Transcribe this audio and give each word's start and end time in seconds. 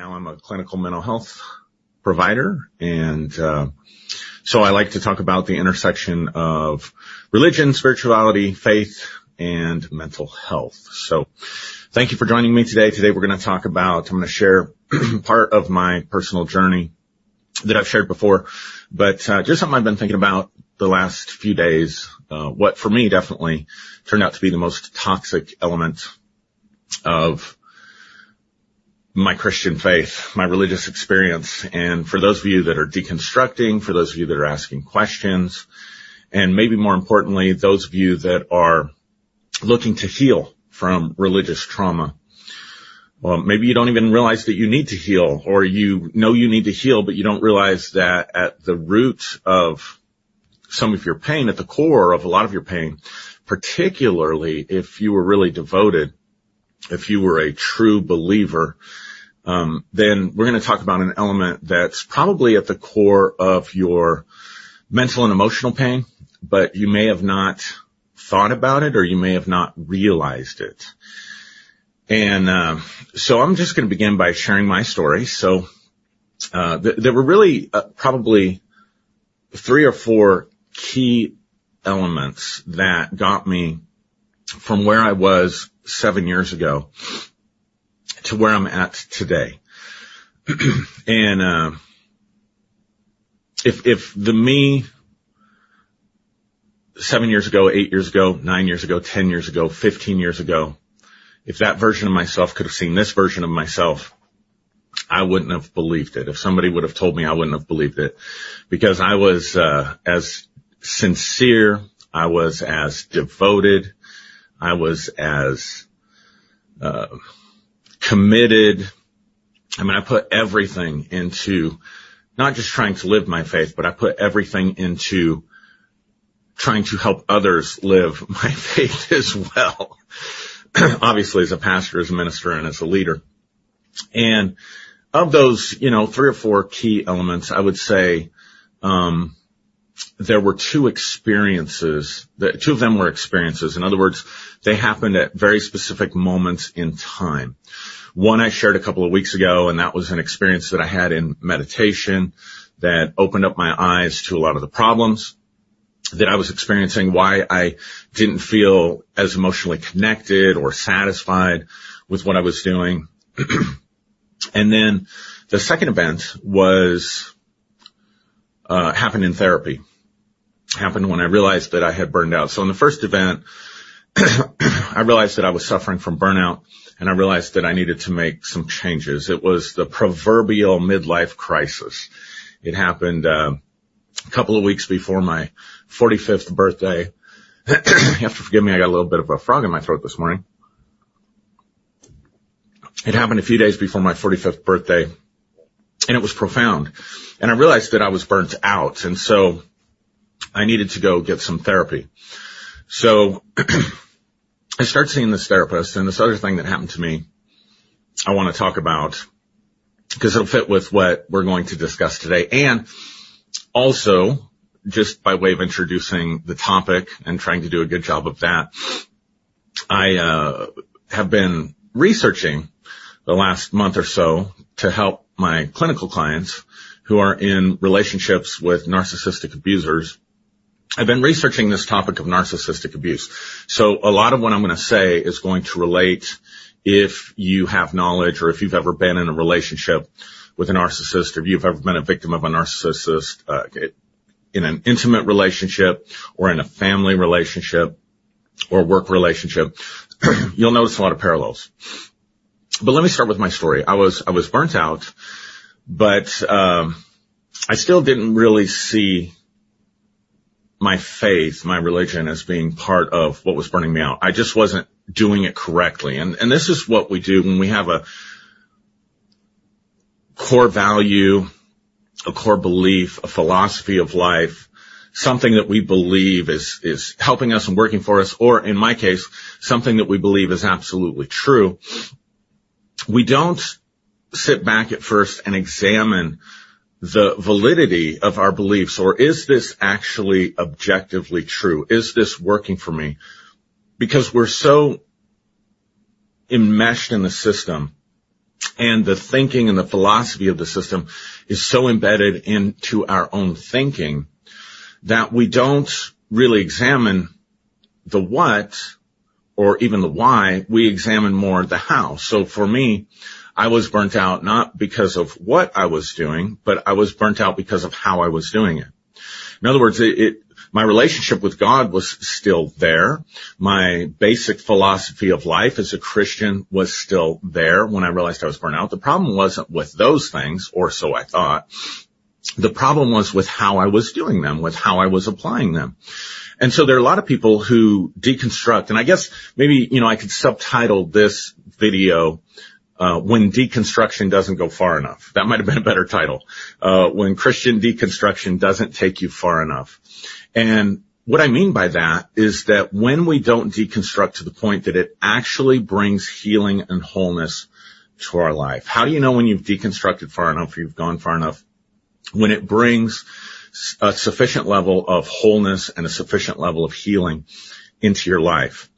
now 0.00 0.14
I'm 0.14 0.26
a 0.26 0.36
clinical 0.36 0.78
mental 0.78 1.02
health 1.02 1.42
provider. 2.02 2.70
And, 2.80 3.38
uh, 3.38 3.68
so 4.44 4.62
I 4.62 4.70
like 4.70 4.92
to 4.92 5.00
talk 5.00 5.20
about 5.20 5.44
the 5.44 5.58
intersection 5.58 6.28
of 6.28 6.94
religion, 7.32 7.74
spirituality, 7.74 8.54
faith, 8.54 9.06
and 9.38 9.86
mental 9.92 10.26
health. 10.26 10.76
So 10.90 11.26
thank 11.92 12.12
you 12.12 12.16
for 12.16 12.24
joining 12.24 12.54
me 12.54 12.64
today. 12.64 12.90
Today 12.90 13.10
we're 13.10 13.26
going 13.26 13.38
to 13.38 13.44
talk 13.44 13.66
about, 13.66 14.10
I'm 14.10 14.16
going 14.16 14.26
to 14.26 14.32
share 14.32 14.70
part 15.22 15.52
of 15.52 15.68
my 15.68 16.06
personal 16.08 16.46
journey 16.46 16.92
that 17.66 17.76
I've 17.76 17.86
shared 17.86 18.08
before, 18.08 18.46
but 18.90 19.28
uh, 19.28 19.42
just 19.42 19.60
something 19.60 19.76
I've 19.76 19.84
been 19.84 19.96
thinking 19.96 20.16
about 20.16 20.50
the 20.78 20.88
last 20.88 21.30
few 21.30 21.52
days. 21.52 22.08
Uh, 22.30 22.48
what 22.48 22.78
for 22.78 22.88
me 22.88 23.10
definitely 23.10 23.66
turned 24.06 24.22
out 24.22 24.32
to 24.32 24.40
be 24.40 24.48
the 24.48 24.56
most 24.56 24.94
toxic 24.94 25.52
element 25.60 26.08
of 27.04 27.58
my 29.14 29.34
Christian 29.34 29.78
faith, 29.78 30.32
my 30.36 30.44
religious 30.44 30.88
experience. 30.88 31.64
And 31.72 32.08
for 32.08 32.20
those 32.20 32.40
of 32.40 32.46
you 32.46 32.64
that 32.64 32.78
are 32.78 32.86
deconstructing, 32.86 33.82
for 33.82 33.92
those 33.92 34.12
of 34.12 34.18
you 34.18 34.26
that 34.26 34.36
are 34.36 34.46
asking 34.46 34.82
questions, 34.82 35.66
and 36.32 36.54
maybe 36.54 36.76
more 36.76 36.94
importantly, 36.94 37.52
those 37.52 37.86
of 37.86 37.94
you 37.94 38.18
that 38.18 38.46
are 38.50 38.90
looking 39.62 39.96
to 39.96 40.06
heal 40.06 40.54
from 40.68 41.14
religious 41.18 41.60
trauma. 41.60 42.14
Well, 43.20 43.38
maybe 43.38 43.66
you 43.66 43.74
don't 43.74 43.90
even 43.90 44.12
realize 44.12 44.46
that 44.46 44.54
you 44.54 44.70
need 44.70 44.88
to 44.88 44.96
heal 44.96 45.42
or 45.44 45.62
you 45.62 46.10
know 46.14 46.32
you 46.32 46.48
need 46.48 46.64
to 46.64 46.72
heal, 46.72 47.02
but 47.02 47.16
you 47.16 47.24
don't 47.24 47.42
realize 47.42 47.90
that 47.90 48.30
at 48.34 48.64
the 48.64 48.76
root 48.76 49.22
of 49.44 50.00
some 50.70 50.94
of 50.94 51.04
your 51.04 51.16
pain, 51.16 51.48
at 51.48 51.56
the 51.56 51.64
core 51.64 52.12
of 52.12 52.24
a 52.24 52.28
lot 52.28 52.44
of 52.44 52.52
your 52.52 52.62
pain, 52.62 52.98
particularly 53.44 54.64
if 54.66 55.00
you 55.00 55.12
were 55.12 55.22
really 55.22 55.50
devoted 55.50 56.14
if 56.90 57.10
you 57.10 57.20
were 57.20 57.38
a 57.38 57.52
true 57.52 58.00
believer, 58.00 58.76
um, 59.44 59.84
then 59.92 60.32
we're 60.34 60.46
going 60.46 60.60
to 60.60 60.66
talk 60.66 60.82
about 60.82 61.00
an 61.00 61.14
element 61.16 61.66
that's 61.66 62.02
probably 62.02 62.56
at 62.56 62.66
the 62.66 62.74
core 62.74 63.34
of 63.38 63.74
your 63.74 64.26
mental 64.90 65.24
and 65.24 65.32
emotional 65.32 65.72
pain, 65.72 66.04
but 66.42 66.76
you 66.76 66.88
may 66.88 67.06
have 67.06 67.22
not 67.22 67.64
thought 68.16 68.52
about 68.52 68.82
it 68.82 68.96
or 68.96 69.04
you 69.04 69.16
may 69.16 69.34
have 69.34 69.48
not 69.48 69.72
realized 69.76 70.60
it. 70.60 70.86
And 72.08 72.50
uh, 72.50 72.80
so 73.14 73.40
I'm 73.40 73.54
just 73.54 73.76
going 73.76 73.88
to 73.88 73.94
begin 73.94 74.16
by 74.16 74.32
sharing 74.32 74.66
my 74.66 74.82
story. 74.82 75.26
So 75.26 75.68
uh, 76.52 76.78
th- 76.78 76.96
there 76.96 77.12
were 77.12 77.22
really 77.22 77.70
uh, 77.72 77.82
probably 77.96 78.62
three 79.52 79.84
or 79.84 79.92
four 79.92 80.48
key 80.74 81.36
elements 81.84 82.62
that 82.66 83.14
got 83.14 83.46
me 83.46 83.78
from 84.46 84.84
where 84.84 85.00
I 85.00 85.12
was 85.12 85.69
seven 85.84 86.26
years 86.26 86.52
ago 86.52 86.88
to 88.24 88.36
where 88.36 88.52
I'm 88.52 88.66
at 88.66 88.94
today. 88.94 89.60
and, 91.06 91.42
uh, 91.42 91.70
if, 93.64 93.86
if 93.86 94.14
the 94.16 94.32
me 94.32 94.84
seven 96.96 97.30
years 97.30 97.46
ago, 97.46 97.70
eight 97.70 97.90
years 97.90 98.08
ago, 98.08 98.32
nine 98.32 98.66
years 98.66 98.84
ago, 98.84 99.00
10 99.00 99.30
years 99.30 99.48
ago, 99.48 99.68
15 99.68 100.18
years 100.18 100.40
ago, 100.40 100.76
if 101.44 101.58
that 101.58 101.78
version 101.78 102.08
of 102.08 102.14
myself 102.14 102.54
could 102.54 102.66
have 102.66 102.74
seen 102.74 102.94
this 102.94 103.12
version 103.12 103.44
of 103.44 103.50
myself, 103.50 104.14
I 105.08 105.22
wouldn't 105.22 105.50
have 105.50 105.72
believed 105.74 106.16
it. 106.16 106.28
If 106.28 106.38
somebody 106.38 106.68
would 106.68 106.82
have 106.82 106.94
told 106.94 107.16
me, 107.16 107.24
I 107.24 107.32
wouldn't 107.32 107.56
have 107.58 107.68
believed 107.68 107.98
it 107.98 108.16
because 108.68 109.00
I 109.00 109.14
was, 109.14 109.56
uh, 109.56 109.94
as 110.04 110.46
sincere, 110.80 111.80
I 112.12 112.26
was 112.26 112.62
as 112.62 113.04
devoted, 113.04 113.92
I 114.60 114.74
was 114.74 115.08
as 115.08 115.86
uh, 116.80 117.06
committed. 118.00 118.88
I 119.78 119.82
mean, 119.84 119.96
I 119.96 120.00
put 120.00 120.28
everything 120.32 121.08
into 121.10 121.78
not 122.36 122.54
just 122.54 122.70
trying 122.70 122.94
to 122.96 123.08
live 123.08 123.28
my 123.28 123.42
faith, 123.42 123.74
but 123.76 123.86
I 123.86 123.90
put 123.90 124.18
everything 124.18 124.76
into 124.76 125.44
trying 126.56 126.84
to 126.84 126.96
help 126.96 127.24
others 127.28 127.82
live 127.82 128.24
my 128.28 128.50
faith 128.50 129.12
as 129.12 129.34
well. 129.34 129.96
Obviously, 131.02 131.42
as 131.42 131.52
a 131.52 131.56
pastor, 131.56 132.00
as 132.00 132.10
a 132.10 132.14
minister, 132.14 132.52
and 132.52 132.66
as 132.66 132.80
a 132.80 132.86
leader. 132.86 133.22
And 134.14 134.56
of 135.12 135.32
those, 135.32 135.74
you 135.80 135.90
know, 135.90 136.06
three 136.06 136.28
or 136.28 136.34
four 136.34 136.64
key 136.64 137.04
elements, 137.06 137.50
I 137.50 137.58
would 137.60 137.76
say, 137.76 138.30
um, 138.82 139.36
there 140.18 140.40
were 140.40 140.54
two 140.54 140.86
experiences 140.86 142.26
that 142.38 142.60
two 142.60 142.72
of 142.72 142.78
them 142.78 142.98
were 142.98 143.08
experiences. 143.08 143.76
In 143.76 143.82
other 143.82 143.98
words, 143.98 144.24
they 144.62 144.74
happened 144.74 145.16
at 145.16 145.32
very 145.32 145.60
specific 145.60 146.14
moments 146.14 146.70
in 146.70 146.96
time. 146.96 147.56
One 148.14 148.40
I 148.40 148.50
shared 148.50 148.76
a 148.76 148.80
couple 148.80 149.04
of 149.04 149.12
weeks 149.12 149.34
ago, 149.34 149.70
and 149.70 149.78
that 149.78 149.94
was 149.94 150.10
an 150.10 150.18
experience 150.18 150.70
that 150.70 150.80
I 150.80 150.86
had 150.86 151.12
in 151.12 151.36
meditation 151.40 152.34
that 152.80 153.14
opened 153.16 153.46
up 153.46 153.56
my 153.56 153.74
eyes 153.76 154.22
to 154.24 154.36
a 154.36 154.40
lot 154.40 154.56
of 154.56 154.60
the 154.60 154.68
problems 154.68 155.36
that 156.12 156.28
I 156.28 156.36
was 156.36 156.50
experiencing, 156.50 157.12
why 157.12 157.46
I 157.48 157.76
didn't 158.12 158.40
feel 158.40 159.02
as 159.16 159.36
emotionally 159.36 159.78
connected 159.78 160.56
or 160.56 160.72
satisfied 160.72 161.66
with 162.08 162.26
what 162.26 162.36
I 162.36 162.40
was 162.40 162.62
doing. 162.62 163.06
and 164.54 164.72
then 164.72 165.06
the 165.48 165.60
second 165.60 165.88
event 165.88 166.34
was, 166.42 167.32
uh, 168.66 168.92
happened 168.92 169.24
in 169.24 169.34
therapy 169.34 169.80
happened 170.78 171.08
when 171.08 171.20
I 171.20 171.24
realized 171.24 171.72
that 171.72 171.82
I 171.82 171.92
had 171.92 172.12
burned 172.12 172.34
out. 172.34 172.50
So 172.50 172.62
in 172.62 172.68
the 172.68 172.74
first 172.74 173.04
event, 173.04 173.44
I 174.16 175.02
realized 175.04 175.36
that 175.36 175.44
I 175.44 175.50
was 175.50 175.66
suffering 175.66 175.98
from 175.98 176.18
burnout 176.18 176.62
and 176.98 177.08
I 177.08 177.12
realized 177.12 177.54
that 177.54 177.64
I 177.64 177.72
needed 177.72 178.00
to 178.00 178.12
make 178.12 178.44
some 178.44 178.68
changes. 178.68 179.30
It 179.30 179.42
was 179.42 179.74
the 179.74 179.86
proverbial 179.86 180.80
midlife 180.80 181.36
crisis. 181.36 182.08
It 182.62 182.74
happened 182.74 183.26
uh, 183.26 183.54
a 184.26 184.30
couple 184.30 184.56
of 184.56 184.64
weeks 184.64 184.86
before 184.86 185.20
my 185.20 185.50
45th 185.88 186.54
birthday. 186.54 187.12
you 187.68 187.74
have 187.74 188.36
to 188.36 188.42
forgive 188.42 188.62
me, 188.62 188.72
I 188.72 188.78
got 188.78 188.86
a 188.86 188.92
little 188.92 189.08
bit 189.08 189.20
of 189.20 189.30
a 189.30 189.38
frog 189.38 189.64
in 189.64 189.70
my 189.70 189.80
throat 189.80 190.02
this 190.02 190.18
morning. 190.18 190.44
It 193.06 193.14
happened 193.14 193.40
a 193.40 193.44
few 193.44 193.58
days 193.58 193.76
before 193.76 194.02
my 194.02 194.12
45th 194.12 194.64
birthday 194.64 195.04
and 195.04 196.16
it 196.16 196.20
was 196.20 196.32
profound. 196.32 196.92
And 197.40 197.50
I 197.50 197.54
realized 197.54 197.92
that 197.92 198.02
I 198.02 198.08
was 198.08 198.24
burnt 198.24 198.54
out. 198.62 199.04
And 199.04 199.16
so 199.16 199.62
I 200.54 200.64
needed 200.64 200.90
to 200.90 201.00
go 201.00 201.20
get 201.20 201.40
some 201.40 201.58
therapy. 201.58 202.08
So 202.88 203.42
I 203.56 204.84
start 204.84 205.10
seeing 205.10 205.30
this 205.30 205.46
therapist 205.46 205.96
and 205.96 206.08
this 206.08 206.20
other 206.20 206.36
thing 206.36 206.56
that 206.56 206.66
happened 206.66 206.90
to 206.90 207.00
me 207.00 207.24
I 208.26 208.34
want 208.34 208.52
to 208.52 208.58
talk 208.58 208.76
about 208.76 209.24
because 210.12 210.34
it'll 210.34 210.46
fit 210.46 210.68
with 210.68 210.92
what 210.92 211.26
we're 211.30 211.44
going 211.44 211.66
to 211.66 211.76
discuss 211.76 212.18
today. 212.18 212.48
And 212.50 212.86
also 213.72 214.50
just 214.86 215.22
by 215.22 215.34
way 215.34 215.52
of 215.52 215.60
introducing 215.60 216.42
the 216.44 216.54
topic 216.54 217.08
and 217.24 217.38
trying 217.38 217.62
to 217.62 217.68
do 217.68 217.82
a 217.82 217.86
good 217.86 218.02
job 218.02 218.26
of 218.26 218.40
that, 218.40 218.72
I, 219.88 220.16
uh, 220.16 220.66
have 221.10 221.30
been 221.30 221.74
researching 221.94 222.68
the 223.24 223.34
last 223.34 223.72
month 223.72 223.96
or 223.96 224.04
so 224.04 224.52
to 224.76 224.90
help 224.90 225.26
my 225.36 225.66
clinical 225.72 226.08
clients 226.08 226.64
who 227.04 227.18
are 227.18 227.34
in 227.34 227.78
relationships 227.80 228.60
with 228.60 228.86
narcissistic 228.86 229.54
abusers 229.54 230.18
I've 230.98 231.06
been 231.06 231.22
researching 231.22 231.70
this 231.70 231.86
topic 231.86 232.18
of 232.18 232.26
narcissistic 232.26 232.94
abuse. 232.94 233.30
So 233.68 234.00
a 234.02 234.10
lot 234.10 234.32
of 234.32 234.40
what 234.40 234.52
I'm 234.52 234.60
going 234.60 234.74
to 234.74 234.82
say 234.82 235.18
is 235.18 235.38
going 235.38 235.62
to 235.64 235.80
relate 235.80 236.36
if 236.84 237.32
you 237.36 237.66
have 237.66 237.94
knowledge 237.94 238.42
or 238.42 238.50
if 238.50 238.60
you've 238.60 238.74
ever 238.74 238.92
been 238.92 239.16
in 239.16 239.28
a 239.28 239.32
relationship 239.32 240.10
with 240.56 240.68
a 240.68 240.72
narcissist 240.72 241.36
or 241.36 241.40
if 241.40 241.46
you've 241.46 241.64
ever 241.64 241.78
been 241.80 241.96
a 241.96 242.00
victim 242.02 242.34
of 242.34 242.42
a 242.42 242.48
narcissist 242.48 243.44
uh, 243.48 243.64
in 244.52 244.64
an 244.64 244.82
intimate 244.84 245.26
relationship 245.26 246.08
or 246.34 246.50
in 246.50 246.58
a 246.58 246.64
family 246.64 247.14
relationship 247.14 247.96
or 248.68 248.82
work 248.82 249.10
relationship, 249.10 249.76
you'll 250.56 250.72
notice 250.72 250.98
a 250.98 251.02
lot 251.02 251.12
of 251.12 251.20
parallels. 251.20 251.70
But 252.82 252.92
let 252.92 253.02
me 253.02 253.08
start 253.08 253.28
with 253.28 253.38
my 253.38 253.50
story. 253.50 253.84
I 253.84 253.94
was 253.94 254.22
I 254.26 254.30
was 254.30 254.48
burnt 254.48 254.74
out, 254.74 255.12
but 255.86 256.42
um, 256.48 256.96
I 257.68 257.74
still 257.74 258.02
didn't 258.02 258.34
really 258.34 258.66
see 258.66 259.32
my 260.80 260.96
faith, 260.96 261.64
my 261.64 261.76
religion 261.76 262.26
as 262.26 262.42
being 262.42 262.72
part 262.72 263.10
of 263.10 263.44
what 263.44 263.54
was 263.54 263.68
burning 263.68 263.92
me 263.92 264.00
out. 264.00 264.18
I 264.22 264.32
just 264.32 264.56
wasn't 264.56 264.88
doing 265.12 265.44
it 265.44 265.54
correctly. 265.54 266.16
And, 266.16 266.36
and 266.36 266.50
this 266.50 266.70
is 266.70 266.88
what 266.88 267.10
we 267.10 267.20
do 267.20 267.42
when 267.42 267.58
we 267.58 267.68
have 267.68 267.88
a 267.88 268.04
core 270.34 270.68
value, 270.68 271.46
a 272.26 272.32
core 272.32 272.56
belief, 272.56 273.22
a 273.22 273.26
philosophy 273.26 273.98
of 273.98 274.14
life, 274.14 274.70
something 275.12 275.54
that 275.54 275.68
we 275.68 275.80
believe 275.80 276.48
is, 276.48 276.80
is 276.82 277.14
helping 277.18 277.52
us 277.52 277.68
and 277.68 277.76
working 277.76 278.00
for 278.00 278.20
us, 278.20 278.34
or 278.38 278.64
in 278.64 278.76
my 278.76 278.94
case, 278.94 279.28
something 279.60 279.98
that 279.98 280.08
we 280.08 280.16
believe 280.16 280.50
is 280.50 280.64
absolutely 280.64 281.26
true. 281.26 281.78
We 283.06 283.24
don't 283.24 283.60
sit 284.32 284.64
back 284.64 284.92
at 284.92 285.02
first 285.02 285.42
and 285.44 285.54
examine 285.54 286.38
the 287.00 287.34
validity 287.38 288.18
of 288.18 288.38
our 288.38 288.52
beliefs 288.52 288.98
or 288.98 289.16
is 289.16 289.46
this 289.46 289.76
actually 289.80 290.54
objectively 290.58 291.44
true? 291.44 291.86
Is 291.88 292.14
this 292.14 292.38
working 292.38 292.76
for 292.76 292.92
me? 292.92 293.18
Because 293.98 294.32
we're 294.32 294.46
so 294.46 295.02
enmeshed 296.50 297.12
in 297.12 297.22
the 297.22 297.30
system 297.30 297.94
And 298.78 299.04
the 299.04 299.16
thinking 299.16 299.68
and 299.68 299.76
the 299.76 299.84
philosophy 299.84 300.48
of 300.48 300.58
the 300.58 300.66
system 300.66 301.08
is 301.48 301.64
so 301.64 301.88
embedded 301.88 302.44
into 302.44 303.06
our 303.06 303.28
own 303.32 303.54
thinking 303.54 304.26
that 305.04 305.32
we 305.32 305.46
don't 305.46 305.90
really 306.30 306.60
examine 306.60 307.28
the 308.06 308.22
what 308.22 308.78
or 309.56 309.78
even 309.78 310.00
the 310.00 310.08
why. 310.08 310.64
We 310.68 310.88
examine 310.88 311.34
more 311.34 311.64
the 311.64 311.76
how. 311.76 312.16
So 312.16 312.44
for 312.44 312.66
me, 312.66 313.06
I 313.60 313.66
was 313.66 313.90
burnt 313.90 314.16
out 314.16 314.42
not 314.42 314.78
because 314.78 315.18
of 315.18 315.32
what 315.32 315.76
I 315.76 315.84
was 315.84 316.14
doing, 316.14 316.56
but 316.64 316.84
I 316.86 316.94
was 316.94 317.12
burnt 317.12 317.42
out 317.42 317.58
because 317.58 317.84
of 317.84 317.92
how 317.92 318.22
I 318.22 318.28
was 318.28 318.50
doing 318.50 318.78
it. 318.78 318.88
In 319.60 319.68
other 319.68 319.78
words, 319.78 320.00
it, 320.00 320.18
it 320.18 320.42
my 320.72 320.82
relationship 320.82 321.42
with 321.42 321.58
God 321.58 321.92
was 321.92 322.08
still 322.08 322.72
there. 322.78 323.22
My 323.58 324.10
basic 324.18 324.60
philosophy 324.60 325.30
of 325.30 325.44
life 325.44 325.78
as 325.78 325.92
a 325.92 325.98
Christian 325.98 326.66
was 326.70 326.96
still 326.96 327.38
there 327.42 327.84
when 327.86 328.02
I 328.02 328.08
realized 328.08 328.42
I 328.42 328.46
was 328.46 328.56
burnt 328.56 328.76
out. 328.76 328.88
The 328.88 328.96
problem 328.96 329.36
wasn't 329.36 329.70
with 329.70 329.92
those 329.92 330.30
things, 330.30 330.70
or 330.72 330.90
so 330.90 331.14
I 331.14 331.24
thought. 331.24 331.70
The 332.56 332.70
problem 332.70 333.10
was 333.10 333.34
with 333.34 333.46
how 333.46 333.76
I 333.76 333.88
was 333.88 334.12
doing 334.12 334.40
them, 334.40 334.62
with 334.62 334.74
how 334.74 335.00
I 335.00 335.08
was 335.08 335.28
applying 335.28 335.72
them. 335.72 335.96
And 336.58 336.72
so 336.72 336.86
there 336.86 336.96
are 336.96 337.00
a 337.00 337.10
lot 337.10 337.18
of 337.18 337.26
people 337.26 337.58
who 337.58 338.12
deconstruct, 338.18 338.88
and 338.88 338.98
I 338.98 339.02
guess 339.02 339.30
maybe, 339.54 339.86
you 339.90 340.00
know, 340.00 340.06
I 340.06 340.16
could 340.16 340.30
subtitle 340.30 341.06
this 341.06 341.52
video, 341.78 342.40
uh, 343.00 343.18
when 343.18 343.50
deconstruction 343.50 344.30
doesn't 344.30 344.56
go 344.56 344.68
far 344.68 344.98
enough. 344.98 345.32
That 345.34 345.46
might 345.46 345.58
have 345.58 345.66
been 345.66 345.78
a 345.78 345.82
better 345.82 346.04
title. 346.04 346.46
Uh, 346.82 347.08
when 347.08 347.34
Christian 347.34 347.80
deconstruction 347.80 348.58
doesn't 348.60 348.94
take 348.94 349.22
you 349.22 349.30
far 349.30 349.62
enough. 349.62 349.98
And 350.54 351.02
what 351.24 351.40
I 351.40 351.48
mean 351.48 351.72
by 351.72 351.88
that 351.88 352.28
is 352.36 352.64
that 352.64 352.92
when 352.92 353.24
we 353.24 353.38
don't 353.38 353.72
deconstruct 353.72 354.34
to 354.34 354.44
the 354.44 354.50
point 354.50 354.84
that 354.84 354.96
it 354.96 355.16
actually 355.22 355.78
brings 355.78 356.28
healing 356.28 356.82
and 356.90 357.02
wholeness 357.02 357.68
to 358.30 358.38
our 358.38 358.52
life, 358.52 358.86
how 358.86 359.06
do 359.06 359.12
you 359.12 359.20
know 359.20 359.32
when 359.32 359.46
you've 359.46 359.62
deconstructed 359.62 360.30
far 360.30 360.50
enough 360.50 360.76
you've 360.76 360.94
gone 360.94 361.16
far 361.16 361.36
enough? 361.36 361.64
When 362.34 362.50
it 362.50 362.66
brings 362.66 363.24
a 364.02 364.12
sufficient 364.12 364.66
level 364.66 365.06
of 365.08 365.26
wholeness 365.26 365.88
and 365.88 366.04
a 366.04 366.10
sufficient 366.10 366.58
level 366.58 366.84
of 366.84 366.92
healing 366.92 367.46
into 368.02 368.28
your 368.28 368.40
life. 368.40 368.89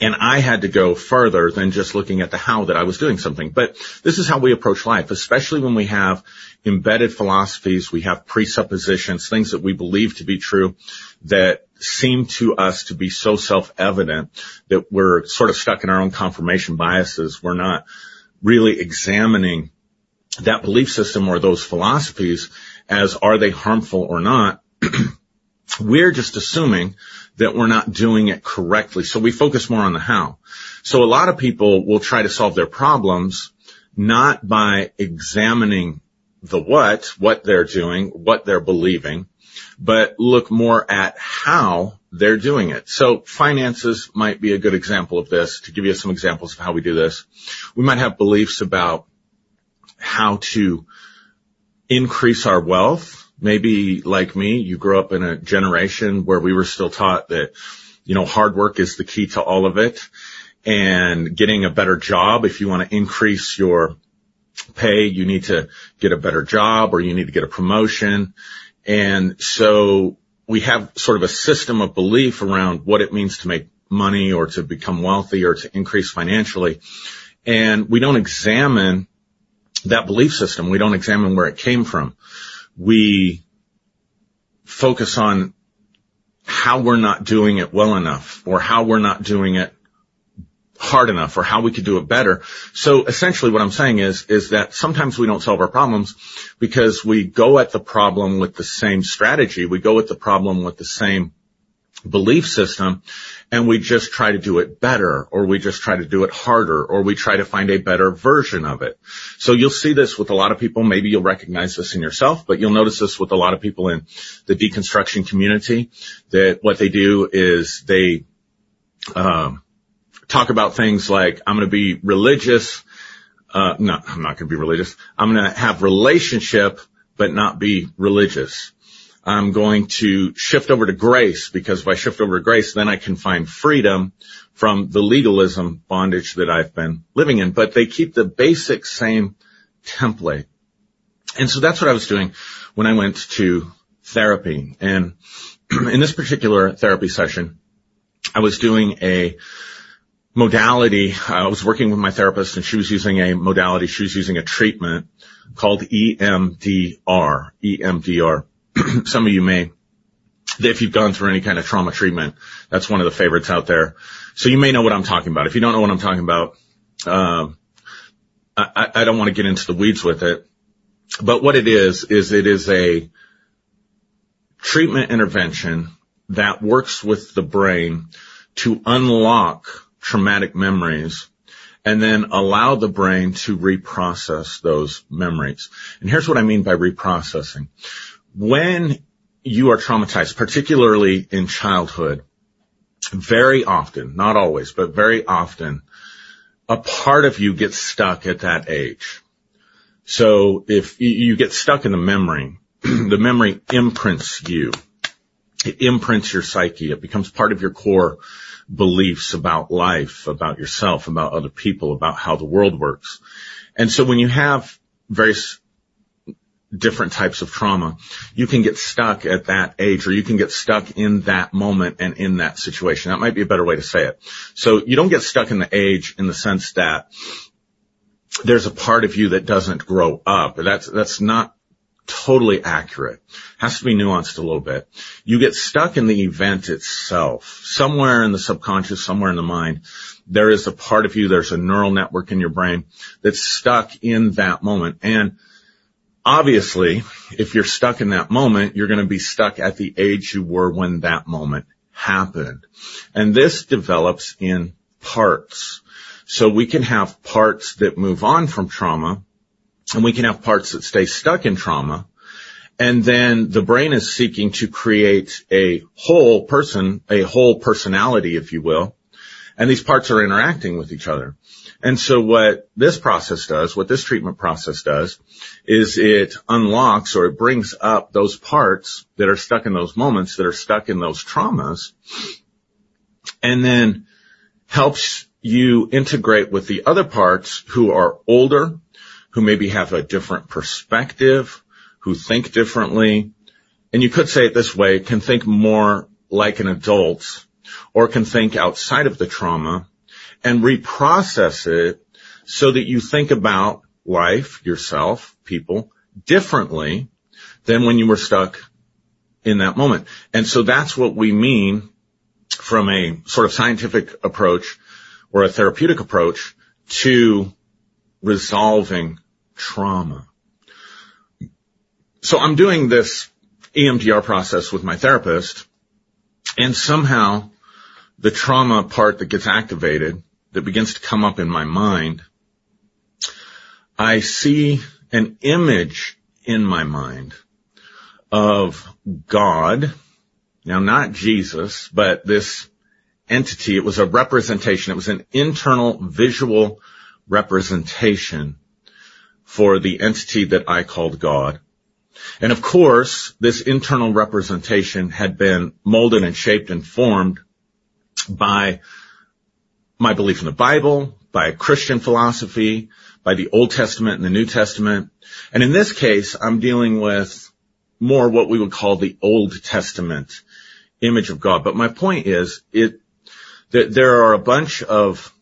And 0.00 0.14
I 0.14 0.40
had 0.40 0.62
to 0.62 0.68
go 0.68 0.94
further 0.94 1.50
than 1.50 1.70
just 1.70 1.94
looking 1.94 2.20
at 2.20 2.30
the 2.30 2.36
how 2.36 2.64
that 2.64 2.76
I 2.76 2.82
was 2.82 2.98
doing 2.98 3.18
something. 3.18 3.50
But 3.50 3.76
this 4.02 4.18
is 4.18 4.28
how 4.28 4.38
we 4.38 4.52
approach 4.52 4.86
life, 4.86 5.10
especially 5.10 5.60
when 5.60 5.74
we 5.74 5.86
have 5.86 6.24
embedded 6.64 7.12
philosophies, 7.12 7.92
we 7.92 8.02
have 8.02 8.26
presuppositions, 8.26 9.28
things 9.28 9.52
that 9.52 9.62
we 9.62 9.72
believe 9.72 10.16
to 10.16 10.24
be 10.24 10.38
true 10.38 10.74
that 11.22 11.66
seem 11.78 12.26
to 12.26 12.56
us 12.56 12.84
to 12.84 12.94
be 12.94 13.10
so 13.10 13.36
self-evident 13.36 14.30
that 14.68 14.90
we're 14.90 15.26
sort 15.26 15.50
of 15.50 15.56
stuck 15.56 15.84
in 15.84 15.90
our 15.90 16.00
own 16.00 16.10
confirmation 16.10 16.76
biases. 16.76 17.42
We're 17.42 17.54
not 17.54 17.84
really 18.42 18.80
examining 18.80 19.70
that 20.40 20.62
belief 20.62 20.90
system 20.90 21.28
or 21.28 21.38
those 21.38 21.64
philosophies 21.64 22.50
as 22.88 23.16
are 23.16 23.38
they 23.38 23.50
harmful 23.50 24.02
or 24.02 24.20
not. 24.20 24.60
we're 25.80 26.12
just 26.12 26.36
assuming 26.36 26.96
that 27.36 27.54
we're 27.54 27.66
not 27.66 27.92
doing 27.92 28.28
it 28.28 28.44
correctly. 28.44 29.04
So 29.04 29.20
we 29.20 29.32
focus 29.32 29.68
more 29.68 29.82
on 29.82 29.92
the 29.92 29.98
how. 29.98 30.38
So 30.82 31.02
a 31.02 31.06
lot 31.06 31.28
of 31.28 31.38
people 31.38 31.84
will 31.84 32.00
try 32.00 32.22
to 32.22 32.28
solve 32.28 32.54
their 32.54 32.66
problems 32.66 33.52
not 33.96 34.46
by 34.46 34.92
examining 34.98 36.00
the 36.42 36.60
what, 36.60 37.06
what 37.18 37.44
they're 37.44 37.64
doing, 37.64 38.08
what 38.08 38.44
they're 38.44 38.60
believing, 38.60 39.26
but 39.78 40.16
look 40.18 40.50
more 40.50 40.88
at 40.90 41.16
how 41.18 41.98
they're 42.12 42.36
doing 42.36 42.70
it. 42.70 42.88
So 42.88 43.20
finances 43.20 44.10
might 44.14 44.40
be 44.40 44.52
a 44.52 44.58
good 44.58 44.74
example 44.74 45.18
of 45.18 45.28
this. 45.28 45.62
To 45.62 45.72
give 45.72 45.84
you 45.84 45.94
some 45.94 46.10
examples 46.10 46.52
of 46.52 46.58
how 46.60 46.72
we 46.72 46.80
do 46.80 46.94
this, 46.94 47.24
we 47.74 47.84
might 47.84 47.98
have 47.98 48.18
beliefs 48.18 48.60
about 48.60 49.06
how 49.98 50.38
to 50.42 50.86
increase 51.88 52.46
our 52.46 52.60
wealth. 52.60 53.23
Maybe 53.44 54.00
like 54.00 54.34
me, 54.34 54.56
you 54.56 54.78
grew 54.78 54.98
up 54.98 55.12
in 55.12 55.22
a 55.22 55.36
generation 55.36 56.24
where 56.24 56.40
we 56.40 56.54
were 56.54 56.64
still 56.64 56.88
taught 56.88 57.28
that, 57.28 57.52
you 58.02 58.14
know, 58.14 58.24
hard 58.24 58.56
work 58.56 58.80
is 58.80 58.96
the 58.96 59.04
key 59.04 59.26
to 59.28 59.42
all 59.42 59.66
of 59.66 59.76
it 59.76 60.00
and 60.64 61.36
getting 61.36 61.66
a 61.66 61.70
better 61.70 61.98
job. 61.98 62.46
If 62.46 62.62
you 62.62 62.70
want 62.70 62.88
to 62.88 62.96
increase 62.96 63.58
your 63.58 63.96
pay, 64.74 65.08
you 65.08 65.26
need 65.26 65.44
to 65.44 65.68
get 66.00 66.12
a 66.12 66.16
better 66.16 66.42
job 66.42 66.94
or 66.94 67.00
you 67.00 67.12
need 67.12 67.26
to 67.26 67.32
get 67.32 67.44
a 67.44 67.46
promotion. 67.48 68.32
And 68.86 69.38
so 69.42 70.16
we 70.46 70.60
have 70.60 70.92
sort 70.96 71.18
of 71.18 71.22
a 71.22 71.28
system 71.28 71.82
of 71.82 71.94
belief 71.94 72.40
around 72.40 72.86
what 72.86 73.02
it 73.02 73.12
means 73.12 73.38
to 73.38 73.48
make 73.48 73.68
money 73.90 74.32
or 74.32 74.46
to 74.46 74.62
become 74.62 75.02
wealthy 75.02 75.44
or 75.44 75.52
to 75.52 75.76
increase 75.76 76.10
financially. 76.10 76.80
And 77.44 77.90
we 77.90 78.00
don't 78.00 78.16
examine 78.16 79.06
that 79.84 80.06
belief 80.06 80.32
system. 80.32 80.70
We 80.70 80.78
don't 80.78 80.94
examine 80.94 81.36
where 81.36 81.46
it 81.46 81.58
came 81.58 81.84
from. 81.84 82.16
We 82.76 83.44
focus 84.64 85.18
on 85.18 85.54
how 86.44 86.80
we're 86.80 86.96
not 86.96 87.24
doing 87.24 87.58
it 87.58 87.72
well 87.72 87.96
enough 87.96 88.42
or 88.46 88.60
how 88.60 88.84
we're 88.84 88.98
not 88.98 89.22
doing 89.22 89.54
it 89.56 89.72
hard 90.78 91.08
enough 91.08 91.36
or 91.36 91.42
how 91.42 91.62
we 91.62 91.70
could 91.70 91.84
do 91.84 91.98
it 91.98 92.08
better. 92.08 92.42
So 92.72 93.04
essentially 93.04 93.50
what 93.50 93.62
I'm 93.62 93.70
saying 93.70 93.98
is, 93.98 94.24
is 94.24 94.50
that 94.50 94.74
sometimes 94.74 95.18
we 95.18 95.26
don't 95.26 95.42
solve 95.42 95.60
our 95.60 95.68
problems 95.68 96.14
because 96.58 97.04
we 97.04 97.24
go 97.24 97.58
at 97.58 97.72
the 97.72 97.80
problem 97.80 98.38
with 98.38 98.54
the 98.54 98.64
same 98.64 99.02
strategy. 99.02 99.64
We 99.64 99.78
go 99.78 99.98
at 99.98 100.08
the 100.08 100.14
problem 100.14 100.64
with 100.64 100.76
the 100.76 100.84
same 100.84 101.32
belief 102.08 102.46
system 102.46 103.02
and 103.54 103.68
we 103.68 103.78
just 103.78 104.10
try 104.10 104.32
to 104.32 104.38
do 104.38 104.58
it 104.58 104.80
better 104.80 105.28
or 105.30 105.46
we 105.46 105.60
just 105.60 105.80
try 105.80 105.96
to 105.96 106.04
do 106.04 106.24
it 106.24 106.32
harder 106.32 106.84
or 106.84 107.02
we 107.02 107.14
try 107.14 107.36
to 107.36 107.44
find 107.44 107.70
a 107.70 107.78
better 107.78 108.10
version 108.10 108.64
of 108.64 108.82
it. 108.82 108.98
So 109.38 109.52
you'll 109.52 109.70
see 109.70 109.92
this 109.92 110.18
with 110.18 110.30
a 110.30 110.34
lot 110.34 110.50
of 110.50 110.58
people. 110.58 110.82
Maybe 110.82 111.08
you'll 111.10 111.22
recognize 111.22 111.76
this 111.76 111.94
in 111.94 112.02
yourself, 112.02 112.48
but 112.48 112.58
you'll 112.58 112.72
notice 112.72 112.98
this 112.98 113.20
with 113.20 113.30
a 113.30 113.36
lot 113.36 113.54
of 113.54 113.60
people 113.60 113.90
in 113.90 114.06
the 114.46 114.56
deconstruction 114.56 115.28
community 115.28 115.92
that 116.30 116.58
what 116.62 116.78
they 116.78 116.88
do 116.88 117.28
is 117.32 117.84
they, 117.86 118.24
um, 119.14 119.62
talk 120.26 120.50
about 120.50 120.74
things 120.74 121.08
like, 121.08 121.40
I'm 121.46 121.54
going 121.54 121.68
to 121.68 121.70
be 121.70 122.00
religious. 122.02 122.82
Uh, 123.52 123.76
no, 123.78 124.00
I'm 124.04 124.22
not 124.22 124.36
going 124.36 124.48
to 124.48 124.56
be 124.56 124.56
religious. 124.56 124.96
I'm 125.16 125.32
going 125.32 125.44
to 125.44 125.56
have 125.56 125.84
relationship, 125.84 126.80
but 127.16 127.32
not 127.32 127.60
be 127.60 127.86
religious. 127.96 128.72
I'm 129.26 129.52
going 129.52 129.86
to 129.86 130.34
shift 130.36 130.70
over 130.70 130.86
to 130.86 130.92
grace 130.92 131.48
because 131.48 131.80
if 131.80 131.88
I 131.88 131.94
shift 131.94 132.20
over 132.20 132.38
to 132.38 132.44
grace, 132.44 132.74
then 132.74 132.88
I 132.88 132.96
can 132.96 133.16
find 133.16 133.48
freedom 133.48 134.12
from 134.52 134.90
the 134.90 135.00
legalism 135.00 135.82
bondage 135.88 136.34
that 136.34 136.50
I've 136.50 136.74
been 136.74 137.04
living 137.14 137.38
in. 137.38 137.52
But 137.52 137.72
they 137.72 137.86
keep 137.86 138.14
the 138.14 138.24
basic 138.24 138.84
same 138.84 139.36
template. 139.84 140.46
And 141.38 141.48
so 141.48 141.60
that's 141.60 141.80
what 141.80 141.88
I 141.88 141.94
was 141.94 142.06
doing 142.06 142.34
when 142.74 142.86
I 142.86 142.92
went 142.92 143.16
to 143.30 143.72
therapy. 144.04 144.76
And 144.80 145.14
in 145.70 146.00
this 146.00 146.12
particular 146.12 146.72
therapy 146.72 147.08
session, 147.08 147.58
I 148.34 148.40
was 148.40 148.58
doing 148.58 148.98
a 149.00 149.38
modality. 150.34 151.12
Uh, 151.12 151.34
I 151.34 151.46
was 151.46 151.64
working 151.64 151.90
with 151.90 151.98
my 151.98 152.10
therapist 152.10 152.56
and 152.56 152.64
she 152.64 152.76
was 152.76 152.90
using 152.90 153.20
a 153.20 153.34
modality. 153.34 153.86
She 153.86 154.02
was 154.02 154.14
using 154.14 154.36
a 154.36 154.42
treatment 154.42 155.06
called 155.54 155.82
EMDR, 155.82 157.50
EMDR. 157.62 158.44
Some 159.04 159.26
of 159.26 159.32
you 159.32 159.42
may, 159.42 159.72
if 160.60 160.82
you've 160.82 160.92
gone 160.92 161.12
through 161.12 161.30
any 161.30 161.40
kind 161.40 161.58
of 161.58 161.66
trauma 161.66 161.92
treatment, 161.92 162.36
that's 162.70 162.88
one 162.88 163.00
of 163.00 163.04
the 163.04 163.10
favorites 163.10 163.50
out 163.50 163.66
there. 163.66 163.96
So 164.34 164.48
you 164.48 164.58
may 164.58 164.72
know 164.72 164.82
what 164.82 164.92
I'm 164.92 165.02
talking 165.02 165.32
about. 165.32 165.46
If 165.46 165.54
you 165.54 165.60
don't 165.60 165.72
know 165.72 165.80
what 165.80 165.90
I'm 165.90 165.98
talking 165.98 166.20
about, 166.20 166.56
um, 167.06 167.58
I, 168.56 168.90
I 168.94 169.04
don't 169.04 169.18
want 169.18 169.28
to 169.28 169.34
get 169.34 169.46
into 169.46 169.66
the 169.66 169.78
weeds 169.78 170.04
with 170.04 170.22
it, 170.22 170.46
but 171.20 171.42
what 171.42 171.56
it 171.56 171.68
is, 171.68 172.04
is 172.04 172.32
it 172.32 172.46
is 172.46 172.68
a 172.68 173.10
treatment 174.58 175.10
intervention 175.10 175.90
that 176.30 176.62
works 176.62 177.02
with 177.02 177.34
the 177.34 177.42
brain 177.42 178.06
to 178.56 178.80
unlock 178.86 179.66
traumatic 180.00 180.54
memories 180.54 181.28
and 181.84 182.02
then 182.02 182.26
allow 182.32 182.76
the 182.76 182.88
brain 182.88 183.34
to 183.34 183.58
reprocess 183.58 184.62
those 184.62 185.04
memories. 185.10 185.68
And 186.00 186.08
here's 186.08 186.28
what 186.28 186.38
I 186.38 186.42
mean 186.42 186.62
by 186.62 186.74
reprocessing. 186.74 187.68
When 188.36 188.98
you 189.42 189.70
are 189.70 189.78
traumatized, 189.78 190.36
particularly 190.36 191.26
in 191.30 191.46
childhood, 191.46 192.24
very 193.12 193.64
often, 193.64 194.16
not 194.16 194.36
always, 194.36 194.72
but 194.72 194.94
very 194.94 195.24
often, 195.24 195.82
a 196.68 196.78
part 196.78 197.24
of 197.24 197.38
you 197.38 197.54
gets 197.54 197.76
stuck 197.76 198.26
at 198.26 198.40
that 198.40 198.68
age. 198.70 199.22
So 200.04 200.64
if 200.68 201.00
you 201.00 201.36
get 201.36 201.52
stuck 201.52 201.84
in 201.84 201.92
the 201.92 201.98
memory, 201.98 202.58
the 202.82 203.18
memory 203.18 203.60
imprints 203.72 204.42
you. 204.48 204.72
It 205.64 205.80
imprints 205.80 206.32
your 206.32 206.42
psyche. 206.42 206.92
It 206.92 207.00
becomes 207.00 207.30
part 207.30 207.52
of 207.52 207.62
your 207.62 207.70
core 207.70 208.18
beliefs 208.72 209.34
about 209.34 209.70
life, 209.70 210.26
about 210.26 210.58
yourself, 210.58 211.08
about 211.08 211.32
other 211.32 211.48
people, 211.48 211.92
about 211.92 212.16
how 212.16 212.36
the 212.36 212.44
world 212.44 212.78
works. 212.78 213.20
And 213.76 213.90
so 213.90 214.04
when 214.04 214.18
you 214.18 214.28
have 214.28 214.78
various 215.08 215.58
different 216.76 217.12
types 217.12 217.42
of 217.42 217.50
trauma, 217.50 217.96
you 218.34 218.46
can 218.46 218.62
get 218.62 218.78
stuck 218.78 219.26
at 219.26 219.46
that 219.46 219.74
age 219.78 220.06
or 220.06 220.12
you 220.12 220.22
can 220.22 220.36
get 220.36 220.50
stuck 220.50 220.92
in 220.96 221.22
that 221.22 221.52
moment 221.52 221.96
and 222.00 222.16
in 222.16 222.38
that 222.38 222.58
situation. 222.58 223.10
That 223.10 223.20
might 223.20 223.34
be 223.34 223.42
a 223.42 223.46
better 223.46 223.64
way 223.64 223.76
to 223.76 223.82
say 223.82 224.06
it. 224.06 224.20
So 224.54 224.84
you 224.84 224.96
don't 224.96 225.08
get 225.08 225.22
stuck 225.22 225.50
in 225.50 225.58
the 225.58 225.68
age 225.72 226.14
in 226.18 226.26
the 226.26 226.34
sense 226.34 226.72
that 226.72 227.08
there's 228.44 228.66
a 228.66 228.70
part 228.70 229.04
of 229.04 229.16
you 229.16 229.30
that 229.30 229.46
doesn't 229.46 229.86
grow 229.86 230.20
up. 230.26 230.56
That's, 230.56 230.86
that's 230.86 231.20
not 231.20 231.54
totally 232.06 232.62
accurate. 232.62 233.22
Has 233.58 233.78
to 233.78 233.84
be 233.84 233.94
nuanced 233.94 234.38
a 234.38 234.42
little 234.42 234.60
bit. 234.60 234.88
You 235.24 235.38
get 235.38 235.54
stuck 235.54 235.96
in 235.96 236.06
the 236.06 236.22
event 236.22 236.68
itself. 236.68 237.60
Somewhere 237.62 238.24
in 238.24 238.32
the 238.32 238.38
subconscious, 238.38 239.04
somewhere 239.04 239.30
in 239.30 239.36
the 239.36 239.42
mind, 239.42 239.82
there 240.26 240.50
is 240.50 240.66
a 240.66 240.72
part 240.72 241.06
of 241.06 241.16
you, 241.16 241.28
there's 241.28 241.52
a 241.52 241.58
neural 241.58 241.90
network 241.90 242.32
in 242.32 242.40
your 242.40 242.50
brain 242.50 242.84
that's 243.22 243.40
stuck 243.40 243.92
in 244.02 244.32
that 244.32 244.62
moment. 244.62 244.98
And 245.02 245.38
obviously, 246.24 247.02
if 247.32 247.54
you're 247.54 247.64
stuck 247.64 248.00
in 248.00 248.10
that 248.10 248.30
moment, 248.30 248.76
you're 248.76 248.88
going 248.88 249.00
to 249.00 249.06
be 249.06 249.18
stuck 249.18 249.58
at 249.58 249.76
the 249.76 249.92
age 249.96 250.34
you 250.34 250.42
were 250.42 250.70
when 250.70 251.00
that 251.00 251.26
moment 251.26 251.66
happened. 251.92 252.66
And 253.14 253.34
this 253.34 253.66
develops 253.66 254.36
in 254.38 254.74
parts. 255.00 255.82
So 256.26 256.48
we 256.48 256.66
can 256.66 256.82
have 256.82 257.22
parts 257.22 257.76
that 257.76 257.98
move 257.98 258.24
on 258.24 258.46
from 258.46 258.68
trauma 258.68 259.22
and 259.94 260.02
we 260.02 260.12
can 260.12 260.24
have 260.24 260.42
parts 260.42 260.72
that 260.72 260.82
stay 260.82 261.06
stuck 261.06 261.46
in 261.46 261.56
trauma. 261.56 262.06
And 262.78 263.04
then 263.04 263.50
the 263.50 263.62
brain 263.62 263.92
is 263.92 264.12
seeking 264.12 264.50
to 264.52 264.68
create 264.68 265.44
a 265.52 265.82
whole 265.94 266.46
person, 266.46 267.02
a 267.08 267.22
whole 267.22 267.60
personality, 267.60 268.36
if 268.36 268.52
you 268.52 268.62
will. 268.62 268.96
And 269.56 269.70
these 269.70 269.82
parts 269.82 270.10
are 270.10 270.24
interacting 270.24 270.78
with 270.78 270.92
each 270.92 271.06
other. 271.06 271.36
And 271.82 271.98
so 271.98 272.20
what 272.20 272.68
this 272.76 272.98
process 272.98 273.46
does, 273.46 273.76
what 273.76 273.88
this 273.88 274.02
treatment 274.02 274.38
process 274.38 274.82
does, 274.82 275.20
is 275.64 275.98
it 275.98 276.34
unlocks 276.48 277.14
or 277.14 277.26
it 277.26 277.38
brings 277.38 277.74
up 277.80 278.12
those 278.12 278.36
parts 278.36 279.06
that 279.16 279.28
are 279.28 279.36
stuck 279.36 279.66
in 279.66 279.74
those 279.74 279.96
moments, 279.96 280.36
that 280.36 280.46
are 280.46 280.52
stuck 280.52 280.88
in 280.88 280.98
those 280.98 281.22
traumas, 281.22 281.92
and 283.42 283.64
then 283.64 284.06
helps 284.66 285.26
you 285.40 285.88
integrate 285.92 286.50
with 286.50 286.66
the 286.66 286.84
other 286.86 287.04
parts 287.04 287.62
who 287.68 287.92
are 287.92 288.18
older, 288.26 288.78
who 289.30 289.40
maybe 289.40 289.68
have 289.68 289.92
a 289.92 290.02
different 290.02 290.48
perspective, 290.48 291.62
who 291.98 292.14
think 292.14 292.52
differently. 292.52 293.30
And 293.92 294.02
you 294.02 294.10
could 294.10 294.28
say 294.28 294.46
it 294.46 294.54
this 294.54 294.74
way, 294.74 295.00
can 295.00 295.20
think 295.20 295.46
more 295.46 296.08
like 296.30 296.60
an 296.60 296.66
adult 296.66 297.43
or 297.92 298.08
can 298.08 298.24
think 298.24 298.56
outside 298.56 299.06
of 299.06 299.18
the 299.18 299.26
trauma 299.26 299.88
and 300.42 300.62
reprocess 300.62 301.66
it 301.66 302.04
so 302.44 302.72
that 302.72 302.86
you 302.86 303.00
think 303.00 303.30
about 303.30 303.82
life, 304.04 304.64
yourself, 304.64 305.36
people 305.44 305.90
differently 306.26 307.08
than 307.64 307.84
when 307.84 307.98
you 307.98 308.06
were 308.06 308.16
stuck 308.16 308.60
in 309.44 309.58
that 309.58 309.76
moment. 309.76 310.06
And 310.32 310.46
so 310.46 310.62
that's 310.62 310.96
what 310.96 311.14
we 311.14 311.32
mean 311.32 311.90
from 312.50 312.88
a 312.88 313.20
sort 313.26 313.46
of 313.46 313.52
scientific 313.52 314.24
approach 314.24 314.78
or 315.32 315.42
a 315.42 315.48
therapeutic 315.48 316.00
approach 316.00 316.54
to 316.88 317.52
resolving 318.22 319.18
trauma. 319.54 320.26
So 322.22 322.38
I'm 322.38 322.54
doing 322.54 322.88
this 322.88 323.30
EMDR 323.74 324.22
process 324.22 324.72
with 324.72 324.84
my 324.84 324.96
therapist 324.96 325.66
and 326.56 326.74
somehow 326.74 327.50
the 328.18 328.30
trauma 328.30 328.84
part 328.84 329.18
that 329.18 329.26
gets 329.26 329.46
activated 329.46 330.22
that 330.52 330.62
begins 330.62 330.94
to 330.94 331.00
come 331.00 331.24
up 331.24 331.38
in 331.38 331.48
my 331.48 331.64
mind, 331.64 332.22
I 333.98 334.20
see 334.20 334.80
an 335.12 335.38
image 335.40 336.18
in 336.44 336.64
my 336.64 336.84
mind 336.84 337.34
of 338.30 338.86
God. 339.26 339.92
Now 340.64 340.80
not 340.80 341.12
Jesus, 341.12 341.88
but 341.88 342.26
this 342.26 342.68
entity. 343.28 343.76
It 343.76 343.84
was 343.84 343.98
a 343.98 344.06
representation. 344.06 344.92
It 344.92 344.96
was 344.96 345.08
an 345.08 345.26
internal 345.32 345.98
visual 346.00 346.80
representation 347.28 348.56
for 349.44 349.78
the 349.78 350.00
entity 350.00 350.46
that 350.46 350.68
I 350.68 350.82
called 350.82 351.18
God. 351.18 351.60
And 352.40 352.52
of 352.52 352.62
course, 352.62 353.34
this 353.40 353.60
internal 353.60 354.12
representation 354.12 355.10
had 355.10 355.36
been 355.36 355.72
molded 355.84 356.24
and 356.24 356.34
shaped 356.34 356.70
and 356.70 356.86
formed 356.86 357.40
by 358.26 358.80
my 359.98 360.14
belief 360.14 360.40
in 360.40 360.46
the 360.46 360.52
Bible, 360.52 361.16
by 361.32 361.52
Christian 361.52 362.00
philosophy, 362.00 362.90
by 363.22 363.34
the 363.34 363.48
Old 363.50 363.70
Testament 363.70 364.16
and 364.16 364.24
the 364.24 364.30
New 364.30 364.46
Testament. 364.46 365.10
And 365.52 365.62
in 365.62 365.72
this 365.72 365.92
case, 365.92 366.36
I'm 366.40 366.60
dealing 366.60 367.00
with 367.00 367.50
more 368.00 368.28
what 368.28 368.48
we 368.48 368.58
would 368.58 368.72
call 368.72 368.96
the 368.96 369.16
Old 369.22 369.62
Testament 369.62 370.42
image 371.00 371.30
of 371.30 371.40
God. 371.40 371.64
But 371.64 371.76
my 371.76 371.88
point 371.88 372.26
is, 372.26 372.62
it, 372.72 373.00
that 373.70 373.92
there 373.92 374.24
are 374.24 374.34
a 374.34 374.38
bunch 374.38 374.82
of, 374.82 375.32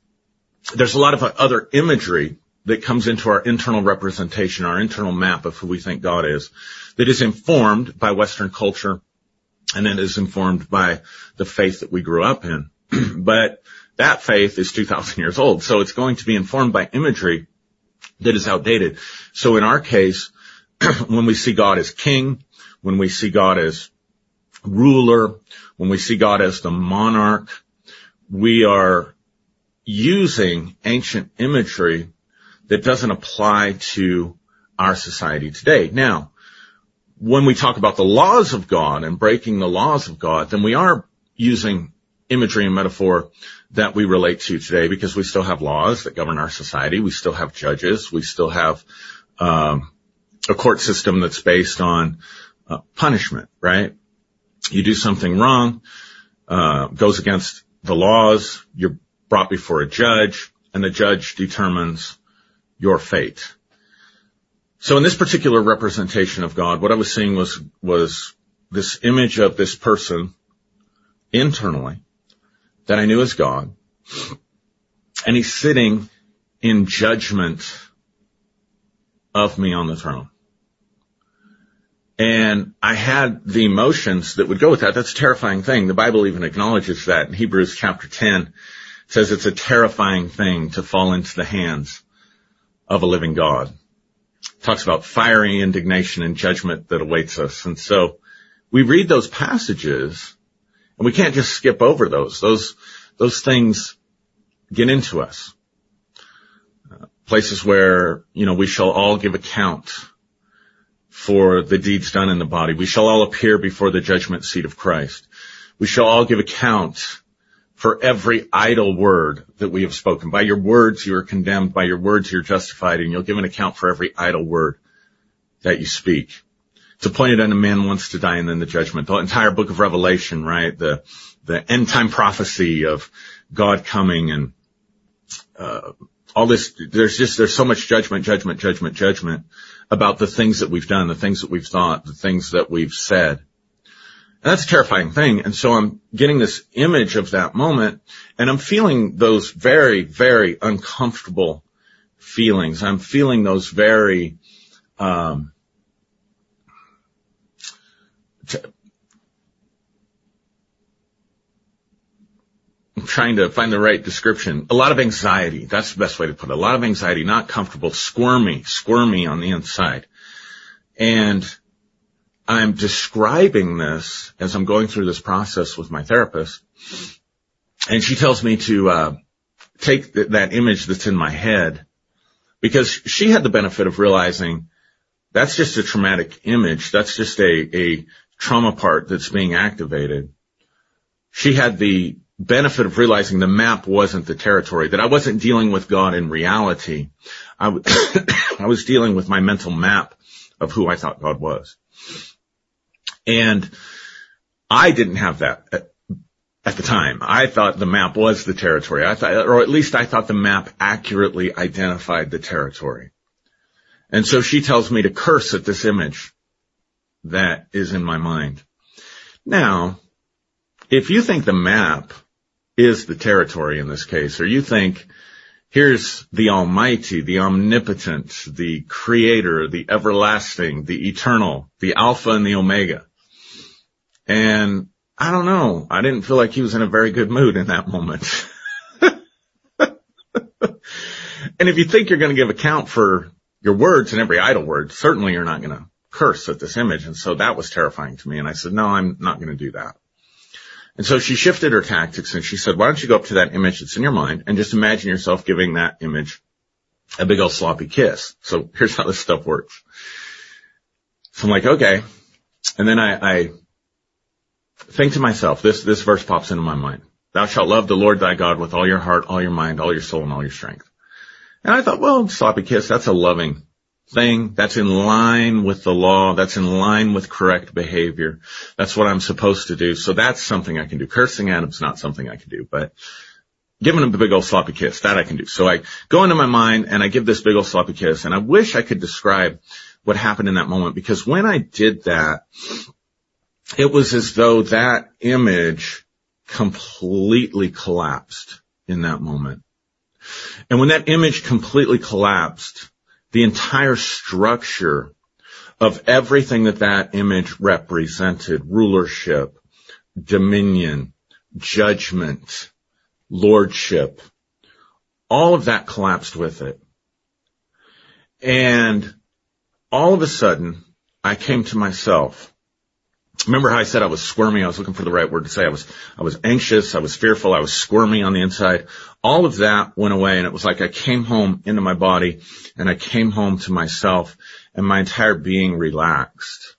there's 0.75 0.95
a 0.95 1.01
lot 1.01 1.15
of 1.15 1.23
other 1.23 1.69
imagery 1.73 2.37
that 2.65 2.85
comes 2.85 3.09
into 3.09 3.29
our 3.31 3.41
internal 3.41 3.83
representation, 3.83 4.65
our 4.65 4.81
internal 4.81 5.13
map 5.13 5.45
of 5.45 5.57
who 5.57 5.67
we 5.67 5.81
think 5.81 6.03
God 6.03 6.25
is, 6.25 6.51
that 6.97 7.09
is 7.09 7.23
informed 7.23 7.99
by 7.99 8.13
Western 8.13 8.51
culture 8.51 9.01
and 9.75 9.87
then 9.87 9.99
is 9.99 10.19
informed 10.19 10.69
by 10.71 11.01
the 11.37 11.45
faith 11.45 11.81
that 11.81 11.91
we 11.91 12.03
grew 12.03 12.23
up 12.23 12.45
in. 12.45 12.71
but 13.17 13.63
that 13.97 14.23
faith 14.23 14.59
is 14.59 14.73
2000 14.73 15.21
years 15.21 15.39
old. 15.39 15.63
So 15.63 15.81
it's 15.81 15.93
going 15.93 16.17
to 16.17 16.25
be 16.25 16.37
informed 16.37 16.73
by 16.73 16.89
imagery 16.93 17.47
that 18.21 18.35
is 18.35 18.49
outdated. 18.49 18.99
So 19.33 19.57
in 19.57 19.65
our 19.65 19.81
case, 19.81 20.31
when 21.07 21.27
we 21.27 21.35
see 21.35 21.53
God 21.53 21.79
as 21.79 21.91
king, 21.91 22.45
when 22.81 22.99
we 22.99 23.09
see 23.09 23.31
God 23.31 23.59
as 23.59 23.91
ruler, 24.65 25.41
when 25.77 25.91
we 25.91 25.99
see 25.99 26.17
God 26.17 26.41
as 26.41 26.61
the 26.61 26.71
monarch, 26.71 27.49
we 28.31 28.65
are 28.65 29.15
using 29.85 30.77
ancient 30.85 31.31
imagery 31.39 32.09
that 32.69 32.85
doesn't 32.85 33.11
apply 33.11 33.77
to 33.79 34.39
our 34.79 34.95
society 34.95 35.51
today. 35.51 35.91
Now, 35.93 36.31
when 37.19 37.45
we 37.45 37.55
talk 37.55 37.77
about 37.77 37.97
the 37.97 38.05
laws 38.05 38.53
of 38.53 38.69
God 38.69 39.05
and 39.05 39.19
breaking 39.19 39.59
the 39.59 39.69
laws 39.69 40.09
of 40.09 40.19
God, 40.19 40.51
then 40.51 40.63
we 40.63 40.75
are 40.75 41.07
using 41.37 41.92
imagery 42.33 42.67
and 42.67 42.75
metaphor 42.75 43.31
that 43.73 43.95
we 43.95 44.05
relate 44.05 44.41
to 44.41 44.59
today 44.59 44.89
because 44.89 45.17
we 45.17 45.23
still 45.23 45.43
have 45.43 45.63
laws 45.63 46.05
that 46.05 46.15
govern 46.15 46.39
our 46.39 46.51
society. 46.51 47.01
We 47.01 47.11
still 47.11 47.33
have 47.33 47.55
judges. 47.55 48.13
We 48.13 48.23
still 48.23 48.51
have 48.51 48.85
um, 49.39 49.91
a 50.49 50.55
court 50.55 50.81
system 50.81 51.21
that's 51.21 51.41
based 51.41 51.81
on 51.81 52.19
uh, 52.69 52.79
punishment, 52.97 53.49
right? 53.61 53.95
You 54.71 54.83
do 54.83 54.95
something 54.95 55.39
wrong, 55.39 55.83
uh, 56.49 56.89
goes 56.89 57.19
against 57.19 57.65
the 57.83 57.95
laws, 57.95 58.65
you're 58.75 58.99
brought 59.29 59.51
before 59.51 59.81
a 59.81 59.89
judge, 59.89 60.53
and 60.73 60.85
the 60.85 60.91
judge 60.91 61.35
determines 61.35 62.17
your 62.79 62.99
fate. 62.99 63.55
So 64.79 64.97
in 64.97 65.03
this 65.03 65.17
particular 65.17 65.63
representation 65.63 66.45
of 66.45 66.55
God, 66.55 66.83
what 66.83 66.93
I 66.93 66.97
was 66.97 67.13
seeing 67.13 67.37
was, 67.37 67.61
was 67.83 68.35
this 68.71 68.99
image 69.03 69.39
of 69.39 69.57
this 69.57 69.75
person 69.75 70.35
internally 71.33 72.01
that 72.87 72.99
I 72.99 73.07
knew 73.07 73.21
as 73.23 73.35
God. 73.35 73.75
And 75.27 75.37
he's 75.37 75.53
sitting 75.53 76.09
in 76.61 76.87
judgment 76.87 77.79
of 79.35 79.59
me 79.59 79.73
on 79.73 79.87
the 79.87 79.97
throne. 79.97 80.29
And 82.19 82.75
I 82.83 82.95
had 82.95 83.45
the 83.45 83.65
emotions 83.65 84.37
that 84.37 84.49
would 84.49 84.61
go 84.61 84.71
with 84.71 84.81
that. 84.81 84.95
That's 84.95 85.13
a 85.13 85.17
terrifying 85.17 85.63
thing. 85.63 85.87
The 85.87 85.95
Bible 85.95 86.27
even 86.27 86.45
acknowledges 86.45 87.07
that 87.07 87.29
in 87.29 87.35
Hebrews 87.35 87.75
chapter 87.75 88.07
10 88.07 88.53
says 89.09 89.33
it's 89.33 89.47
a 89.47 89.53
terrifying 89.53 90.29
thing 90.29 90.71
to 90.71 90.83
fall 90.83 91.15
into 91.15 91.35
the 91.35 91.45
hands 91.45 92.03
of 92.87 93.03
a 93.03 93.07
living 93.07 93.35
God. 93.35 93.73
Talks 94.63 94.83
about 94.85 95.05
fiery 95.05 95.61
indignation 95.61 96.23
and 96.23 96.37
judgment 96.37 96.89
that 96.89 97.01
awaits 97.01 97.39
us. 97.39 97.65
And 97.65 97.79
so 97.79 98.19
we 98.71 98.83
read 98.83 99.09
those 99.09 99.29
passages 99.29 100.37
and 101.03 101.07
we 101.07 101.13
can't 101.13 101.35
just 101.35 101.51
skip 101.51 101.83
over 101.83 102.09
those. 102.09 102.41
Those, 102.41 102.77
those 103.17 103.41
things 103.41 103.97
get 104.73 104.89
into 104.89 105.21
us. 105.21 105.53
Uh, 106.89 107.07
places 107.27 107.65
where, 107.65 108.23
you 108.33 108.47
know, 108.47 108.55
we 108.55 108.69
shall 108.69 108.91
all 108.91 109.17
give 109.17 109.35
account 109.35 109.91
for 111.09 111.63
the 111.63 111.77
deeds 111.77 112.13
done 112.13 112.29
in 112.29 112.39
the 112.39 112.45
body. 112.45 112.75
We 112.75 112.87
shall 112.87 113.09
all 113.09 113.25
appear 113.25 113.59
before 113.59 113.91
the 113.91 114.01
judgment 114.01 114.45
seat 114.45 114.65
of 114.65 114.77
Christ. 114.77 115.27
We 115.81 115.89
shall 115.89 116.07
all 116.07 116.25
give 116.25 116.39
account 116.39 117.05
for 117.75 118.01
every 118.01 118.47
idle 118.53 118.97
word 118.97 119.45
that 119.59 119.71
we 119.71 119.83
have 119.83 119.95
spoken. 119.95 120.31
By 120.31 120.43
your 120.43 120.61
words 120.61 121.05
you 121.05 121.17
are 121.17 121.25
condemned, 121.25 121.75
by 121.75 121.83
your 121.83 121.99
words 121.99 122.31
you're 122.31 122.43
justified, 122.43 123.01
and 123.01 123.11
you'll 123.11 123.23
give 123.23 123.39
an 123.39 123.45
account 123.45 123.77
for 123.77 123.91
every 123.91 124.13
idle 124.17 124.45
word 124.45 124.79
that 125.63 125.81
you 125.81 125.87
speak. 125.87 126.43
It's 127.03 127.09
appointed 127.09 127.41
unto 127.41 127.57
man 127.57 127.83
once 127.83 128.11
to 128.11 128.21
die 128.21 128.37
and 128.37 128.49
then 128.49 128.61
the 128.61 128.65
judgment. 128.65 129.09
The 129.09 129.17
entire 129.17 129.51
book 129.51 129.71
of 129.71 129.81
Revelation, 129.81 130.45
right? 130.45 130.79
The, 130.79 131.03
the 131.43 131.69
end 131.69 131.89
time 131.89 132.11
prophecy 132.11 132.87
of 132.87 133.11
God 133.53 133.85
coming 133.85 134.31
and, 134.31 134.53
uh, 135.59 135.95
all 136.37 136.47
this, 136.47 136.75
there's 136.93 137.19
just, 137.19 137.39
there's 137.39 137.57
so 137.57 137.65
much 137.65 137.89
judgment, 137.89 138.25
judgment, 138.25 138.61
judgment, 138.61 138.95
judgment 138.95 139.47
about 139.91 140.19
the 140.19 140.29
things 140.29 140.61
that 140.61 140.71
we've 140.71 140.87
done, 140.87 141.09
the 141.09 141.17
things 141.17 141.41
that 141.41 141.51
we've 141.51 141.67
thought, 141.67 142.05
the 142.05 142.13
things 142.13 142.53
that 142.53 142.71
we've 142.71 142.93
said. 142.93 143.39
And 143.41 144.53
that's 144.53 144.67
a 144.67 144.69
terrifying 144.69 145.11
thing. 145.11 145.41
And 145.41 145.57
so 145.57 145.73
I'm 145.73 146.01
getting 146.15 146.39
this 146.39 146.63
image 146.73 147.17
of 147.17 147.33
that 147.33 147.57
moment 147.57 148.01
and 148.39 148.49
I'm 148.49 148.59
feeling 148.59 149.17
those 149.17 149.51
very, 149.51 150.05
very 150.05 150.57
uncomfortable 150.63 151.65
feelings. 152.19 152.85
I'm 152.85 153.01
feeling 153.01 153.43
those 153.43 153.71
very, 153.71 154.39
um, 155.01 155.52
trying 163.07 163.37
to 163.37 163.51
find 163.51 163.73
the 163.73 163.81
right 163.81 164.03
description. 164.03 164.67
A 164.71 164.75
lot 164.75 164.93
of 164.93 165.01
anxiety. 165.01 165.65
That's 165.65 165.93
the 165.93 166.01
best 166.01 166.19
way 166.19 166.27
to 166.27 166.35
put 166.35 166.51
it. 166.51 166.53
A 166.53 166.57
lot 166.57 166.75
of 166.75 166.85
anxiety, 166.85 167.25
not 167.25 167.49
comfortable, 167.49 167.91
squirmy, 167.91 168.63
squirmy 168.65 169.27
on 169.27 169.41
the 169.41 169.51
inside. 169.51 170.07
And 170.99 171.45
I'm 172.47 172.73
describing 172.73 173.79
this 173.79 174.33
as 174.39 174.55
I'm 174.55 174.65
going 174.65 174.89
through 174.89 175.07
this 175.07 175.21
process 175.21 175.77
with 175.77 175.91
my 175.91 176.03
therapist. 176.03 176.63
And 177.89 178.03
she 178.03 178.15
tells 178.15 178.43
me 178.43 178.57
to, 178.59 178.91
uh, 178.91 179.17
take 179.83 180.15
th- 180.15 180.29
that 180.29 180.55
image 180.55 180.87
that's 180.87 181.07
in 181.07 181.15
my 181.15 181.31
head 181.31 181.85
because 182.61 182.91
she 182.91 183.31
had 183.31 183.43
the 183.43 183.51
benefit 183.51 183.87
of 183.87 183.99
realizing 183.99 184.69
that's 185.33 185.57
just 185.57 185.77
a 185.77 185.83
traumatic 185.83 186.41
image. 186.45 186.91
That's 186.91 187.17
just 187.17 187.39
a, 187.41 187.77
a 187.77 188.07
trauma 188.39 188.73
part 188.73 189.09
that's 189.09 189.29
being 189.29 189.55
activated. 189.55 190.33
She 191.31 191.55
had 191.55 191.79
the 191.79 192.19
benefit 192.43 192.87
of 192.87 192.99
realizing 192.99 193.39
the 193.39 193.47
map 193.47 193.87
wasn't 193.87 194.27
the 194.27 194.35
territory, 194.35 194.89
that 194.89 195.01
I 195.01 195.07
wasn't 195.07 195.41
dealing 195.41 195.71
with 195.71 195.89
God 195.89 196.15
in 196.15 196.29
reality. 196.29 197.11
I, 197.59 197.67
w- 197.67 197.85
I 198.59 198.67
was 198.67 198.85
dealing 198.85 199.15
with 199.15 199.29
my 199.29 199.41
mental 199.41 199.71
map 199.71 200.15
of 200.61 200.73
who 200.73 200.89
I 200.89 200.97
thought 200.97 201.23
God 201.23 201.41
was. 201.41 201.77
And 203.27 203.71
I 204.69 204.91
didn't 204.91 205.17
have 205.17 205.39
that 205.39 205.65
at, 205.73 205.91
at 206.65 206.77
the 206.77 206.83
time. 206.83 207.19
I 207.23 207.47
thought 207.47 207.79
the 207.79 207.87
map 207.87 208.17
was 208.17 208.45
the 208.45 208.55
territory. 208.55 209.07
I 209.07 209.15
thought, 209.15 209.47
or 209.47 209.63
at 209.63 209.69
least 209.69 209.95
I 209.95 210.05
thought 210.05 210.27
the 210.27 210.35
map 210.35 210.71
accurately 210.81 211.55
identified 211.55 212.31
the 212.31 212.39
territory. 212.39 213.11
And 214.11 214.27
so 214.27 214.43
she 214.43 214.63
tells 214.63 214.91
me 214.91 215.03
to 215.03 215.11
curse 215.11 215.55
at 215.55 215.65
this 215.65 215.85
image 215.85 216.33
that 217.25 217.67
is 217.73 217.93
in 217.93 218.03
my 218.03 218.19
mind. 218.19 218.63
Now, 219.47 220.01
if 220.91 221.11
you 221.11 221.23
think 221.23 221.45
the 221.45 221.53
map 221.53 222.13
is 222.85 223.07
the 223.07 223.15
territory 223.15 223.79
in 223.79 223.89
this 223.89 224.05
case, 224.05 224.41
or 224.41 224.47
you 224.47 224.63
think 224.63 225.07
here's 225.71 226.27
the 226.33 226.51
Almighty, 226.51 227.23
the 227.23 227.41
Omnipotent, 227.41 228.45
the 228.47 228.83
Creator, 228.83 229.69
the 229.69 229.87
Everlasting, 229.89 230.85
the 230.85 231.09
Eternal, 231.09 231.71
the 231.81 231.95
Alpha 231.95 232.31
and 232.31 232.47
the 232.47 232.57
Omega. 232.57 233.07
And 234.27 234.89
I 235.19 235.31
don't 235.31 235.47
know. 235.47 235.87
I 235.91 236.03
didn't 236.03 236.23
feel 236.23 236.37
like 236.37 236.53
he 236.53 236.63
was 236.63 236.75
in 236.75 236.83
a 236.83 236.87
very 236.87 237.11
good 237.11 237.31
mood 237.31 237.57
in 237.57 237.69
that 237.69 237.89
moment. 237.89 238.47
and 239.01 239.99
if 241.59 241.79
you 241.79 241.85
think 241.85 242.11
you're 242.11 242.19
going 242.19 242.35
to 242.35 242.43
give 242.43 242.51
account 242.51 242.89
for 242.89 243.31
your 243.61 243.75
words 243.75 244.13
and 244.13 244.21
every 244.21 244.39
idle 244.39 244.65
word, 244.65 244.93
certainly 244.93 245.33
you're 245.33 245.45
not 245.45 245.63
going 245.63 245.77
to 245.77 245.87
curse 246.11 246.49
at 246.49 246.61
this 246.61 246.77
image. 246.77 247.07
And 247.07 247.17
so 247.17 247.35
that 247.37 247.57
was 247.57 247.71
terrifying 247.71 248.17
to 248.19 248.29
me. 248.29 248.39
And 248.39 248.49
I 248.49 248.53
said, 248.53 248.73
no, 248.73 248.87
I'm 248.87 249.17
not 249.21 249.39
going 249.39 249.49
to 249.49 249.57
do 249.57 249.73
that. 249.73 249.97
And 250.97 251.07
so 251.07 251.19
she 251.19 251.37
shifted 251.37 251.73
her 251.73 251.81
tactics 251.81 252.35
and 252.35 252.45
she 252.45 252.57
said, 252.57 252.77
why 252.77 252.87
don't 252.87 253.03
you 253.03 253.09
go 253.09 253.17
up 253.17 253.27
to 253.27 253.35
that 253.35 253.55
image 253.55 253.81
that's 253.81 253.97
in 253.97 254.03
your 254.03 254.13
mind 254.13 254.45
and 254.47 254.57
just 254.57 254.75
imagine 254.75 255.09
yourself 255.09 255.45
giving 255.45 255.75
that 255.75 255.97
image 256.01 256.43
a 257.19 257.27
big 257.27 257.41
old 257.41 257.53
sloppy 257.53 257.89
kiss. 257.89 258.37
So 258.43 258.69
here's 258.75 258.97
how 258.97 259.05
this 259.05 259.19
stuff 259.19 259.47
works. 259.47 259.83
So 261.33 261.47
I'm 261.47 261.51
like, 261.51 261.65
okay. 261.65 262.03
And 262.79 262.87
then 262.87 262.99
I, 262.99 263.41
I 263.41 263.51
think 264.79 265.15
to 265.15 265.21
myself, 265.21 265.63
this, 265.63 265.83
this 265.83 266.03
verse 266.03 266.23
pops 266.23 266.51
into 266.51 266.63
my 266.63 266.75
mind. 266.75 267.03
Thou 267.33 267.47
shalt 267.47 267.69
love 267.69 267.87
the 267.89 267.97
Lord 267.97 268.21
thy 268.21 268.35
God 268.35 268.59
with 268.59 268.75
all 268.75 268.87
your 268.87 268.99
heart, 268.99 269.25
all 269.27 269.41
your 269.41 269.51
mind, 269.51 269.81
all 269.81 269.93
your 269.93 270.03
soul, 270.03 270.23
and 270.23 270.33
all 270.33 270.43
your 270.43 270.51
strength. 270.51 270.89
And 271.65 271.75
I 271.75 271.81
thought, 271.81 272.01
well, 272.01 272.29
sloppy 272.29 272.63
kiss, 272.63 272.89
that's 272.89 273.07
a 273.07 273.13
loving 273.13 273.63
thing. 274.11 274.55
That's 274.55 274.77
in 274.77 274.89
line 274.89 275.65
with 275.65 275.85
the 275.85 275.95
law. 275.95 276.35
That's 276.35 276.57
in 276.57 276.67
line 276.79 277.15
with 277.15 277.29
correct 277.29 277.75
behavior. 277.75 278.41
That's 278.77 278.97
what 278.97 279.07
I'm 279.07 279.21
supposed 279.21 279.69
to 279.69 279.77
do. 279.77 279.95
So 279.95 280.13
that's 280.13 280.43
something 280.43 280.79
I 280.79 280.87
can 280.87 280.99
do. 280.99 281.07
Cursing 281.07 281.51
at 281.51 281.81
not 281.81 281.99
something 281.99 282.29
I 282.29 282.37
can 282.37 282.51
do, 282.51 282.67
but 282.71 282.93
giving 283.83 284.03
him 284.03 284.15
a 284.15 284.19
big 284.19 284.33
old 284.33 284.45
sloppy 284.45 284.73
kiss, 284.73 285.01
that 285.01 285.19
I 285.19 285.25
can 285.25 285.37
do. 285.37 285.47
So 285.47 285.69
I 285.69 285.83
go 286.09 286.23
into 286.23 286.37
my 286.37 286.47
mind 286.47 286.87
and 286.89 287.03
I 287.03 287.09
give 287.09 287.27
this 287.27 287.41
big 287.41 287.57
old 287.57 287.67
sloppy 287.67 287.95
kiss 287.95 288.25
and 288.25 288.35
I 288.35 288.39
wish 288.39 288.77
I 288.77 288.83
could 288.83 289.01
describe 289.01 289.61
what 290.05 290.17
happened 290.17 290.49
in 290.49 290.55
that 290.55 290.69
moment 290.69 290.95
because 290.95 291.27
when 291.27 291.47
I 291.47 291.59
did 291.59 292.05
that, 292.05 292.45
it 293.77 293.91
was 293.91 294.15
as 294.15 294.35
though 294.35 294.63
that 294.63 295.11
image 295.21 296.05
completely 296.47 297.71
collapsed 297.71 298.61
in 298.87 299.03
that 299.03 299.21
moment. 299.21 299.63
And 300.71 300.79
when 300.79 300.91
that 300.91 301.09
image 301.09 301.45
completely 301.45 301.99
collapsed, 301.99 302.91
the 303.33 303.45
entire 303.45 303.97
structure 303.97 305.15
of 305.81 306.09
everything 306.09 306.65
that 306.65 306.79
that 306.79 307.15
image 307.15 307.59
represented, 307.59 308.63
rulership, 308.67 309.59
dominion, 310.23 311.13
judgment, 311.57 312.71
lordship, 313.29 314.21
all 315.29 315.55
of 315.55 315.65
that 315.65 315.87
collapsed 315.87 316.37
with 316.37 316.63
it. 316.63 316.81
And 318.43 319.15
all 319.91 320.15
of 320.15 320.23
a 320.23 320.27
sudden, 320.27 320.85
I 321.25 321.35
came 321.35 321.65
to 321.65 321.79
myself. 321.79 322.52
Remember 323.47 323.71
how 323.71 323.79
I 323.79 323.85
said 323.85 324.03
I 324.03 324.07
was 324.07 324.23
squirming? 324.23 324.63
I 324.63 324.69
was 324.69 324.79
looking 324.79 324.95
for 324.95 325.05
the 325.05 325.11
right 325.11 325.31
word 325.31 325.45
to 325.45 325.51
say. 325.51 325.65
I 325.65 325.69
was, 325.69 325.87
I 326.17 326.23
was 326.23 326.39
anxious. 326.45 326.95
I 326.95 327.01
was 327.01 327.17
fearful. 327.17 327.55
I 327.55 327.61
was 327.61 327.73
squirming 327.73 328.25
on 328.25 328.33
the 328.33 328.43
inside. 328.43 328.87
All 329.23 329.47
of 329.47 329.57
that 329.57 329.97
went 329.97 330.15
away 330.15 330.39
and 330.39 330.47
it 330.47 330.53
was 330.53 330.65
like 330.65 330.81
I 330.81 330.89
came 330.89 331.25
home 331.25 331.63
into 331.65 331.81
my 331.81 331.95
body 331.95 332.41
and 332.77 332.89
I 332.89 332.95
came 332.95 333.31
home 333.31 333.59
to 333.61 333.73
myself 333.73 334.37
and 334.75 334.87
my 334.87 335.01
entire 335.01 335.35
being 335.35 335.77
relaxed. 335.77 336.77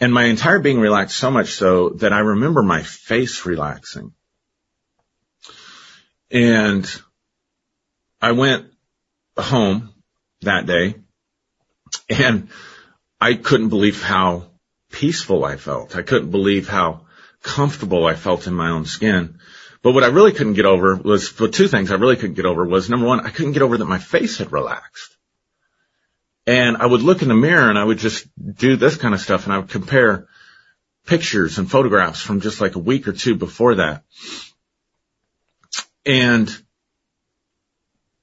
And 0.00 0.12
my 0.12 0.24
entire 0.24 0.58
being 0.58 0.80
relaxed 0.80 1.16
so 1.16 1.30
much 1.30 1.52
so 1.52 1.90
that 1.90 2.12
I 2.12 2.20
remember 2.20 2.62
my 2.62 2.82
face 2.82 3.44
relaxing. 3.44 4.12
And 6.30 6.90
I 8.20 8.32
went 8.32 8.66
home 9.36 9.92
that 10.42 10.66
day 10.66 10.94
and 12.08 12.48
I 13.20 13.34
couldn't 13.34 13.68
believe 13.68 14.02
how 14.02 14.49
peaceful 14.90 15.44
I 15.44 15.56
felt. 15.56 15.96
I 15.96 16.02
couldn't 16.02 16.30
believe 16.30 16.68
how 16.68 17.06
comfortable 17.42 18.06
I 18.06 18.14
felt 18.14 18.46
in 18.46 18.54
my 18.54 18.70
own 18.70 18.84
skin. 18.84 19.38
But 19.82 19.92
what 19.92 20.04
I 20.04 20.08
really 20.08 20.32
couldn't 20.32 20.54
get 20.54 20.66
over 20.66 20.96
was, 20.96 21.38
well, 21.38 21.50
two 21.50 21.68
things 21.68 21.90
I 21.90 21.94
really 21.96 22.16
couldn't 22.16 22.34
get 22.34 22.44
over 22.44 22.66
was 22.66 22.90
number 22.90 23.06
one, 23.06 23.20
I 23.20 23.30
couldn't 23.30 23.52
get 23.52 23.62
over 23.62 23.78
that 23.78 23.84
my 23.86 23.98
face 23.98 24.38
had 24.38 24.52
relaxed. 24.52 25.16
And 26.46 26.76
I 26.76 26.86
would 26.86 27.02
look 27.02 27.22
in 27.22 27.28
the 27.28 27.34
mirror 27.34 27.68
and 27.68 27.78
I 27.78 27.84
would 27.84 27.98
just 27.98 28.26
do 28.38 28.76
this 28.76 28.96
kind 28.96 29.14
of 29.14 29.20
stuff 29.20 29.44
and 29.44 29.52
I 29.52 29.58
would 29.58 29.70
compare 29.70 30.26
pictures 31.06 31.58
and 31.58 31.70
photographs 31.70 32.20
from 32.20 32.40
just 32.40 32.60
like 32.60 32.74
a 32.74 32.80
week 32.80 33.08
or 33.08 33.12
two 33.12 33.36
before 33.36 33.76
that. 33.76 34.02
And 36.04 36.50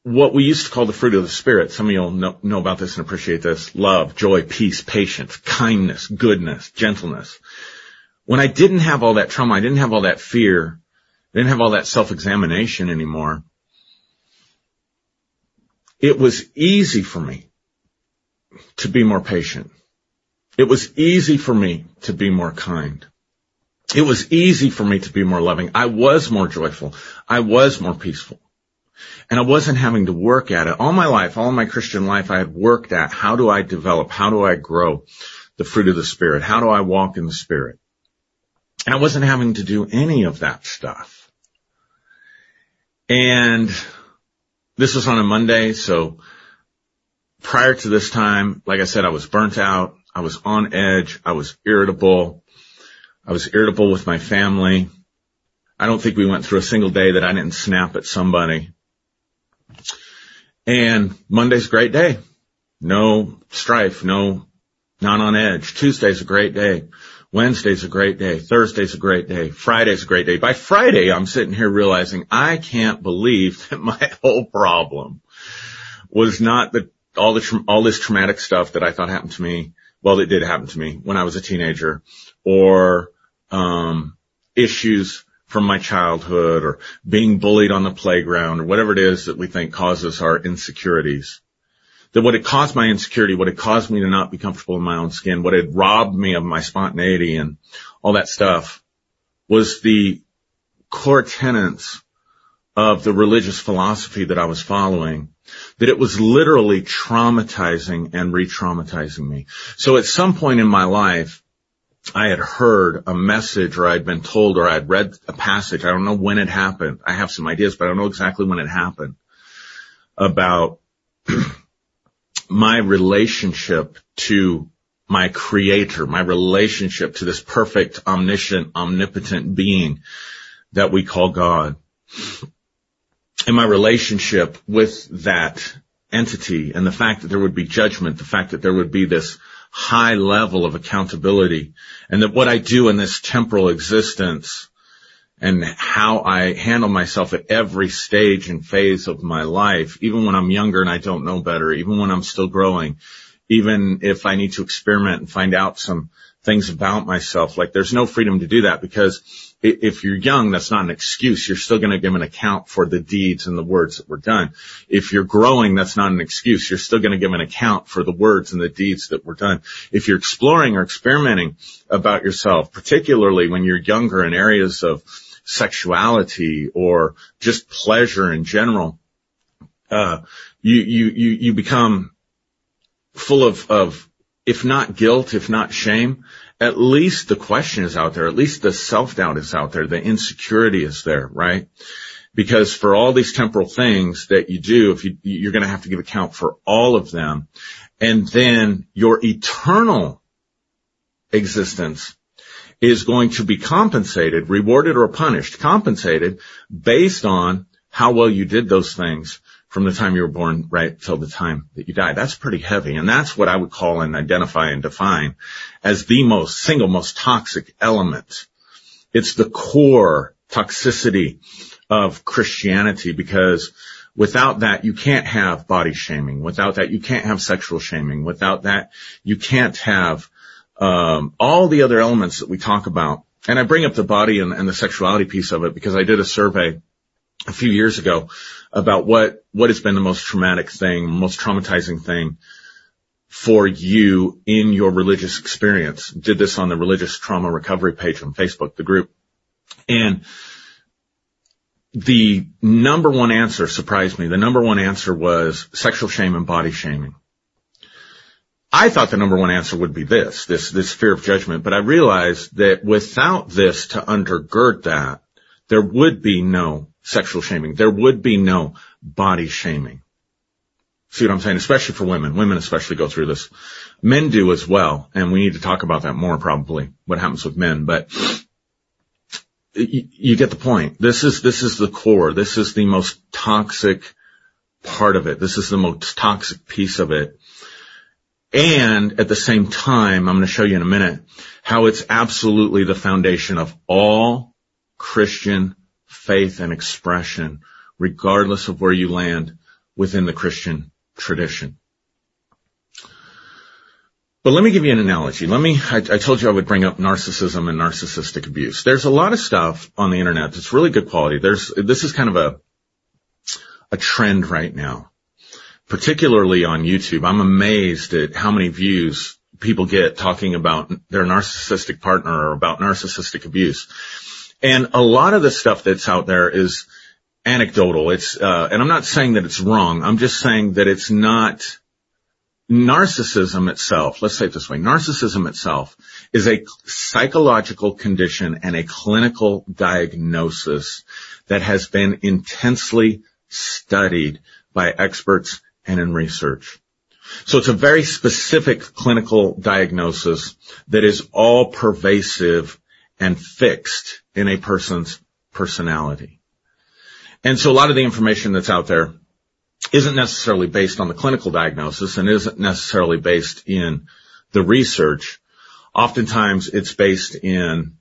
what 0.08 0.34
we 0.34 0.46
used 0.46 0.68
to 0.68 0.72
call 0.72 0.86
the 0.86 0.94
fruit 0.94 1.16
of 1.16 1.24
the 1.24 1.28
spirit, 1.28 1.70
some 1.74 1.88
of 1.88 1.92
you'll 1.92 2.12
know, 2.12 2.38
know 2.42 2.60
about 2.60 2.78
this 2.78 2.96
and 2.96 3.06
appreciate 3.06 3.42
this, 3.42 3.76
love, 3.76 4.16
joy, 4.16 4.42
peace, 4.42 4.82
patience, 4.82 5.36
kindness, 5.36 6.08
goodness, 6.08 6.72
gentleness. 6.72 7.38
When 8.24 8.40
I 8.40 8.48
didn't 8.48 8.80
have 8.80 9.04
all 9.04 9.16
that 9.16 9.30
trauma, 9.30 9.56
I 9.56 9.60
didn't 9.60 9.80
have 9.80 9.92
all 9.92 10.02
that 10.02 10.22
fear, 10.22 10.80
I 11.34 11.38
didn't 11.38 11.50
have 11.50 11.60
all 11.60 11.72
that 11.72 11.88
self-examination 11.88 12.90
anymore. 12.90 13.44
It 16.00 16.18
was 16.18 16.46
easy 16.56 17.02
for 17.02 17.20
me 17.20 17.50
to 18.78 18.88
be 18.88 19.04
more 19.04 19.22
patient. 19.22 19.72
It 20.58 20.70
was 20.70 20.98
easy 20.98 21.36
for 21.36 21.54
me 21.54 21.84
to 22.04 22.14
be 22.14 22.30
more 22.30 22.54
kind. 22.54 23.06
It 23.94 24.04
was 24.04 24.32
easy 24.32 24.70
for 24.70 24.86
me 24.86 25.00
to 25.00 25.12
be 25.12 25.26
more 25.26 25.42
loving. 25.42 25.72
I 25.76 25.88
was 25.88 26.32
more 26.32 26.48
joyful. 26.48 26.94
I 27.28 27.42
was 27.42 27.82
more 27.82 27.94
peaceful. 27.94 28.40
And 29.30 29.40
I 29.40 29.44
wasn't 29.44 29.78
having 29.78 30.08
to 30.08 30.14
work 30.14 30.52
at 30.52 30.68
it. 30.68 30.80
All 30.80 30.94
my 30.94 31.08
life, 31.08 31.38
all 31.38 31.52
my 31.52 31.66
Christian 31.66 32.06
life, 32.06 32.32
I 32.32 32.40
had 32.40 32.54
worked 32.54 32.92
at 32.92 33.12
how 33.12 33.36
do 33.36 33.50
I 33.50 33.62
develop, 33.62 34.10
how 34.10 34.30
do 34.30 34.44
I 34.44 34.56
grow 34.56 35.06
the 35.58 35.64
fruit 35.64 35.88
of 35.88 35.96
the 35.96 36.04
Spirit? 36.04 36.44
How 36.44 36.60
do 36.60 36.70
I 36.70 36.82
walk 36.82 37.18
in 37.18 37.26
the 37.26 37.34
Spirit? 37.34 37.80
And 38.86 38.96
I 38.96 39.00
wasn't 39.00 39.26
having 39.26 39.56
to 39.56 39.64
do 39.64 39.88
any 39.92 40.24
of 40.24 40.40
that 40.40 40.66
stuff. 40.66 41.30
And 43.10 43.70
this 44.78 44.96
was 44.96 45.08
on 45.08 45.20
a 45.20 45.24
Monday, 45.24 45.74
so 45.74 46.20
prior 47.42 47.74
to 47.74 47.90
this 47.90 48.10
time, 48.10 48.62
like 48.66 48.80
I 48.80 48.86
said, 48.86 49.06
I 49.06 49.10
was 49.10 49.26
burnt 49.26 49.58
out. 49.58 49.96
I 50.14 50.22
was 50.22 50.40
on 50.44 50.74
edge. 50.74 51.20
I 51.26 51.34
was 51.34 51.58
irritable. 51.66 52.44
I 53.26 53.32
was 53.32 53.54
irritable 53.54 53.92
with 53.92 54.08
my 54.08 54.18
family. 54.18 54.90
I 55.80 55.86
don't 55.86 56.02
think 56.02 56.18
we 56.18 56.26
went 56.26 56.46
through 56.46 56.60
a 56.60 56.64
single 56.64 56.90
day 56.90 57.12
that 57.14 57.24
I 57.24 57.34
didn't 57.34 57.54
snap 57.54 57.96
at 57.96 58.06
somebody. 58.06 58.72
And 60.68 61.18
Monday's 61.30 61.68
a 61.68 61.70
great 61.70 61.94
day. 61.94 62.20
No 62.82 63.40
strife, 63.50 64.04
no, 64.04 64.46
not 65.00 65.22
on 65.22 65.36
edge. 65.36 65.74
Tuesday's 65.76 66.22
a 66.22 66.26
great 66.26 66.54
day. 66.54 66.90
Wednesday's 67.32 67.86
a 67.86 67.88
great 67.88 68.18
day. 68.20 68.40
Thursday's 68.40 68.94
a 68.94 68.98
great 68.98 69.30
day. 69.30 69.50
Friday's 69.50 70.04
a 70.04 70.08
great 70.08 70.26
day. 70.26 70.38
By 70.38 70.54
Friday, 70.54 71.12
I'm 71.12 71.26
sitting 71.26 71.54
here 71.54 71.70
realizing 71.70 72.26
I 72.30 72.58
can't 72.58 73.02
believe 73.02 73.68
that 73.70 73.80
my 73.80 74.12
whole 74.22 74.46
problem 74.46 75.22
was 76.10 76.42
not 76.42 76.74
the, 76.74 76.90
all 77.18 77.34
the, 77.34 77.64
all 77.68 77.82
this 77.82 78.00
traumatic 78.00 78.40
stuff 78.40 78.74
that 78.74 78.84
I 78.84 78.92
thought 78.92 79.10
happened 79.10 79.32
to 79.34 79.42
me. 79.42 79.74
Well, 80.02 80.20
it 80.20 80.28
did 80.28 80.44
happen 80.44 80.68
to 80.68 80.80
me 80.80 81.00
when 81.02 81.18
I 81.18 81.24
was 81.24 81.36
a 81.38 81.42
teenager 81.42 82.04
or, 82.44 83.12
um, 83.52 84.18
issues 84.56 85.24
from 85.48 85.64
my 85.64 85.80
childhood 85.80 86.64
or 86.64 86.80
being 87.08 87.40
bullied 87.40 87.72
on 87.72 87.84
the 87.84 87.92
playground 87.92 88.60
or 88.60 88.66
whatever 88.66 88.92
it 88.92 89.00
is 89.00 89.26
that 89.26 89.38
we 89.38 89.48
think 89.48 89.74
causes 89.74 90.22
our 90.22 90.38
insecurities. 90.38 91.42
That 92.14 92.22
what 92.22 92.34
had 92.34 92.46
caused 92.46 92.76
my 92.76 92.86
insecurity, 92.86 93.36
what 93.36 93.48
had 93.48 93.58
caused 93.58 93.90
me 93.90 94.02
to 94.02 94.10
not 94.10 94.32
be 94.32 94.38
comfortable 94.38 94.76
in 94.76 94.82
my 94.82 94.98
own 94.98 95.12
skin, 95.12 95.44
what 95.44 95.54
had 95.54 95.76
robbed 95.76 96.16
me 96.16 96.36
of 96.36 96.44
my 96.44 96.62
spontaneity 96.62 97.38
and 97.38 97.58
all 98.02 98.14
that 98.14 98.30
stuff 98.30 98.84
was 99.48 99.82
the 99.82 100.22
core 100.90 101.24
tenets 101.24 102.02
of 102.76 103.04
the 103.04 103.14
religious 103.14 103.60
philosophy 103.60 104.26
that 104.26 104.38
I 104.38 104.46
was 104.46 104.62
following, 104.62 105.30
that 105.80 105.90
it 105.90 105.98
was 105.98 106.20
literally 106.20 106.82
traumatizing 106.82 108.14
and 108.14 108.32
re-traumatizing 108.32 109.28
me. 109.28 109.48
So 109.78 109.98
at 109.98 110.06
some 110.06 110.36
point 110.36 110.60
in 110.60 110.68
my 110.68 110.84
life, 110.84 111.42
I 112.16 112.30
had 112.30 112.40
heard 112.40 113.04
a 113.08 113.14
message 113.14 113.78
or 113.78 113.88
I'd 113.88 114.06
been 114.06 114.22
told 114.22 114.58
or 114.58 114.68
I'd 114.68 114.90
read 114.90 115.18
a 115.28 115.34
passage. 115.34 115.86
I 115.86 115.90
don't 115.90 116.06
know 116.06 116.16
when 116.16 116.38
it 116.38 116.50
happened. 116.50 117.00
I 117.06 117.14
have 117.14 117.32
some 117.32 117.48
ideas, 117.48 117.76
but 117.76 117.86
I 117.86 117.88
don't 117.90 117.98
know 117.98 118.06
exactly 118.08 118.46
when 118.46 118.60
it 118.60 118.68
happened 118.68 119.16
about 120.18 120.80
my 122.50 122.78
relationship 122.78 123.98
to 124.18 124.70
my 125.08 125.30
creator, 125.30 126.06
my 126.06 126.20
relationship 126.20 127.16
to 127.16 127.26
this 127.26 127.42
perfect, 127.42 128.02
omniscient, 128.06 128.76
omnipotent 128.76 129.56
being 129.56 130.02
that 130.74 130.92
we 130.92 131.04
call 131.04 131.30
God. 131.30 131.76
And 133.46 133.56
my 133.56 133.66
relationship 133.66 134.58
with 134.68 135.24
that 135.24 135.74
entity 136.12 136.74
and 136.74 136.86
the 136.86 136.92
fact 136.92 137.22
that 137.22 137.28
there 137.30 137.40
would 137.40 137.56
be 137.56 137.66
judgment, 137.66 138.18
the 138.18 138.26
fact 138.26 138.52
that 138.52 138.62
there 138.62 138.74
would 138.74 138.92
be 138.92 139.06
this 139.06 139.38
high 139.72 140.16
level 140.16 140.66
of 140.66 140.76
accountability 140.76 141.74
and 142.10 142.22
that 142.22 142.34
what 142.34 142.48
I 142.48 142.58
do 142.58 142.90
in 142.90 142.98
this 142.98 143.20
temporal 143.22 143.70
existence 143.70 144.70
and 145.40 145.64
how 145.64 146.22
I 146.22 146.54
handle 146.54 146.90
myself 146.90 147.34
at 147.34 147.52
every 147.52 147.90
stage 147.90 148.50
and 148.50 148.66
phase 148.66 149.08
of 149.08 149.22
my 149.22 149.44
life, 149.44 149.98
even 150.02 150.26
when 150.26 150.36
I'm 150.36 150.50
younger 150.50 150.82
and 150.82 150.90
I 150.90 150.98
don't 150.98 151.26
know 151.26 151.42
better, 151.42 151.72
even 151.72 152.00
when 152.00 152.10
I'm 152.10 152.24
still 152.24 152.48
growing, 152.48 152.98
even 153.50 154.00
if 154.02 154.26
I 154.26 154.36
need 154.36 154.54
to 154.54 154.64
experiment 154.64 155.20
and 155.20 155.30
find 155.30 155.54
out 155.54 155.80
some 155.80 156.10
things 156.44 156.70
about 156.70 157.06
myself, 157.06 157.58
like 157.58 157.74
there's 157.74 157.94
no 157.94 158.06
freedom 158.06 158.40
to 158.40 158.48
do 158.48 158.62
that 158.62 158.82
because 158.82 159.22
if 159.62 160.04
you're 160.04 160.16
young, 160.16 160.52
that's 160.52 160.70
not 160.70 160.84
an 160.84 160.92
excuse. 160.92 161.48
You're 161.48 161.58
still 161.58 161.80
going 161.80 161.92
to 161.92 161.98
give 161.98 162.14
an 162.14 162.22
account 162.22 162.70
for 162.70 162.86
the 162.86 163.00
deeds 163.00 163.48
and 163.48 163.58
the 163.58 163.64
words 163.64 163.98
that 163.98 164.08
were 164.08 164.18
done. 164.18 164.54
If 164.88 165.12
you're 165.12 165.24
growing, 165.24 165.74
that's 165.74 165.98
not 165.98 166.12
an 166.12 166.22
excuse. 166.22 166.70
You're 166.70 166.78
still 166.78 167.00
going 167.00 167.12
to 167.12 167.18
give 167.18 167.34
an 167.34 167.42
account 167.42 167.88
for 167.88 168.04
the 168.04 168.12
words 168.12 168.54
and 168.54 168.62
the 168.62 168.70
deeds 168.70 169.10
that 169.10 169.26
were 169.26 169.34
done. 169.34 169.62
If 169.92 170.08
you're 170.08 170.18
exploring 170.18 170.78
or 170.78 170.84
experimenting 170.84 171.58
about 171.90 172.24
yourself, 172.24 172.72
particularly 172.72 173.50
when 173.50 173.64
you're 173.64 173.78
younger 173.78 174.24
in 174.24 174.34
areas 174.34 174.84
of 174.84 175.04
sexuality 175.44 176.70
or 176.74 177.16
just 177.40 177.70
pleasure 177.70 178.32
in 178.32 178.44
general, 178.44 179.00
uh, 179.90 180.20
you, 180.62 180.76
you, 180.76 181.06
you, 181.08 181.30
you 181.30 181.54
become 181.54 182.12
full 183.14 183.44
of, 183.44 183.72
of, 183.72 184.08
if 184.48 184.64
not 184.64 184.96
guilt, 184.96 185.34
if 185.34 185.50
not 185.50 185.74
shame, 185.74 186.24
at 186.60 186.80
least 186.80 187.28
the 187.28 187.36
question 187.36 187.84
is 187.84 187.98
out 187.98 188.14
there. 188.14 188.28
At 188.28 188.36
least 188.36 188.62
the 188.62 188.72
self-doubt 188.72 189.38
is 189.38 189.54
out 189.54 189.74
there. 189.74 189.86
The 189.86 190.02
insecurity 190.02 190.86
is 190.86 191.04
there, 191.04 191.28
right? 191.28 191.68
Because 192.34 192.74
for 192.74 192.96
all 192.96 193.12
these 193.12 193.34
temporal 193.34 193.68
things 193.68 194.28
that 194.28 194.50
you 194.50 194.62
do, 194.62 194.94
if 194.94 195.04
you, 195.04 195.18
you're 195.22 195.52
going 195.52 195.64
to 195.64 195.70
have 195.70 195.84
to 195.84 195.90
give 195.90 196.00
account 196.00 196.34
for 196.34 196.56
all 196.66 196.96
of 196.96 197.12
them. 197.12 197.50
And 198.00 198.26
then 198.30 198.88
your 198.94 199.20
eternal 199.22 200.22
existence 201.34 202.16
is 202.80 203.04
going 203.04 203.32
to 203.32 203.44
be 203.44 203.58
compensated, 203.58 204.50
rewarded 204.50 204.96
or 204.96 205.10
punished, 205.10 205.60
compensated 205.60 206.40
based 206.72 207.26
on 207.26 207.66
how 207.90 208.14
well 208.14 208.30
you 208.30 208.46
did 208.46 208.70
those 208.70 208.94
things 208.94 209.42
from 209.68 209.84
the 209.84 209.94
time 209.94 210.16
you 210.16 210.22
were 210.22 210.28
born 210.28 210.68
right 210.70 211.00
till 211.00 211.18
the 211.18 211.28
time 211.28 211.70
that 211.76 211.88
you 211.88 211.94
die. 211.94 212.14
That's 212.14 212.36
pretty 212.36 212.60
heavy. 212.60 212.96
And 212.96 213.08
that's 213.08 213.38
what 213.38 213.50
I 213.50 213.56
would 213.56 213.72
call 213.72 214.02
and 214.02 214.16
identify 214.16 214.72
and 214.72 214.82
define 214.82 215.36
as 215.84 216.06
the 216.06 216.24
most 216.24 216.60
single 216.60 216.88
most 216.88 217.18
toxic 217.18 217.76
element. 217.82 218.46
It's 219.14 219.36
the 219.36 219.50
core 219.50 220.36
toxicity 220.50 221.40
of 221.90 222.24
Christianity 222.24 223.12
because 223.12 223.74
without 224.16 224.60
that 224.60 224.86
you 224.86 224.94
can't 224.94 225.26
have 225.26 225.68
body 225.68 225.94
shaming. 225.94 226.42
Without 226.42 226.76
that 226.76 226.90
you 226.90 227.00
can't 227.00 227.26
have 227.26 227.42
sexual 227.42 227.80
shaming. 227.80 228.24
Without 228.24 228.64
that 228.64 228.92
you 229.24 229.36
can't 229.36 229.78
have 229.78 230.30
um, 230.78 231.34
all 231.40 231.68
the 231.68 231.82
other 231.82 232.00
elements 232.00 232.40
that 232.40 232.50
we 232.50 232.58
talk 232.58 232.88
about. 232.88 233.24
And 233.48 233.60
I 233.60 233.64
bring 233.64 233.86
up 233.86 233.96
the 233.96 234.04
body 234.04 234.40
and, 234.40 234.54
and 234.54 234.68
the 234.68 234.74
sexuality 234.74 235.26
piece 235.26 235.52
of 235.52 235.64
it 235.64 235.74
because 235.74 235.96
I 235.96 236.04
did 236.04 236.20
a 236.20 236.26
survey 236.26 236.82
a 237.48 237.54
few 237.54 237.72
years 237.72 238.00
ago 238.00 238.30
about 238.78 239.08
what, 239.08 239.44
what 239.54 239.72
has 239.72 239.80
been 239.80 239.96
the 239.96 240.02
most 240.02 240.24
traumatic 240.24 240.70
thing, 240.70 241.10
most 241.10 241.40
traumatizing 241.40 242.00
thing 242.00 242.38
for 243.28 243.66
you 243.66 244.40
in 244.46 244.72
your 244.72 244.92
religious 244.92 245.40
experience. 245.40 246.12
Did 246.12 246.38
this 246.38 246.60
on 246.60 246.70
the 246.70 246.78
religious 246.78 247.18
trauma 247.18 247.52
recovery 247.52 247.94
page 247.94 248.22
on 248.22 248.36
Facebook, 248.36 248.76
the 248.76 248.84
group. 248.84 249.10
And 249.90 250.26
the 251.94 252.46
number 252.62 253.10
one 253.10 253.32
answer 253.32 253.66
surprised 253.66 254.20
me. 254.20 254.28
The 254.28 254.38
number 254.38 254.62
one 254.62 254.78
answer 254.78 255.12
was 255.12 255.68
sexual 255.74 256.08
shame 256.08 256.36
and 256.36 256.46
body 256.46 256.72
shaming. 256.72 257.16
I 258.72 258.90
thought 258.90 259.10
the 259.10 259.18
number 259.18 259.38
one 259.38 259.50
answer 259.50 259.76
would 259.76 259.96
be 259.96 260.04
this, 260.04 260.46
this, 260.46 260.70
this 260.70 260.94
fear 260.94 261.14
of 261.14 261.24
judgment, 261.24 261.64
but 261.64 261.74
I 261.74 261.78
realized 261.78 262.58
that 262.58 262.86
without 262.86 263.50
this 263.50 263.88
to 263.88 264.02
undergird 264.02 264.84
that, 264.84 265.24
there 265.68 265.82
would 265.82 266.22
be 266.22 266.44
no 266.44 266.90
sexual 267.08 267.42
shaming. 267.42 267.74
There 267.74 267.90
would 267.90 268.22
be 268.22 268.36
no 268.36 268.74
body 269.02 269.48
shaming. 269.48 270.02
See 271.10 271.26
what 271.26 271.34
I'm 271.34 271.40
saying? 271.40 271.56
Especially 271.56 271.96
for 271.96 272.04
women. 272.04 272.36
Women 272.36 272.58
especially 272.58 272.98
go 272.98 273.08
through 273.08 273.28
this. 273.28 273.50
Men 274.02 274.30
do 274.30 274.52
as 274.52 274.68
well. 274.68 275.10
And 275.16 275.32
we 275.32 275.40
need 275.40 275.54
to 275.54 275.62
talk 275.62 275.84
about 275.84 276.02
that 276.02 276.16
more 276.16 276.38
probably, 276.38 276.90
what 277.06 277.20
happens 277.20 277.46
with 277.46 277.56
men. 277.56 277.86
But 277.86 278.12
you, 279.74 280.36
get 280.36 280.50
the 280.50 280.58
point. 280.58 281.00
This 281.00 281.24
is, 281.24 281.42
this 281.42 281.64
is 281.64 281.78
the 281.78 281.88
core. 281.88 282.34
This 282.34 282.58
is 282.58 282.74
the 282.74 282.86
most 282.86 283.22
toxic 283.32 284.14
part 284.84 285.16
of 285.16 285.28
it. 285.28 285.40
This 285.40 285.58
is 285.58 285.70
the 285.70 285.78
most 285.78 286.18
toxic 286.18 286.68
piece 286.68 287.00
of 287.00 287.12
it. 287.12 287.40
And 288.52 289.20
at 289.22 289.30
the 289.30 289.36
same 289.36 289.68
time, 289.68 290.28
I'm 290.28 290.36
going 290.36 290.46
to 290.46 290.52
show 290.52 290.64
you 290.64 290.76
in 290.76 290.82
a 290.82 290.86
minute 290.86 291.22
how 291.64 291.86
it's 291.86 292.04
absolutely 292.10 292.84
the 292.84 292.96
foundation 292.96 293.58
of 293.58 293.74
all 293.88 294.54
Christian 294.98 295.76
faith 296.08 296.60
and 296.60 296.74
expression, 296.74 297.62
regardless 298.00 298.68
of 298.68 298.82
where 298.82 298.92
you 298.92 299.10
land 299.10 299.58
within 299.96 300.26
the 300.26 300.34
Christian 300.34 300.92
tradition. 301.16 301.78
But 304.44 304.54
let 304.54 304.64
me 304.64 304.72
give 304.72 304.86
you 304.86 304.94
an 304.94 305.00
analogy. 305.00 305.46
Let 305.46 305.60
me, 305.60 305.78
I, 305.78 305.98
I, 305.98 306.18
told 306.20 306.42
you 306.42 306.48
I 306.48 306.54
would 306.54 306.68
bring 306.68 306.86
up 306.86 307.00
narcissism 307.00 307.68
and 307.68 307.78
narcissistic 307.78 308.48
abuse. 308.48 308.84
There's 308.84 309.04
a 309.04 309.10
lot 309.10 309.34
of 309.34 309.40
stuff 309.40 309.92
on 309.98 310.10
the 310.10 310.20
internet 310.20 310.54
that's 310.54 310.72
really 310.72 310.90
good 310.90 311.10
quality. 311.10 311.40
There's, 311.40 311.74
this 311.76 312.06
is 312.06 312.14
kind 312.14 312.30
of 312.30 312.38
a, 312.38 312.62
a 313.92 313.98
trend 313.98 314.48
right 314.48 314.74
now, 314.74 315.12
particularly 315.90 316.64
on 316.64 316.84
YouTube. 316.84 317.28
I'm 317.28 317.42
amazed 317.42 318.14
at 318.14 318.36
how 318.36 318.52
many 318.52 318.70
views 318.70 319.38
people 319.60 319.86
get 319.86 320.18
talking 320.18 320.56
about 320.56 320.92
their 321.10 321.26
narcissistic 321.26 322.00
partner 322.00 322.32
or 322.32 322.54
about 322.54 322.80
narcissistic 322.80 323.46
abuse. 323.46 323.88
And 324.62 324.90
a 324.94 325.02
lot 325.02 325.34
of 325.34 325.42
the 325.42 325.52
stuff 325.52 325.84
that's 325.84 326.10
out 326.10 326.26
there 326.26 326.50
is 326.50 326.88
anecdotal. 327.46 328.10
It's, 328.12 328.40
uh, 328.40 328.70
and 328.72 328.82
I'm 328.82 328.88
not 328.88 329.06
saying 329.06 329.34
that 329.34 329.46
it's 329.46 329.60
wrong. 329.60 330.04
I'm 330.04 330.18
just 330.18 330.40
saying 330.40 330.74
that 330.74 330.88
it's 330.88 331.12
not 331.12 331.78
narcissism 332.70 333.70
itself. 333.70 334.22
Let's 334.22 334.38
say 334.38 334.46
it 334.46 334.54
this 334.54 334.70
way. 334.70 334.78
Narcissism 334.78 335.48
itself 335.48 335.96
is 336.34 336.48
a 336.48 336.66
psychological 336.86 337.94
condition 337.94 338.60
and 338.64 338.76
a 338.76 338.84
clinical 338.84 339.64
diagnosis 339.72 341.04
that 341.48 341.62
has 341.62 341.88
been 341.88 342.20
intensely 342.24 343.24
studied 343.48 344.40
by 344.74 344.92
experts 344.92 345.62
and 345.86 346.00
in 346.00 346.14
research. 346.14 346.80
So 347.46 347.58
it's 347.58 347.68
a 347.68 347.74
very 347.74 348.04
specific 348.04 348.82
clinical 348.82 349.54
diagnosis 349.54 350.56
that 350.90 351.04
is 351.04 351.28
all 351.32 351.72
pervasive 351.72 352.80
and 353.20 353.40
fixed 353.40 354.22
in 354.38 354.48
a 354.48 354.58
person's 354.58 355.20
personality. 355.52 356.40
And 357.44 357.58
so 357.60 357.72
a 357.72 357.74
lot 357.74 357.90
of 357.90 357.96
the 357.96 358.04
information 358.04 358.54
that's 358.54 358.70
out 358.70 358.88
there 358.88 359.14
isn't 359.92 360.16
necessarily 360.16 360.68
based 360.68 361.00
on 361.00 361.08
the 361.08 361.14
clinical 361.14 361.52
diagnosis 361.52 362.18
and 362.18 362.30
isn't 362.30 362.60
necessarily 362.60 363.18
based 363.18 363.68
in 363.68 364.08
the 364.52 364.62
research. 364.62 365.40
Oftentimes 365.94 366.68
it's 366.68 366.94
based 366.94 367.36
in 367.36 367.98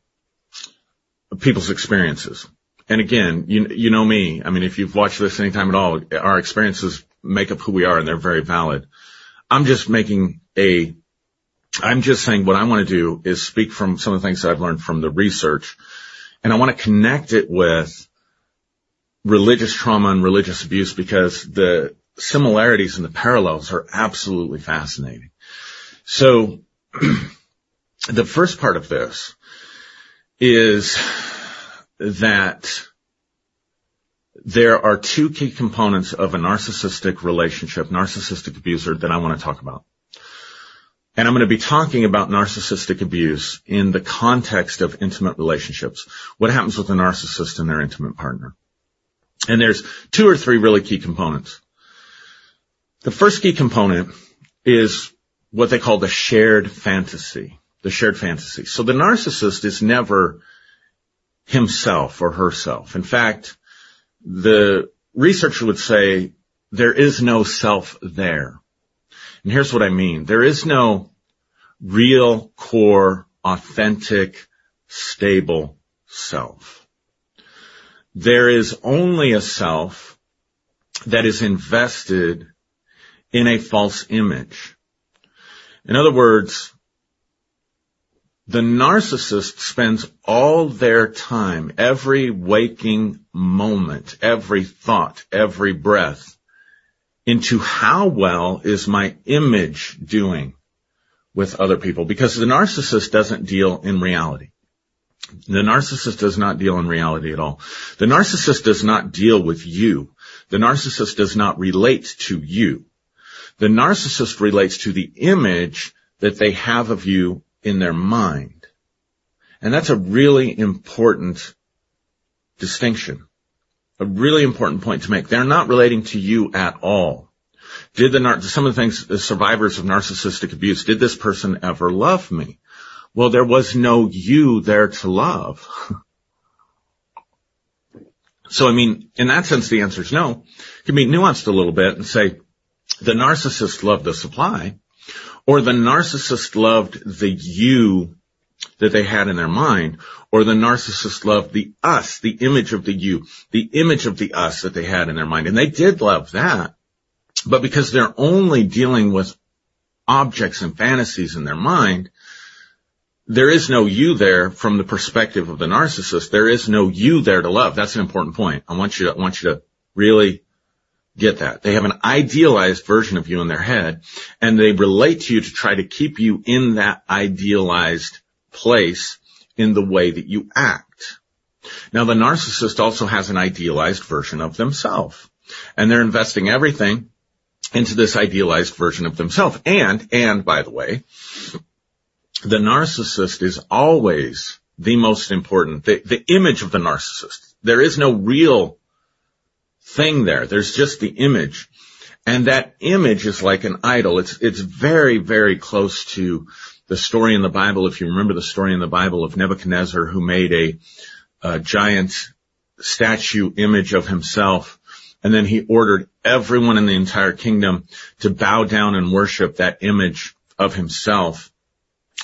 people's 1.41 1.71
experiences. 1.71 2.47
And 2.89 3.01
again, 3.01 3.45
you, 3.49 3.67
you 3.69 3.91
know 3.91 4.05
me. 4.05 4.43
I 4.45 4.51
mean, 4.51 4.63
if 4.63 4.79
you've 4.79 4.95
watched 4.95 5.19
this 5.19 5.41
anytime 5.41 5.69
at 5.69 5.75
all, 5.75 6.01
our 6.19 6.39
experiences 6.39 7.05
make 7.23 7.51
up 7.51 7.61
who 7.61 7.73
we 7.73 7.85
are 7.85 7.99
and 7.99 8.07
they're 8.07 8.17
very 8.17 8.43
valid. 8.43 8.87
I'm 9.51 9.65
just 9.65 9.89
making 9.89 10.41
a, 10.57 10.95
I'm 11.83 12.03
just 12.03 12.25
saying 12.25 12.45
what 12.45 12.57
I 12.57 12.65
want 12.65 12.87
to 12.87 12.95
do 12.95 13.23
is 13.29 13.43
speak 13.43 13.73
from 13.73 13.99
some 13.99 14.13
of 14.13 14.23
the 14.23 14.29
things 14.29 14.43
that 14.43 14.51
I've 14.51 14.61
learned 14.61 14.83
from 14.83 15.01
the 15.01 15.11
research 15.11 15.77
and 16.43 16.53
I 16.53 16.57
want 16.57 16.77
to 16.77 16.83
connect 16.83 17.33
it 17.33 17.51
with 17.51 18.09
religious 19.25 19.75
trauma 19.75 20.11
and 20.11 20.23
religious 20.23 20.65
abuse 20.65 20.93
because 20.93 21.43
the 21.43 21.97
similarities 22.17 22.97
and 22.97 23.05
the 23.05 23.11
parallels 23.11 23.73
are 23.73 23.87
absolutely 23.93 24.59
fascinating. 24.59 25.31
So 26.05 26.61
the 28.09 28.25
first 28.25 28.61
part 28.61 28.77
of 28.77 28.89
this 28.89 29.35
is 30.39 30.97
that 31.99 32.83
there 34.45 34.81
are 34.81 34.97
two 34.97 35.31
key 35.31 35.51
components 35.51 36.13
of 36.13 36.35
a 36.35 36.39
narcissistic 36.39 37.23
relationship, 37.23 37.89
narcissistic 37.89 38.57
abuser 38.57 38.95
that 38.95 39.11
I 39.11 39.17
want 39.17 39.39
to 39.39 39.45
talk 39.45 39.61
about. 39.61 39.85
And 41.17 41.27
I'm 41.27 41.33
going 41.33 41.41
to 41.41 41.47
be 41.47 41.59
talking 41.59 42.05
about 42.05 42.29
narcissistic 42.29 43.01
abuse 43.01 43.63
in 43.65 43.91
the 43.91 44.01
context 44.01 44.83
of 44.83 45.03
intimate 45.03 45.39
relationships. 45.39 46.07
What 46.37 46.51
happens 46.51 46.77
with 46.77 46.91
a 46.91 46.93
narcissist 46.93 47.59
and 47.59 47.71
their 47.71 47.81
intimate 47.81 48.17
partner? 48.17 48.55
And 49.49 49.61
there's 49.61 49.83
two 50.11 50.29
or 50.29 50.37
three 50.37 50.59
really 50.59 50.83
key 50.83 50.99
components. 50.99 51.61
The 53.01 53.11
first 53.11 53.41
key 53.41 53.55
component 53.55 54.15
is 54.65 55.13
what 55.53 55.71
they 55.71 55.79
call 55.79 55.99
the 55.99 56.09
shared 56.09 56.71
fantasy. 56.71 57.59
The 57.83 57.91
shared 57.91 58.19
fantasy. 58.19 58.65
So 58.67 58.83
the 58.83 58.93
narcissist 58.93 59.65
is 59.65 59.81
never 59.81 60.43
himself 61.47 62.21
or 62.21 62.33
herself. 62.33 62.95
In 62.95 63.05
fact, 63.05 63.57
the 64.25 64.91
researcher 65.15 65.67
would 65.67 65.79
say 65.79 66.33
there 66.73 66.93
is 66.93 67.23
no 67.23 67.45
self 67.45 67.97
there. 68.03 68.61
And 69.47 69.53
here's 69.53 69.73
what 69.73 69.85
I 69.85 69.91
mean. 69.91 70.25
There 70.25 70.43
is 70.43 70.67
no 70.67 71.13
real 71.81 72.49
core, 72.57 73.29
authentic, 73.45 74.45
stable 74.89 75.79
self. 76.09 76.85
There 78.13 78.49
is 78.49 78.77
only 78.83 79.35
a 79.35 79.41
self 79.41 80.19
that 81.07 81.25
is 81.25 81.43
invested 81.43 82.49
in 83.31 83.47
a 83.47 83.59
false 83.59 84.07
image. 84.09 84.75
In 85.85 85.95
other 85.95 86.13
words, 86.13 86.75
the 88.49 88.63
narcissist 88.63 89.61
spends 89.61 90.11
all 90.25 90.71
their 90.71 91.13
time, 91.13 91.73
every 91.79 92.31
waking 92.31 93.21
moment, 93.33 94.19
every 94.23 94.65
thought, 94.65 95.25
every 95.31 95.73
breath 95.73 96.36
into 97.27 97.59
how 97.59 98.07
well 98.07 98.61
is 98.65 98.87
my 98.87 99.17
image 99.27 99.99
doing 100.03 100.55
with 101.35 101.61
other 101.61 101.77
people 101.77 102.05
because 102.05 102.37
the 102.37 102.47
narcissist 102.47 103.11
doesn't 103.11 103.47
deal 103.47 103.81
in 103.83 104.01
reality. 104.01 104.51
The 105.49 105.63
narcissist 105.63 106.19
does 106.19 106.39
not 106.39 106.59
deal 106.59 106.79
in 106.79 106.87
reality 106.87 107.33
at 107.33 107.41
all. 107.41 107.61
The 107.99 108.07
narcissist 108.07 108.63
does 108.63 108.85
not 108.85 109.13
deal 109.13 109.43
with 109.43 109.67
you. 109.67 110.15
The 110.51 110.59
narcissist 110.59 111.17
does 111.17 111.35
not 111.37 111.59
relate 111.59 112.15
to 112.21 112.39
you. 112.39 112.87
The 113.59 113.67
narcissist 113.67 114.41
relates 114.41 114.79
to 114.79 114.93
the 114.93 115.11
image 115.17 115.95
that 116.21 116.39
they 116.39 116.53
have 116.53 116.91
of 116.91 117.07
you 117.07 117.43
in 117.63 117.81
their 117.81 117.93
mind. 117.93 118.67
And 119.61 119.75
that's 119.75 119.91
a 119.91 119.97
really 119.97 120.57
important 120.57 121.55
distinction. 122.59 123.27
A 123.99 124.05
really 124.05 124.43
important 124.43 124.83
point 124.83 125.05
to 125.05 125.11
make. 125.11 125.29
They're 125.29 125.45
not 125.45 125.69
relating 125.69 126.05
to 126.05 126.19
you 126.19 126.53
at 126.53 126.79
all. 126.83 127.31
Did 127.95 128.13
the, 128.13 128.41
some 128.43 128.67
of 128.67 128.75
the 128.75 128.81
things, 128.81 129.07
the 129.07 129.19
survivors 129.19 129.79
of 129.79 129.87
narcissistic 129.87 130.53
abuse, 130.53 130.85
did 130.85 131.01
this 131.01 131.17
person 131.17 131.61
ever 131.63 131.91
love 131.91 132.31
me? 132.31 132.59
Well, 133.15 133.31
there 133.31 133.45
was 133.45 133.75
no 133.75 134.09
you 134.11 134.61
there 134.61 134.89
to 134.89 135.11
love. 135.11 135.67
so, 138.51 138.69
I 138.69 138.73
mean, 138.73 139.09
in 139.17 139.29
that 139.29 139.47
sense, 139.47 139.69
the 139.69 139.81
answer 139.81 140.03
is 140.03 140.13
no. 140.13 140.45
It 140.81 140.85
can 140.85 140.95
be 140.95 141.07
nuanced 141.07 141.47
a 141.47 141.53
little 141.53 141.73
bit 141.73 141.97
and 141.97 142.07
say, 142.07 142.39
the 143.01 143.15
narcissist 143.15 143.83
loved 143.83 144.05
the 144.05 144.15
supply, 144.15 144.79
or 145.47 145.63
the 145.63 145.73
narcissist 145.73 146.55
loved 146.55 147.03
the 147.05 147.31
you 147.31 148.17
that 148.79 148.93
they 148.93 149.03
had 149.03 149.29
in 149.29 149.37
their 149.37 149.49
mind, 149.49 149.99
or 150.31 150.45
the 150.45 150.53
narcissist 150.53 151.25
loved 151.25 151.53
the 151.53 151.73
us, 151.83 152.21
the 152.21 152.37
image 152.41 152.73
of 152.73 152.85
the 152.85 152.93
you, 152.93 153.27
the 153.51 153.69
image 153.73 154.07
of 154.07 154.19
the 154.19 154.35
us 154.35 154.63
that 154.63 154.75
they 154.75 154.85
had 154.85 155.09
in 155.09 155.17
their 155.17 155.27
mind. 155.27 155.47
And 155.47 155.57
they 155.57 155.69
did 155.69 156.01
love 156.01 156.33
that, 156.33 156.75
but 157.47 157.63
because 157.63 157.93
they're 157.93 158.15
only 158.17 158.65
dealing 158.65 159.13
with 159.13 159.37
objects 160.09 160.63
and 160.63 160.77
fantasies 160.77 161.37
in 161.37 161.45
their 161.45 161.57
mind, 161.57 162.11
there 163.27 163.51
is 163.51 163.69
no 163.69 163.87
you 163.87 164.15
there 164.15 164.51
from 164.51 164.79
the 164.79 164.85
perspective 164.85 165.49
of 165.49 165.59
the 165.59 165.67
narcissist. 165.67 166.31
There 166.31 166.49
is 166.49 166.69
no 166.69 166.89
you 166.89 167.23
there 167.23 167.43
to 167.43 167.51
love. 167.51 167.75
That's 167.75 167.97
an 167.97 168.03
important 168.03 168.37
point. 168.37 168.63
I 168.69 168.77
want 168.77 168.99
you 168.99 169.07
to, 169.07 169.13
I 169.13 169.21
want 169.21 169.43
you 169.43 169.51
to 169.51 169.63
really 169.95 170.43
get 171.17 171.39
that. 171.39 171.63
They 171.63 171.75
have 171.75 171.85
an 171.85 171.99
idealized 172.05 172.87
version 172.87 173.19
of 173.19 173.29
you 173.29 173.41
in 173.41 173.49
their 173.49 173.59
head 173.59 174.03
and 174.41 174.59
they 174.59 174.73
relate 174.73 175.23
to 175.23 175.35
you 175.35 175.41
to 175.41 175.53
try 175.53 175.75
to 175.75 175.85
keep 175.85 176.21
you 176.21 176.43
in 176.45 176.77
that 176.77 177.03
idealized 177.09 178.21
place 178.57 179.19
in 179.57 179.75
the 179.75 179.85
way 179.85 180.11
that 180.11 180.27
you 180.27 180.51
act. 180.57 181.19
Now 181.93 182.05
the 182.05 182.15
narcissist 182.15 182.81
also 182.81 183.07
has 183.07 183.31
an 183.31 183.37
idealized 183.37 184.05
version 184.05 184.41
of 184.41 184.57
themselves 184.57 185.29
and 185.77 185.91
they're 185.91 186.01
investing 186.01 186.49
everything 186.49 187.11
into 187.73 187.95
this 187.95 188.17
idealized 188.17 188.75
version 188.75 189.07
of 189.07 189.17
themselves. 189.17 189.61
And, 189.65 190.09
and 190.13 190.45
by 190.45 190.63
the 190.63 190.71
way, 190.71 191.05
the 192.43 192.59
narcissist 192.59 193.43
is 193.43 193.65
always 193.71 194.59
the 194.79 194.97
most 194.97 195.31
important, 195.31 195.85
the, 195.85 196.03
the 196.05 196.25
image 196.29 196.63
of 196.63 196.71
the 196.71 196.79
narcissist. 196.79 197.55
There 197.63 197.81
is 197.81 197.99
no 197.99 198.13
real 198.13 198.79
thing 199.83 200.25
there. 200.25 200.47
There's 200.47 200.75
just 200.75 201.01
the 201.01 201.09
image. 201.09 201.69
And 202.27 202.47
that 202.47 202.75
image 202.81 203.27
is 203.27 203.43
like 203.43 203.65
an 203.65 203.79
idol. 203.85 204.19
It's, 204.19 204.39
it's 204.41 204.61
very, 204.61 205.19
very 205.19 205.59
close 205.59 206.05
to 206.17 206.49
the 206.89 206.97
story 206.97 207.35
in 207.35 207.43
the 207.43 207.49
Bible. 207.49 207.87
If 207.87 208.01
you 208.01 208.09
remember 208.09 208.35
the 208.35 208.43
story 208.43 208.73
in 208.73 208.81
the 208.81 208.87
Bible 208.87 209.25
of 209.25 209.37
Nebuchadnezzar 209.37 210.07
who 210.07 210.21
made 210.21 210.53
a, 210.53 210.79
a 211.43 211.59
giant 211.59 212.29
statue 212.79 213.53
image 213.57 213.95
of 213.95 214.07
himself. 214.07 214.79
And 215.23 215.33
then 215.35 215.47
he 215.47 215.67
ordered 215.69 216.09
everyone 216.25 216.79
in 216.79 216.87
the 216.87 216.95
entire 216.95 217.33
kingdom 217.33 217.85
to 218.21 218.31
bow 218.31 218.65
down 218.65 218.95
and 218.95 219.13
worship 219.13 219.57
that 219.57 219.79
image 219.81 220.37
of 220.59 220.75
himself. 220.75 221.51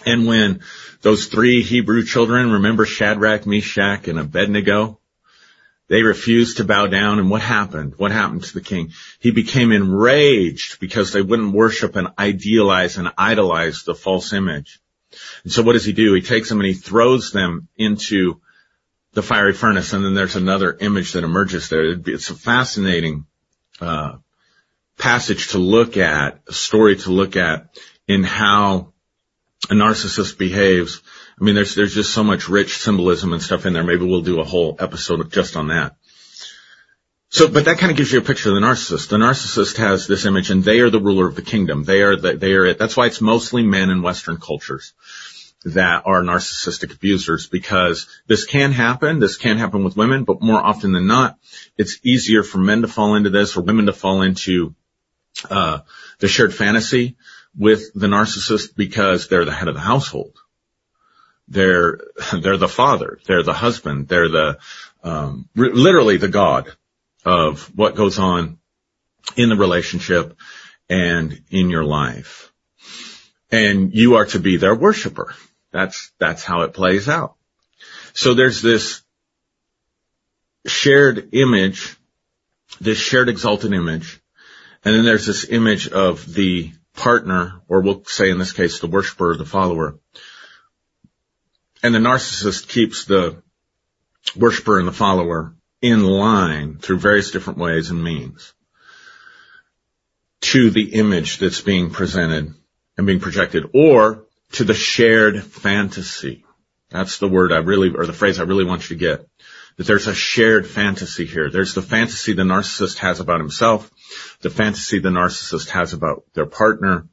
And 0.07 0.27
when 0.27 0.61
those 1.03 1.27
three 1.27 1.63
Hebrew 1.63 2.05
children, 2.05 2.53
remember 2.53 2.87
Shadrach, 2.87 3.47
Meshach, 3.47 4.09
and 4.09 4.19
Abednego, 4.19 4.99
they 5.93 6.03
refused 6.03 6.57
to 6.57 6.65
bow 6.65 6.87
down 6.87 7.19
and 7.19 7.29
what 7.29 7.43
happened? 7.43 7.93
What 7.99 8.13
happened 8.13 8.45
to 8.45 8.55
the 8.55 8.63
king? 8.63 8.93
He 9.21 9.31
became 9.31 9.73
enraged 9.73 10.81
because 10.81 11.13
they 11.13 11.21
wouldn't 11.21 11.53
worship 11.53 11.97
and 11.97 12.09
idealize 12.19 12.97
and 12.97 13.13
idolize 13.19 13.83
the 13.83 13.95
false 13.95 14.33
image. 14.33 14.81
And 15.45 15.53
so 15.53 15.63
what 15.63 15.75
does 15.75 15.85
he 15.85 15.93
do? 15.93 16.15
He 16.15 16.23
takes 16.23 16.49
them 16.49 16.61
and 16.61 16.67
he 16.67 16.73
throws 16.73 17.31
them 17.31 17.69
into 17.77 18.41
the 19.13 19.23
fiery 19.23 19.53
furnace 19.53 19.93
and 19.93 20.03
then 20.03 20.15
there's 20.15 20.35
another 20.35 20.75
image 20.81 21.13
that 21.13 21.25
emerges 21.25 21.69
there. 21.69 21.93
It's 22.07 22.31
a 22.31 22.35
fascinating, 22.37 23.27
uh, 23.79 24.13
passage 24.97 25.49
to 25.49 25.59
look 25.59 25.99
at, 25.99 26.41
a 26.49 26.55
story 26.55 26.97
to 26.97 27.11
look 27.11 27.37
at 27.37 27.79
in 28.09 28.25
how 28.25 28.95
a 29.69 29.75
narcissist 29.75 30.39
behaves 30.39 31.03
I 31.43 31.45
mean, 31.45 31.57
there's, 31.57 31.75
there's 31.75 31.93
just 31.93 32.15
so 32.15 32.23
much 32.23 32.49
rich 32.49 32.79
symbolism 32.79 33.33
and 33.33 33.43
stuff 33.43 33.67
in 33.67 33.73
there. 33.73 33.83
Maybe 33.83 34.05
we'll 34.05 34.21
do 34.21 34.39
a 34.39 34.45
whole 34.45 34.77
episode 34.79 35.33
just 35.33 35.57
on 35.57 35.67
that. 35.69 35.97
So, 37.31 37.49
but 37.49 37.65
that 37.65 37.79
kind 37.79 37.91
of 37.91 37.97
gives 37.97 38.13
you 38.13 38.21
a 38.21 38.23
picture 38.23 38.51
of 38.51 38.55
the 38.55 38.61
narcissist. 38.61 39.09
The 39.09 39.17
narcissist 39.17 39.77
has 39.79 40.07
this 40.07 40.25
image 40.25 40.51
and 40.51 40.63
they 40.63 40.79
are 40.79 40.91
the 40.91 41.01
ruler 41.01 41.27
of 41.27 41.35
the 41.35 41.43
kingdom. 41.43 41.83
They 41.83 42.03
are 42.03 42.15
the, 42.15 42.37
they 42.37 42.53
are 42.53 42.65
it. 42.65 42.79
That's 42.79 42.97
why 42.97 43.07
it's 43.07 43.21
mostly 43.21 43.65
men 43.65 43.91
in 43.91 44.03
Western 44.03 44.37
cultures 44.37 44.93
that 45.65 46.05
are 46.07 46.23
narcissistic 46.23 46.95
abusers 46.95 47.49
because 47.49 48.07
this 48.29 48.45
can 48.45 48.71
happen. 48.71 49.19
This 49.19 49.37
can 49.37 49.59
happen 49.59 49.83
with 49.83 49.97
women, 49.97 50.23
but 50.23 50.43
more 50.43 50.65
often 50.65 50.93
than 50.93 51.09
not, 51.09 51.41
it's 51.77 51.99
easier 52.05 52.45
for 52.45 52.59
men 52.59 52.83
to 52.83 52.89
fall 52.89 53.17
into 53.17 53.31
this 53.31 53.57
or 53.57 53.63
women 53.63 53.87
to 53.87 53.93
fall 53.93 54.23
into, 54.23 54.77
uh, 55.51 55.81
the 56.21 56.29
shared 56.29 56.55
fantasy 56.55 57.17
with 57.59 57.93
the 57.95 58.07
narcissist 58.07 58.77
because 58.77 59.27
they're 59.27 59.45
the 59.45 59.51
head 59.51 59.67
of 59.67 59.75
the 59.75 59.81
household. 59.81 60.39
They're, 61.49 62.01
they're 62.41 62.57
the 62.57 62.69
father. 62.69 63.19
They're 63.27 63.43
the 63.43 63.53
husband. 63.53 64.09
They're 64.09 64.29
the, 64.29 64.59
um, 65.03 65.49
literally 65.55 66.17
the 66.17 66.29
God 66.29 66.73
of 67.25 67.67
what 67.77 67.95
goes 67.95 68.19
on 68.19 68.59
in 69.37 69.49
the 69.49 69.57
relationship 69.57 70.37
and 70.89 71.43
in 71.51 71.71
your 71.71 71.85
life. 71.85 72.53
And 73.51 73.95
you 73.95 74.17
are 74.17 74.27
to 74.27 74.39
be 74.39 74.57
their 74.57 74.75
worshiper. 74.75 75.35
That's, 75.71 76.13
that's 76.19 76.45
how 76.45 76.63
it 76.63 76.75
plays 76.75 77.09
out. 77.09 77.37
So 78.15 78.35
there's 78.35 78.63
this 78.63 79.03
shared 80.67 81.31
image, 81.33 81.97
this 82.81 82.99
shared 82.99 83.29
exalted 83.29 83.73
image 83.73 84.23
And 84.85 84.95
then 84.95 85.05
there's 85.05 85.27
this 85.27 85.49
image 85.49 85.89
of 85.89 86.33
the 86.33 86.73
partner, 86.95 87.61
or 87.69 87.81
we'll 87.81 88.05
say 88.05 88.31
in 88.31 88.39
this 88.39 88.53
case, 88.53 88.81
the 88.81 88.89
worshiper, 88.89 89.37
the 89.37 89.45
follower. 89.45 89.99
And 91.83 91.95
the 91.95 91.99
narcissist 91.99 92.69
keeps 92.69 93.05
the 93.05 93.43
worshiper 94.37 94.79
and 94.79 94.87
the 94.87 94.93
follower 94.93 95.55
in 95.81 96.05
line 96.05 96.79
through 96.79 96.99
various 96.99 97.33
different 97.33 97.59
ways 97.59 97.91
and 97.91 98.03
means 98.03 98.55
to 100.41 100.71
the 100.71 100.95
image 100.95 101.39
that's 101.39 101.61
being 101.61 101.91
presented 101.91 102.55
and 102.97 103.07
being 103.07 103.21
projected 103.21 103.71
or 103.75 104.27
to 104.53 104.65
the 104.65 104.75
shared 104.75 105.43
fantasy. 105.43 106.45
That's 106.91 107.19
the 107.19 107.29
word 107.29 107.53
I 107.53 107.59
really, 107.59 107.91
or 107.91 108.07
the 108.07 108.13
phrase 108.13 108.39
I 108.39 108.45
really 108.45 108.65
want 108.65 108.91
you 108.91 108.97
to 108.97 109.01
get. 109.01 109.27
That 109.77 109.87
there's 109.87 110.09
a 110.09 110.15
shared 110.15 110.67
fantasy 110.67 111.25
here. 111.25 111.51
There's 111.51 111.75
the 111.75 111.81
fantasy 111.81 112.35
the 112.35 112.43
narcissist 112.43 112.99
has 112.99 113.21
about 113.21 113.41
himself, 113.41 113.91
the 114.43 114.51
fantasy 114.51 114.99
the 114.99 115.09
narcissist 115.09 115.71
has 115.71 115.95
about 115.95 116.25
their 116.35 116.45
partner, 116.45 117.09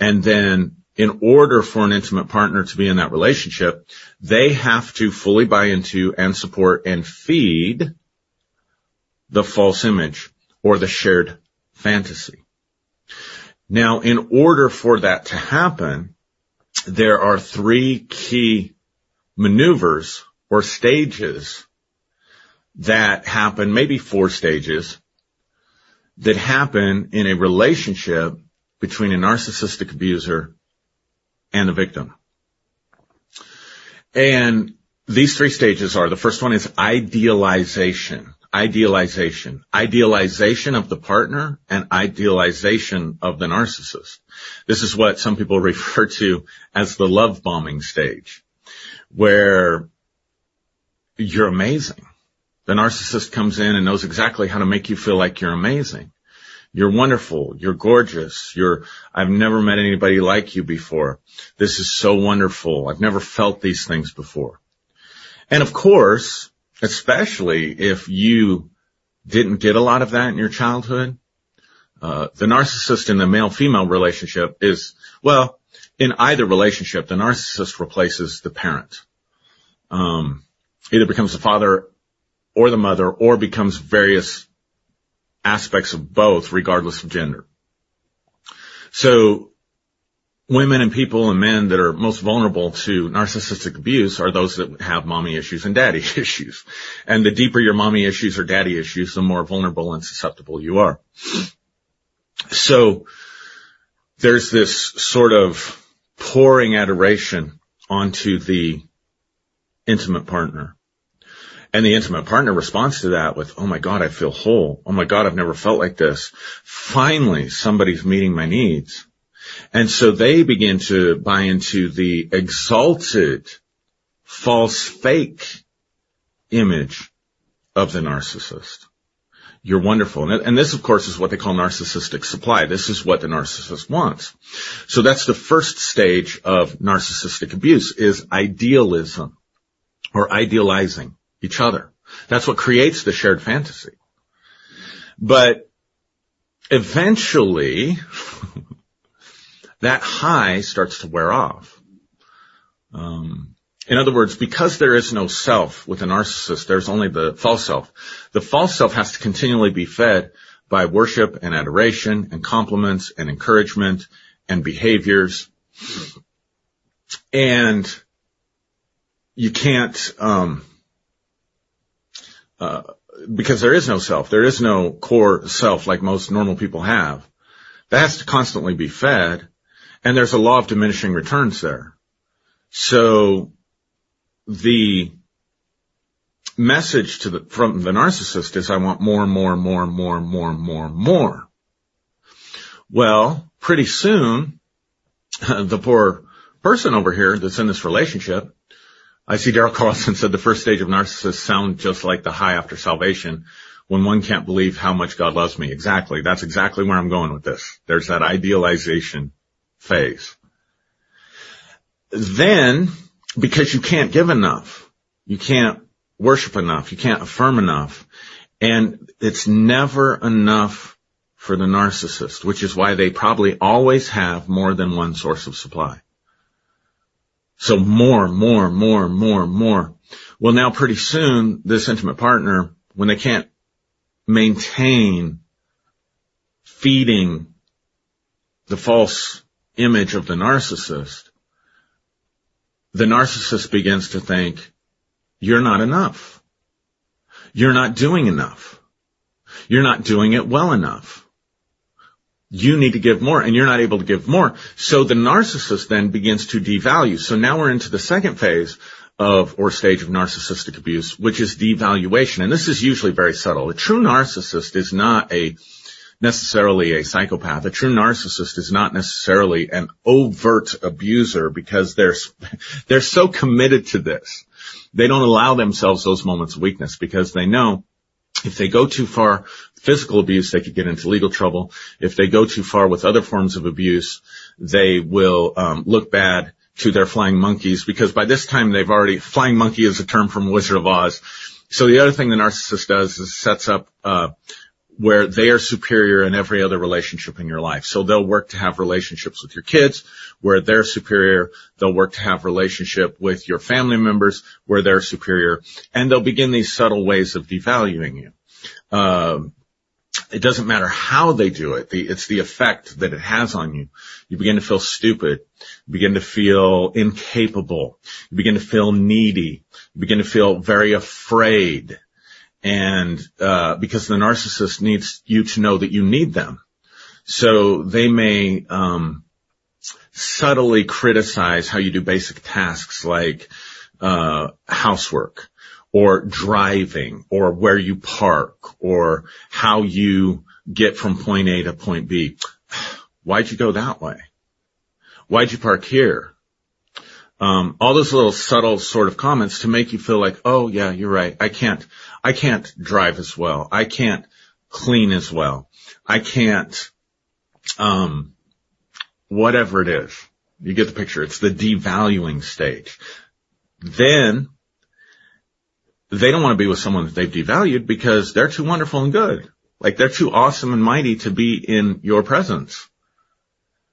and 0.00 0.24
then 0.24 0.81
in 0.96 1.18
order 1.22 1.62
for 1.62 1.84
an 1.84 1.92
intimate 1.92 2.28
partner 2.28 2.64
to 2.64 2.76
be 2.76 2.88
in 2.88 2.96
that 2.96 3.12
relationship, 3.12 3.88
they 4.20 4.52
have 4.52 4.92
to 4.94 5.10
fully 5.10 5.46
buy 5.46 5.66
into 5.66 6.14
and 6.16 6.36
support 6.36 6.86
and 6.86 7.06
feed 7.06 7.94
the 9.30 9.44
false 9.44 9.84
image 9.84 10.30
or 10.62 10.78
the 10.78 10.86
shared 10.86 11.38
fantasy. 11.72 12.44
Now, 13.68 14.00
in 14.00 14.28
order 14.30 14.68
for 14.68 15.00
that 15.00 15.26
to 15.26 15.36
happen, 15.36 16.14
there 16.86 17.20
are 17.20 17.38
three 17.38 18.00
key 18.00 18.74
maneuvers 19.36 20.24
or 20.50 20.62
stages 20.62 21.66
that 22.76 23.26
happen, 23.26 23.72
maybe 23.72 23.96
four 23.98 24.28
stages, 24.28 24.98
that 26.18 26.36
happen 26.36 27.10
in 27.12 27.26
a 27.26 27.34
relationship 27.34 28.38
between 28.80 29.12
a 29.12 29.16
narcissistic 29.16 29.92
abuser 29.92 30.54
and 31.52 31.68
the 31.68 31.72
victim. 31.72 32.14
And 34.14 34.74
these 35.06 35.36
three 35.36 35.50
stages 35.50 35.96
are, 35.96 36.08
the 36.08 36.16
first 36.16 36.42
one 36.42 36.52
is 36.52 36.72
idealization. 36.78 38.34
Idealization. 38.54 39.64
Idealization 39.74 40.74
of 40.74 40.88
the 40.88 40.96
partner 40.96 41.58
and 41.70 41.88
idealization 41.90 43.18
of 43.22 43.38
the 43.38 43.46
narcissist. 43.46 44.18
This 44.66 44.82
is 44.82 44.96
what 44.96 45.18
some 45.18 45.36
people 45.36 45.58
refer 45.72 46.06
to 46.06 46.44
as 46.74 46.96
the 46.96 47.08
love 47.08 47.42
bombing 47.42 47.80
stage, 47.80 48.44
where 49.14 49.88
you're 51.16 51.48
amazing. 51.48 52.06
The 52.64 52.74
narcissist 52.74 53.32
comes 53.32 53.58
in 53.58 53.74
and 53.74 53.84
knows 53.84 54.04
exactly 54.04 54.48
how 54.48 54.58
to 54.58 54.66
make 54.66 54.88
you 54.90 54.96
feel 54.96 55.16
like 55.16 55.40
you're 55.40 55.52
amazing. 55.52 56.12
You're 56.74 56.90
wonderful. 56.90 57.54
You're 57.58 57.74
gorgeous. 57.74 58.54
You're, 58.56 58.84
I've 59.14 59.28
never 59.28 59.60
met 59.60 59.78
anybody 59.78 60.20
like 60.20 60.56
you 60.56 60.64
before. 60.64 61.20
This 61.58 61.78
is 61.78 61.92
so 61.92 62.14
wonderful. 62.14 62.88
I've 62.88 63.00
never 63.00 63.20
felt 63.20 63.60
these 63.60 63.86
things 63.86 64.12
before. 64.12 64.58
And 65.50 65.62
of 65.62 65.74
course, 65.74 66.50
especially 66.80 67.72
if 67.72 68.08
you 68.08 68.70
didn't 69.26 69.56
get 69.56 69.76
a 69.76 69.80
lot 69.80 70.00
of 70.00 70.12
that 70.12 70.28
in 70.28 70.38
your 70.38 70.48
childhood, 70.48 71.18
uh, 72.00 72.28
the 72.34 72.46
narcissist 72.46 73.10
in 73.10 73.18
the 73.18 73.26
male-female 73.26 73.86
relationship 73.86 74.56
is, 74.62 74.94
well, 75.22 75.60
in 75.98 76.12
either 76.18 76.46
relationship, 76.46 77.06
the 77.06 77.14
narcissist 77.14 77.78
replaces 77.80 78.40
the 78.40 78.50
parent. 78.50 79.02
Um, 79.90 80.42
either 80.90 81.06
becomes 81.06 81.32
the 81.32 81.38
father 81.38 81.88
or 82.56 82.70
the 82.70 82.78
mother 82.78 83.10
or 83.10 83.36
becomes 83.36 83.76
various 83.76 84.48
aspects 85.44 85.92
of 85.92 86.12
both 86.12 86.52
regardless 86.52 87.02
of 87.02 87.10
gender. 87.10 87.46
So 88.90 89.52
women 90.48 90.82
and 90.82 90.92
people 90.92 91.30
and 91.30 91.40
men 91.40 91.68
that 91.68 91.80
are 91.80 91.92
most 91.92 92.20
vulnerable 92.20 92.72
to 92.72 93.08
narcissistic 93.08 93.76
abuse 93.76 94.20
are 94.20 94.30
those 94.30 94.56
that 94.56 94.80
have 94.80 95.06
mommy 95.06 95.36
issues 95.36 95.64
and 95.64 95.74
daddy 95.74 95.98
issues. 96.16 96.64
And 97.06 97.24
the 97.24 97.30
deeper 97.30 97.58
your 97.58 97.74
mommy 97.74 98.04
issues 98.04 98.38
or 98.38 98.44
daddy 98.44 98.78
issues, 98.78 99.14
the 99.14 99.22
more 99.22 99.44
vulnerable 99.44 99.94
and 99.94 100.04
susceptible 100.04 100.60
you 100.60 100.78
are. 100.78 101.00
So 102.50 103.06
there's 104.18 104.50
this 104.50 104.76
sort 104.76 105.32
of 105.32 105.78
pouring 106.18 106.76
adoration 106.76 107.58
onto 107.88 108.38
the 108.38 108.82
intimate 109.86 110.26
partner. 110.26 110.76
And 111.72 111.86
the 111.86 111.94
intimate 111.94 112.26
partner 112.26 112.52
responds 112.52 113.00
to 113.00 113.10
that 113.10 113.34
with, 113.34 113.54
oh 113.56 113.66
my 113.66 113.78
God, 113.78 114.02
I 114.02 114.08
feel 114.08 114.30
whole. 114.30 114.82
Oh 114.84 114.92
my 114.92 115.04
God, 115.04 115.26
I've 115.26 115.34
never 115.34 115.54
felt 115.54 115.78
like 115.78 115.96
this. 115.96 116.30
Finally, 116.64 117.48
somebody's 117.48 118.04
meeting 118.04 118.34
my 118.34 118.46
needs. 118.46 119.06
And 119.72 119.88
so 119.88 120.10
they 120.10 120.42
begin 120.42 120.80
to 120.80 121.16
buy 121.16 121.42
into 121.42 121.88
the 121.88 122.28
exalted, 122.30 123.48
false, 124.22 124.86
fake 124.86 125.46
image 126.50 127.10
of 127.74 127.92
the 127.92 128.00
narcissist. 128.00 128.86
You're 129.62 129.80
wonderful. 129.80 130.30
And 130.30 130.58
this, 130.58 130.74
of 130.74 130.82
course, 130.82 131.08
is 131.08 131.18
what 131.18 131.30
they 131.30 131.36
call 131.36 131.54
narcissistic 131.54 132.24
supply. 132.24 132.66
This 132.66 132.90
is 132.90 133.04
what 133.04 133.20
the 133.20 133.28
narcissist 133.28 133.88
wants. 133.88 134.34
So 134.88 135.02
that's 135.02 135.24
the 135.24 135.34
first 135.34 135.78
stage 135.78 136.40
of 136.44 136.74
narcissistic 136.74 137.54
abuse 137.54 137.92
is 137.92 138.26
idealism 138.30 139.38
or 140.12 140.32
idealizing 140.32 141.16
each 141.42 141.60
other. 141.60 141.92
That's 142.28 142.46
what 142.46 142.56
creates 142.56 143.02
the 143.02 143.12
shared 143.12 143.42
fantasy. 143.42 143.92
But 145.18 145.70
eventually, 146.70 147.98
that 149.80 150.02
high 150.02 150.60
starts 150.60 151.00
to 151.00 151.08
wear 151.08 151.32
off. 151.32 151.80
Um, 152.94 153.54
in 153.88 153.98
other 153.98 154.14
words, 154.14 154.36
because 154.36 154.78
there 154.78 154.94
is 154.94 155.12
no 155.12 155.26
self 155.26 155.88
with 155.88 156.02
a 156.02 156.06
narcissist, 156.06 156.66
there's 156.66 156.88
only 156.88 157.08
the 157.08 157.34
false 157.34 157.66
self. 157.66 157.92
The 158.32 158.40
false 158.40 158.76
self 158.76 158.94
has 158.94 159.12
to 159.12 159.18
continually 159.18 159.70
be 159.70 159.86
fed 159.86 160.32
by 160.68 160.86
worship 160.86 161.40
and 161.42 161.54
adoration 161.54 162.28
and 162.32 162.42
compliments 162.42 163.12
and 163.16 163.28
encouragement 163.28 164.06
and 164.48 164.62
behaviors. 164.62 165.48
And 167.32 167.92
you 169.34 169.50
can't, 169.50 170.14
um, 170.18 170.64
Uh, 172.62 172.82
because 173.34 173.60
there 173.60 173.74
is 173.74 173.88
no 173.88 173.98
self. 173.98 174.30
There 174.30 174.44
is 174.44 174.60
no 174.60 174.92
core 174.92 175.48
self 175.48 175.88
like 175.88 176.00
most 176.00 176.30
normal 176.30 176.54
people 176.54 176.80
have. 176.82 177.28
That 177.88 178.02
has 178.02 178.18
to 178.18 178.24
constantly 178.24 178.74
be 178.74 178.86
fed. 178.86 179.48
And 180.04 180.16
there's 180.16 180.32
a 180.32 180.38
law 180.38 180.58
of 180.58 180.68
diminishing 180.68 181.12
returns 181.12 181.60
there. 181.60 181.96
So 182.70 183.52
the 184.46 185.10
message 186.56 187.18
the, 187.18 187.40
from 187.48 187.82
the 187.82 187.90
narcissist 187.90 188.54
is 188.54 188.70
I 188.70 188.76
want 188.76 189.00
more, 189.00 189.26
more, 189.26 189.56
more, 189.56 189.84
more, 189.84 190.20
more, 190.20 190.52
more, 190.52 190.88
more. 190.88 191.48
Well, 192.88 193.50
pretty 193.58 193.86
soon, 193.86 194.60
the 195.48 195.78
poor 195.78 196.26
person 196.62 196.94
over 196.94 197.12
here 197.12 197.40
that's 197.40 197.58
in 197.58 197.66
this 197.66 197.84
relationship 197.84 198.54
I 199.26 199.36
see 199.36 199.52
Daryl 199.52 199.72
Carlson 199.72 200.14
said 200.14 200.32
the 200.32 200.38
first 200.38 200.62
stage 200.62 200.80
of 200.80 200.88
narcissist 200.88 201.34
sound 201.34 201.78
just 201.78 202.04
like 202.04 202.22
the 202.22 202.32
high 202.32 202.54
after 202.54 202.76
salvation 202.76 203.44
when 203.86 204.04
one 204.04 204.22
can't 204.22 204.46
believe 204.46 204.76
how 204.76 204.92
much 204.92 205.16
God 205.16 205.34
loves 205.34 205.58
me. 205.58 205.70
Exactly. 205.70 206.22
That's 206.22 206.42
exactly 206.42 206.84
where 206.84 206.98
I'm 206.98 207.08
going 207.08 207.32
with 207.32 207.44
this. 207.44 207.78
There's 207.86 208.08
that 208.08 208.22
idealization 208.22 209.32
phase. 209.78 210.36
Then, 212.10 212.88
because 213.38 213.72
you 213.72 213.80
can't 213.80 214.12
give 214.12 214.28
enough, 214.28 214.90
you 215.26 215.38
can't 215.38 215.82
worship 216.18 216.56
enough, 216.56 216.92
you 216.92 216.98
can't 216.98 217.22
affirm 217.22 217.58
enough, 217.58 218.06
and 218.60 219.10
it's 219.20 219.46
never 219.46 220.14
enough 220.14 220.96
for 221.36 221.56
the 221.56 221.64
narcissist, 221.64 222.44
which 222.44 222.62
is 222.62 222.76
why 222.76 222.94
they 222.94 223.10
probably 223.10 223.58
always 223.60 224.08
have 224.10 224.48
more 224.48 224.74
than 224.74 224.94
one 224.94 225.14
source 225.14 225.46
of 225.46 225.56
supply. 225.56 226.00
So 227.62 227.76
more, 227.76 228.26
more, 228.26 228.72
more, 228.72 229.08
more, 229.08 229.46
more. 229.46 229.94
Well, 230.40 230.52
now 230.52 230.70
pretty 230.72 230.96
soon 230.96 231.62
this 231.64 231.88
intimate 231.88 232.16
partner, 232.16 232.74
when 232.96 233.06
they 233.06 233.14
can't 233.14 233.48
maintain 234.26 235.38
feeding 236.64 237.54
the 238.66 238.76
false 238.76 239.44
image 239.76 240.16
of 240.16 240.26
the 240.26 240.34
narcissist, 240.34 241.30
the 242.94 243.04
narcissist 243.04 243.70
begins 243.70 244.08
to 244.08 244.20
think, 244.20 244.72
you're 245.38 245.62
not 245.62 245.80
enough. 245.80 246.42
You're 247.52 247.74
not 247.74 247.94
doing 247.94 248.26
enough. 248.26 248.80
You're 249.68 249.84
not 249.84 250.02
doing 250.02 250.32
it 250.32 250.48
well 250.48 250.72
enough 250.72 251.21
you 252.52 252.76
need 252.76 252.92
to 252.92 253.00
give 253.00 253.22
more 253.22 253.40
and 253.40 253.56
you're 253.56 253.66
not 253.66 253.80
able 253.80 253.98
to 253.98 254.04
give 254.04 254.28
more. 254.28 254.54
So 254.76 255.04
the 255.04 255.14
narcissist 255.14 255.88
then 255.88 256.10
begins 256.10 256.48
to 256.48 256.60
devalue. 256.60 257.18
So 257.18 257.36
now 257.36 257.58
we're 257.58 257.70
into 257.70 257.88
the 257.88 257.98
second 257.98 258.38
phase 258.38 258.78
of 259.18 259.58
or 259.58 259.70
stage 259.70 260.02
of 260.02 260.10
narcissistic 260.10 260.76
abuse, 260.76 261.18
which 261.18 261.40
is 261.40 261.56
devaluation. 261.56 262.42
And 262.42 262.52
this 262.52 262.68
is 262.68 262.82
usually 262.82 263.12
very 263.12 263.32
subtle. 263.32 263.70
A 263.70 263.74
true 263.74 264.02
narcissist 264.02 264.76
is 264.76 264.92
not 264.92 265.32
a 265.32 265.56
necessarily 266.20 266.92
a 266.92 267.04
psychopath. 267.04 267.64
A 267.64 267.70
true 267.70 267.94
narcissist 267.94 268.58
is 268.58 268.70
not 268.70 268.92
necessarily 268.92 269.70
an 269.70 269.88
overt 270.04 270.74
abuser 270.82 271.48
because 271.48 271.94
they're, 271.94 272.14
they're 272.86 273.00
so 273.00 273.28
committed 273.28 273.88
to 273.88 273.98
this. 273.98 274.44
They 274.92 275.08
don't 275.08 275.22
allow 275.22 275.54
themselves 275.54 276.04
those 276.04 276.24
moments 276.24 276.56
of 276.56 276.62
weakness 276.62 276.96
because 276.98 277.32
they 277.32 277.46
know 277.46 277.84
if 278.44 278.58
they 278.58 278.68
go 278.68 278.86
too 278.86 279.06
far, 279.06 279.44
physical 279.76 280.20
abuse, 280.20 280.50
they 280.50 280.60
could 280.60 280.74
get 280.74 280.86
into 280.86 281.08
legal 281.08 281.30
trouble. 281.30 281.72
If 282.00 282.16
they 282.16 282.28
go 282.28 282.44
too 282.44 282.62
far 282.62 282.88
with 282.88 283.04
other 283.04 283.22
forms 283.22 283.56
of 283.56 283.66
abuse, 283.66 284.20
they 284.58 285.00
will 285.00 285.52
um, 285.56 285.84
look 285.86 286.10
bad 286.10 286.52
to 286.78 286.92
their 286.92 287.06
flying 287.06 287.38
monkeys 287.38 287.84
because 287.84 288.12
by 288.12 288.24
this 288.24 288.46
time 288.46 288.72
they've 288.72 288.90
already 288.90 289.18
flying 289.18 289.56
monkey 289.56 289.84
is 289.84 290.00
a 290.00 290.06
term 290.06 290.28
from 290.28 290.50
Wizard 290.50 290.78
of 290.78 290.86
Oz. 290.86 291.20
So 291.68 291.86
the 291.86 292.00
other 292.00 292.12
thing 292.12 292.30
the 292.30 292.36
narcissist 292.36 292.86
does 292.88 293.18
is 293.18 293.36
sets 293.36 293.68
up 293.68 293.88
uh, 294.04 294.28
where 294.98 295.26
they 295.26 295.48
are 295.48 295.58
superior 295.58 296.22
in 296.22 296.34
every 296.34 296.62
other 296.62 296.78
relationship 296.78 297.40
in 297.40 297.48
your 297.48 297.60
life. 297.60 297.84
So 297.84 298.02
they'll 298.02 298.24
work 298.24 298.50
to 298.50 298.58
have 298.58 298.78
relationships 298.78 299.42
with 299.42 299.54
your 299.54 299.62
kids 299.62 300.04
where 300.40 300.60
they're 300.60 300.84
superior. 300.84 301.50
They'll 301.78 301.94
work 301.94 302.12
to 302.14 302.20
have 302.20 302.44
relationship 302.44 303.20
with 303.20 303.48
your 303.48 303.58
family 303.58 303.96
members 303.96 304.42
where 304.66 304.82
they're 304.82 305.00
superior. 305.00 305.62
And 305.94 306.10
they'll 306.10 306.20
begin 306.20 306.50
these 306.50 306.72
subtle 306.72 307.04
ways 307.04 307.36
of 307.36 307.46
devaluing 307.46 308.20
you. 308.20 308.32
Uh, 308.90 309.40
it 310.30 310.42
doesn't 310.42 310.66
matter 310.66 310.88
how 310.88 311.32
they 311.32 311.50
do 311.50 311.74
it. 311.74 311.88
The, 311.88 312.06
it's 312.06 312.26
the 312.26 312.40
effect 312.40 312.98
that 312.98 313.14
it 313.14 313.20
has 313.20 313.54
on 313.54 313.74
you. 313.74 313.88
You 314.28 314.36
begin 314.36 314.56
to 314.56 314.62
feel 314.62 314.78
stupid. 314.78 315.40
You 315.86 315.92
begin 315.92 316.14
to 316.14 316.20
feel 316.20 316.90
incapable. 316.94 317.98
You 318.30 318.36
begin 318.36 318.54
to 318.54 318.60
feel 318.60 318.92
needy. 318.92 319.64
You 319.94 320.00
begin 320.00 320.18
to 320.18 320.24
feel 320.24 320.58
very 320.58 320.92
afraid 320.92 321.98
and 322.62 323.20
uh, 323.40 323.76
because 323.76 324.06
the 324.06 324.14
narcissist 324.14 324.80
needs 324.80 325.22
you 325.24 325.44
to 325.44 325.60
know 325.60 325.78
that 325.78 325.92
you 325.92 326.04
need 326.04 326.32
them. 326.32 326.60
So 327.24 327.82
they 327.82 328.08
may 328.08 328.66
um, 328.68 329.24
subtly 330.12 330.84
criticize 330.84 331.68
how 331.68 331.78
you 331.78 331.90
do 331.90 332.00
basic 332.00 332.40
tasks 332.42 333.04
like 333.04 333.48
uh, 334.00 334.48
housework 334.66 335.48
or 335.92 336.20
driving 336.20 337.24
or 337.30 337.52
where 337.52 337.78
you 337.78 337.96
park 337.96 338.56
or 338.80 339.24
how 339.50 339.82
you 339.82 340.44
get 340.72 340.96
from 340.96 341.18
point 341.18 341.48
A 341.48 341.64
to 341.64 341.72
point 341.72 342.08
B. 342.08 342.36
Why'd 343.24 343.50
you 343.50 343.56
go 343.56 343.72
that 343.72 344.00
way? 344.00 344.20
Why'd 345.28 345.52
you 345.52 345.58
park 345.58 345.84
here? 345.84 346.32
Um, 347.40 347.76
all 347.80 347.94
those 347.94 348.12
little 348.12 348.32
subtle 348.32 348.78
sort 348.78 349.08
of 349.08 349.16
comments 349.16 349.60
to 349.60 349.68
make 349.68 349.92
you 349.92 349.98
feel 349.98 350.20
like, 350.20 350.40
oh 350.44 350.68
yeah, 350.68 350.92
you're 350.92 351.10
right. 351.10 351.36
I 351.40 351.48
can't, 351.48 351.84
I 352.24 352.32
can't 352.32 352.72
drive 352.78 353.18
as 353.18 353.36
well. 353.36 353.68
I 353.72 353.84
can't 353.84 354.26
clean 354.68 355.12
as 355.12 355.32
well. 355.32 355.68
I 356.06 356.20
can't, 356.20 356.90
um, 357.78 358.34
whatever 359.28 359.82
it 359.82 359.88
is. 359.88 360.16
You 360.60 360.74
get 360.74 360.86
the 360.86 360.92
picture. 360.92 361.22
It's 361.22 361.40
the 361.40 361.50
devaluing 361.50 362.42
stage. 362.42 362.98
Then 363.80 364.48
they 366.10 366.30
don't 366.30 366.42
want 366.42 366.54
to 366.54 366.62
be 366.62 366.68
with 366.68 366.78
someone 366.78 367.06
that 367.06 367.14
they've 367.14 367.46
devalued 367.46 367.86
because 367.86 368.32
they're 368.32 368.48
too 368.48 368.64
wonderful 368.64 369.02
and 369.02 369.12
good. 369.12 369.50
Like 369.80 369.96
they're 369.96 370.08
too 370.08 370.30
awesome 370.30 370.72
and 370.72 370.82
mighty 370.82 371.16
to 371.16 371.30
be 371.30 371.56
in 371.56 372.00
your 372.04 372.22
presence. 372.22 372.88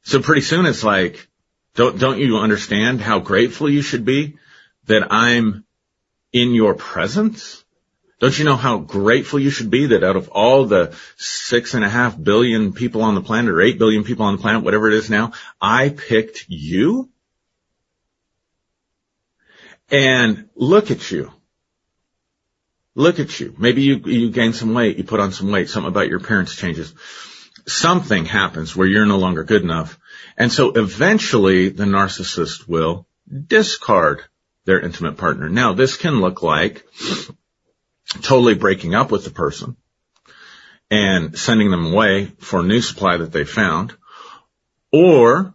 So 0.04 0.22
pretty 0.22 0.42
soon 0.42 0.66
it's 0.66 0.84
like, 0.84 1.28
don't, 1.76 1.98
don't 1.98 2.20
you 2.20 2.38
understand 2.38 3.02
how 3.02 3.20
grateful 3.20 3.70
you 3.70 3.82
should 3.82 4.06
be 4.06 4.38
that 4.86 5.08
I'm 5.12 5.66
in 6.32 6.54
your 6.54 6.76
presence? 6.76 7.64
Don't 8.20 8.38
you 8.38 8.44
know 8.44 8.58
how 8.58 8.80
grateful 8.80 9.40
you 9.40 9.50
should 9.50 9.70
be 9.70 9.88
that 9.88 10.04
out 10.04 10.18
of 10.18 10.28
all 10.30 10.66
the 10.66 10.94
six 11.16 11.74
and 11.74 11.86
a 11.86 11.90
half 11.90 12.22
billion 12.22 12.74
people 12.74 13.02
on 13.02 13.16
the 13.16 13.22
planet 13.22 13.54
or 13.54 13.62
eight 13.62 13.80
billion 13.80 14.04
people 14.04 14.26
on 14.26 14.36
the 14.36 14.42
planet, 14.42 14.64
whatever 14.64 14.90
it 14.90 14.96
is 14.96 15.10
now, 15.10 15.32
I 15.62 15.90
picked 15.90 16.46
you? 16.50 17.10
And 19.90 20.50
look 20.56 20.92
at 20.92 21.10
you. 21.10 21.32
Look 22.94 23.20
at 23.20 23.40
you. 23.40 23.56
Maybe 23.58 23.84
you, 23.84 23.96
you 24.06 24.30
gain 24.32 24.52
some 24.52 24.74
weight, 24.74 24.98
you 24.98 25.06
put 25.06 25.22
on 25.22 25.32
some 25.32 25.52
weight, 25.52 25.70
something 25.70 25.88
about 25.88 26.10
your 26.10 26.18
appearance 26.18 26.54
changes. 26.54 26.94
Something 27.66 28.26
happens 28.26 28.76
where 28.76 28.88
you're 28.88 29.06
no 29.06 29.18
longer 29.18 29.46
good 29.46 29.62
enough. 29.62 29.98
And 30.38 30.52
so 30.52 30.74
eventually 30.74 31.70
the 31.70 31.86
narcissist 31.86 32.68
will 32.68 33.08
discard 33.48 34.24
their 34.66 34.82
intimate 34.82 35.18
partner. 35.18 35.48
Now 35.48 35.74
this 35.74 35.96
can 35.96 36.20
look 36.20 36.44
like 36.44 36.86
totally 38.22 38.56
breaking 38.56 38.96
up 38.96 39.12
with 39.12 39.24
the 39.24 39.30
person 39.30 39.76
and 40.92 41.38
sending 41.38 41.72
them 41.72 41.94
away 41.94 42.26
for 42.40 42.60
a 42.60 42.64
new 42.64 42.82
supply 42.82 43.18
that 43.18 43.32
they 43.32 43.46
found. 43.46 43.96
Or 44.92 45.54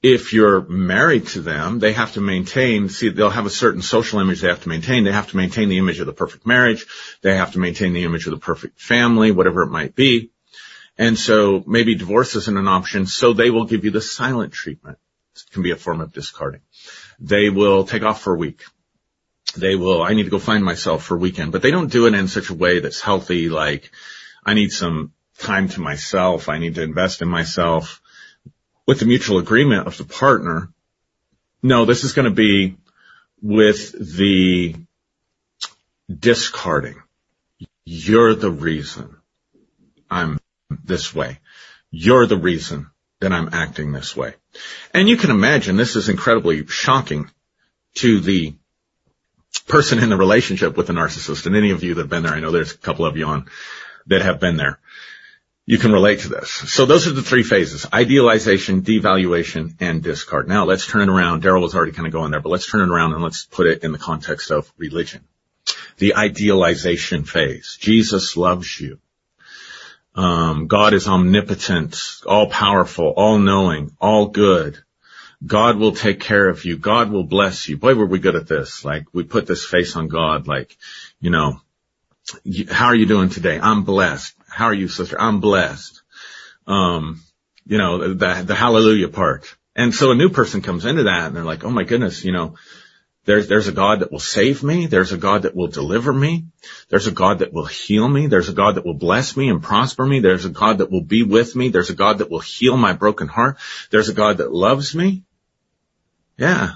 if 0.00 0.32
you're 0.32 0.60
married 0.62 1.26
to 1.28 1.40
them, 1.40 1.80
they 1.80 1.92
have 1.92 2.12
to 2.12 2.20
maintain, 2.20 2.88
see, 2.88 3.08
they'll 3.08 3.30
have 3.30 3.46
a 3.46 3.50
certain 3.50 3.82
social 3.82 4.20
image 4.20 4.40
they 4.40 4.48
have 4.48 4.62
to 4.62 4.68
maintain. 4.68 5.02
They 5.02 5.12
have 5.12 5.30
to 5.30 5.36
maintain 5.36 5.68
the 5.68 5.78
image 5.78 5.98
of 5.98 6.06
the 6.06 6.12
perfect 6.12 6.46
marriage. 6.46 6.86
They 7.22 7.36
have 7.36 7.52
to 7.52 7.58
maintain 7.58 7.92
the 7.92 8.04
image 8.04 8.26
of 8.26 8.30
the 8.30 8.38
perfect 8.38 8.80
family, 8.80 9.32
whatever 9.32 9.62
it 9.62 9.70
might 9.70 9.96
be. 9.96 10.30
And 10.96 11.18
so 11.18 11.64
maybe 11.66 11.96
divorce 11.96 12.36
isn't 12.36 12.56
an 12.56 12.68
option. 12.68 13.06
So 13.06 13.32
they 13.32 13.50
will 13.50 13.64
give 13.64 13.84
you 13.84 13.90
the 13.90 14.00
silent 14.00 14.52
treatment. 14.52 14.98
It 15.34 15.52
can 15.52 15.62
be 15.62 15.72
a 15.72 15.76
form 15.76 16.00
of 16.00 16.12
discarding. 16.12 16.60
They 17.18 17.50
will 17.50 17.84
take 17.84 18.02
off 18.02 18.22
for 18.22 18.34
a 18.34 18.38
week 18.38 18.62
they 19.56 19.76
will, 19.76 20.02
I 20.02 20.14
need 20.14 20.24
to 20.24 20.30
go 20.30 20.38
find 20.38 20.64
myself 20.64 21.04
for 21.04 21.16
a 21.16 21.18
weekend, 21.18 21.52
but 21.52 21.62
they 21.62 21.70
don't 21.70 21.92
do 21.92 22.06
it 22.06 22.14
in 22.14 22.28
such 22.28 22.50
a 22.50 22.54
way 22.54 22.80
that's 22.80 23.00
healthy. 23.00 23.48
Like 23.48 23.90
I 24.44 24.54
need 24.54 24.70
some 24.70 25.12
time 25.38 25.68
to 25.70 25.80
myself. 25.80 26.48
I 26.48 26.58
need 26.58 26.74
to 26.76 26.82
invest 26.82 27.22
in 27.22 27.28
myself 27.28 28.00
with 28.86 29.00
the 29.00 29.06
mutual 29.06 29.38
agreement 29.38 29.86
of 29.86 29.96
the 29.96 30.04
partner. 30.04 30.70
No, 31.62 31.84
this 31.84 32.04
is 32.04 32.12
going 32.12 32.24
to 32.24 32.30
be 32.30 32.76
with 33.42 33.92
the 34.16 34.74
discarding. 36.08 37.02
You're 37.84 38.34
the 38.34 38.50
reason 38.50 39.16
I'm 40.10 40.38
this 40.84 41.14
way. 41.14 41.40
You're 41.90 42.26
the 42.26 42.38
reason 42.38 42.90
that 43.20 43.32
I'm 43.32 43.50
acting 43.52 43.92
this 43.92 44.16
way. 44.16 44.34
And 44.94 45.08
you 45.08 45.16
can 45.16 45.30
imagine 45.30 45.76
this 45.76 45.96
is 45.96 46.08
incredibly 46.08 46.66
shocking 46.66 47.30
to 47.96 48.20
the 48.20 48.54
person 49.68 49.98
in 49.98 50.08
the 50.08 50.16
relationship 50.16 50.76
with 50.76 50.86
the 50.86 50.92
narcissist, 50.92 51.46
and 51.46 51.56
any 51.56 51.70
of 51.70 51.82
you 51.82 51.94
that 51.94 52.02
have 52.02 52.10
been 52.10 52.22
there, 52.22 52.34
I 52.34 52.40
know 52.40 52.50
there's 52.50 52.74
a 52.74 52.78
couple 52.78 53.06
of 53.06 53.16
you 53.16 53.26
on 53.26 53.46
that 54.06 54.22
have 54.22 54.40
been 54.40 54.56
there. 54.56 54.78
You 55.66 55.76
can 55.76 55.92
relate 55.92 56.20
to 56.20 56.30
this. 56.30 56.50
So 56.50 56.86
those 56.86 57.06
are 57.06 57.12
the 57.12 57.22
three 57.22 57.42
phases, 57.42 57.86
idealization, 57.92 58.80
devaluation, 58.80 59.74
and 59.80 60.02
discard. 60.02 60.48
Now 60.48 60.64
let's 60.64 60.86
turn 60.86 61.02
it 61.02 61.12
around. 61.12 61.42
Daryl 61.42 61.60
was 61.60 61.74
already 61.74 61.92
kind 61.92 62.06
of 62.06 62.12
going 62.12 62.30
there, 62.30 62.40
but 62.40 62.48
let's 62.48 62.66
turn 62.66 62.80
it 62.80 62.92
around 62.92 63.12
and 63.12 63.22
let's 63.22 63.44
put 63.44 63.66
it 63.66 63.84
in 63.84 63.92
the 63.92 63.98
context 63.98 64.50
of 64.50 64.72
religion. 64.78 65.24
The 65.98 66.14
idealization 66.14 67.24
phase. 67.24 67.76
Jesus 67.78 68.34
loves 68.34 68.80
you. 68.80 68.98
Um, 70.14 70.68
God 70.68 70.94
is 70.94 71.06
omnipotent, 71.06 72.00
all 72.26 72.48
powerful, 72.48 73.12
all 73.16 73.38
knowing, 73.38 73.94
all 74.00 74.28
good. 74.28 74.82
God 75.44 75.76
will 75.76 75.92
take 75.92 76.20
care 76.20 76.48
of 76.48 76.64
you. 76.64 76.76
God 76.76 77.10
will 77.10 77.24
bless 77.24 77.68
you. 77.68 77.76
Boy, 77.76 77.94
were 77.94 78.06
we 78.06 78.18
good 78.18 78.36
at 78.36 78.48
this. 78.48 78.84
Like 78.84 79.06
we 79.12 79.22
put 79.22 79.46
this 79.46 79.64
face 79.64 79.94
on 79.96 80.08
God, 80.08 80.48
like, 80.48 80.76
you 81.20 81.30
know, 81.30 81.60
how 82.70 82.86
are 82.86 82.94
you 82.94 83.06
doing 83.06 83.30
today? 83.30 83.58
I'm 83.60 83.84
blessed. 83.84 84.34
How 84.48 84.66
are 84.66 84.74
you, 84.74 84.88
sister? 84.88 85.20
I'm 85.20 85.40
blessed. 85.40 86.02
Um, 86.66 87.22
you 87.66 87.78
know, 87.78 88.14
the, 88.14 88.42
the 88.44 88.54
hallelujah 88.54 89.08
part. 89.08 89.56
And 89.76 89.94
so 89.94 90.10
a 90.10 90.16
new 90.16 90.28
person 90.28 90.60
comes 90.60 90.84
into 90.84 91.04
that 91.04 91.26
and 91.28 91.36
they're 91.36 91.44
like, 91.44 91.64
oh 91.64 91.70
my 91.70 91.84
goodness, 91.84 92.24
you 92.24 92.32
know, 92.32 92.56
there's, 93.24 93.46
there's 93.46 93.68
a 93.68 93.72
God 93.72 94.00
that 94.00 94.10
will 94.10 94.20
save 94.20 94.62
me. 94.62 94.86
There's 94.86 95.12
a 95.12 95.18
God 95.18 95.42
that 95.42 95.54
will 95.54 95.68
deliver 95.68 96.12
me. 96.12 96.46
There's 96.88 97.06
a 97.06 97.12
God 97.12 97.40
that 97.40 97.52
will 97.52 97.66
heal 97.66 98.08
me. 98.08 98.26
There's 98.26 98.48
a 98.48 98.54
God 98.54 98.76
that 98.76 98.86
will 98.86 98.94
bless 98.94 99.36
me 99.36 99.50
and 99.50 99.62
prosper 99.62 100.06
me. 100.06 100.20
There's 100.20 100.46
a 100.46 100.50
God 100.50 100.78
that 100.78 100.90
will 100.90 101.02
be 101.02 101.22
with 101.22 101.54
me. 101.54 101.68
There's 101.68 101.90
a 101.90 101.94
God 101.94 102.18
that 102.18 102.30
will 102.30 102.40
heal 102.40 102.76
my 102.76 102.94
broken 102.94 103.28
heart. 103.28 103.58
There's 103.90 104.08
a 104.08 104.14
God 104.14 104.38
that 104.38 104.50
loves 104.50 104.94
me. 104.94 105.24
Yeah. 106.38 106.70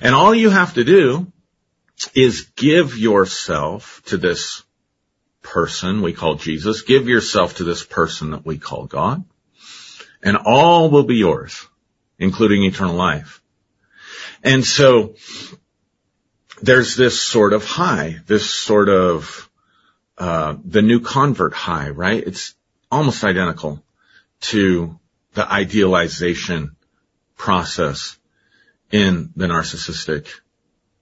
And 0.00 0.14
all 0.14 0.34
you 0.34 0.48
have 0.48 0.74
to 0.74 0.84
do 0.84 1.30
is 2.14 2.50
give 2.56 2.96
yourself 2.96 4.02
to 4.06 4.16
this 4.16 4.62
person 5.42 6.00
we 6.00 6.12
call 6.12 6.36
Jesus. 6.36 6.82
Give 6.82 7.08
yourself 7.08 7.56
to 7.56 7.64
this 7.64 7.84
person 7.84 8.30
that 8.30 8.46
we 8.46 8.58
call 8.58 8.86
God. 8.86 9.24
And 10.22 10.38
all 10.38 10.90
will 10.90 11.04
be 11.04 11.16
yours, 11.16 11.66
including 12.18 12.64
eternal 12.64 12.94
life. 12.94 13.42
And 14.42 14.64
so 14.64 15.16
there's 16.62 16.96
this 16.96 17.20
sort 17.20 17.52
of 17.52 17.64
high, 17.64 18.20
this 18.26 18.48
sort 18.48 18.88
of, 18.88 19.50
uh, 20.16 20.56
the 20.64 20.82
new 20.82 21.00
convert 21.00 21.52
high, 21.52 21.90
right? 21.90 22.22
It's 22.24 22.54
almost 22.90 23.24
identical 23.24 23.82
to 24.42 24.98
the 25.34 25.50
idealization 25.50 26.76
process 27.36 28.16
in 28.94 29.32
the 29.34 29.46
narcissistic 29.46 30.28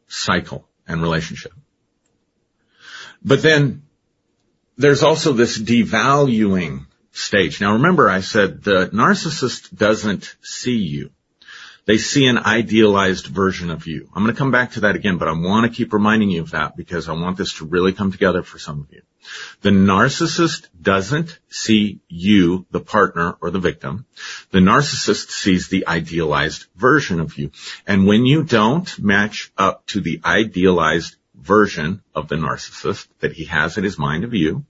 cycle 0.08 0.66
and 0.88 1.02
relationship. 1.02 1.52
But 3.22 3.42
then 3.42 3.82
there's 4.78 5.02
also 5.02 5.34
this 5.34 5.58
devaluing 5.58 6.86
stage. 7.10 7.60
Now 7.60 7.74
remember 7.74 8.08
I 8.08 8.20
said 8.20 8.62
the 8.62 8.88
narcissist 8.88 9.76
doesn't 9.76 10.34
see 10.40 10.78
you. 10.78 11.10
They 11.84 11.98
see 11.98 12.24
an 12.24 12.38
idealized 12.38 13.26
version 13.26 13.70
of 13.70 13.86
you. 13.86 14.08
I'm 14.14 14.22
going 14.22 14.34
to 14.34 14.38
come 14.38 14.52
back 14.52 14.72
to 14.72 14.80
that 14.80 14.96
again, 14.96 15.18
but 15.18 15.28
I 15.28 15.32
want 15.32 15.70
to 15.70 15.76
keep 15.76 15.92
reminding 15.92 16.30
you 16.30 16.40
of 16.40 16.52
that 16.52 16.74
because 16.74 17.10
I 17.10 17.12
want 17.12 17.36
this 17.36 17.58
to 17.58 17.66
really 17.66 17.92
come 17.92 18.10
together 18.10 18.42
for 18.42 18.58
some 18.58 18.80
of 18.80 18.90
you. 18.90 19.02
The 19.60 19.70
narcissist 19.70 20.68
doesn't 20.80 21.38
see 21.48 22.00
you, 22.08 22.66
the 22.70 22.80
partner 22.80 23.36
or 23.40 23.50
the 23.50 23.60
victim. 23.60 24.06
The 24.50 24.58
narcissist 24.58 25.30
sees 25.30 25.68
the 25.68 25.86
idealized 25.86 26.66
version 26.76 27.20
of 27.20 27.38
you. 27.38 27.52
And 27.86 28.06
when 28.06 28.26
you 28.26 28.42
don't 28.42 28.98
match 28.98 29.52
up 29.56 29.86
to 29.88 30.00
the 30.00 30.20
idealized 30.24 31.16
version 31.34 32.02
of 32.14 32.28
the 32.28 32.36
narcissist 32.36 33.06
that 33.20 33.32
he 33.32 33.44
has 33.44 33.78
in 33.78 33.84
his 33.84 33.98
mind 33.98 34.24
of 34.24 34.34
you, 34.34 34.64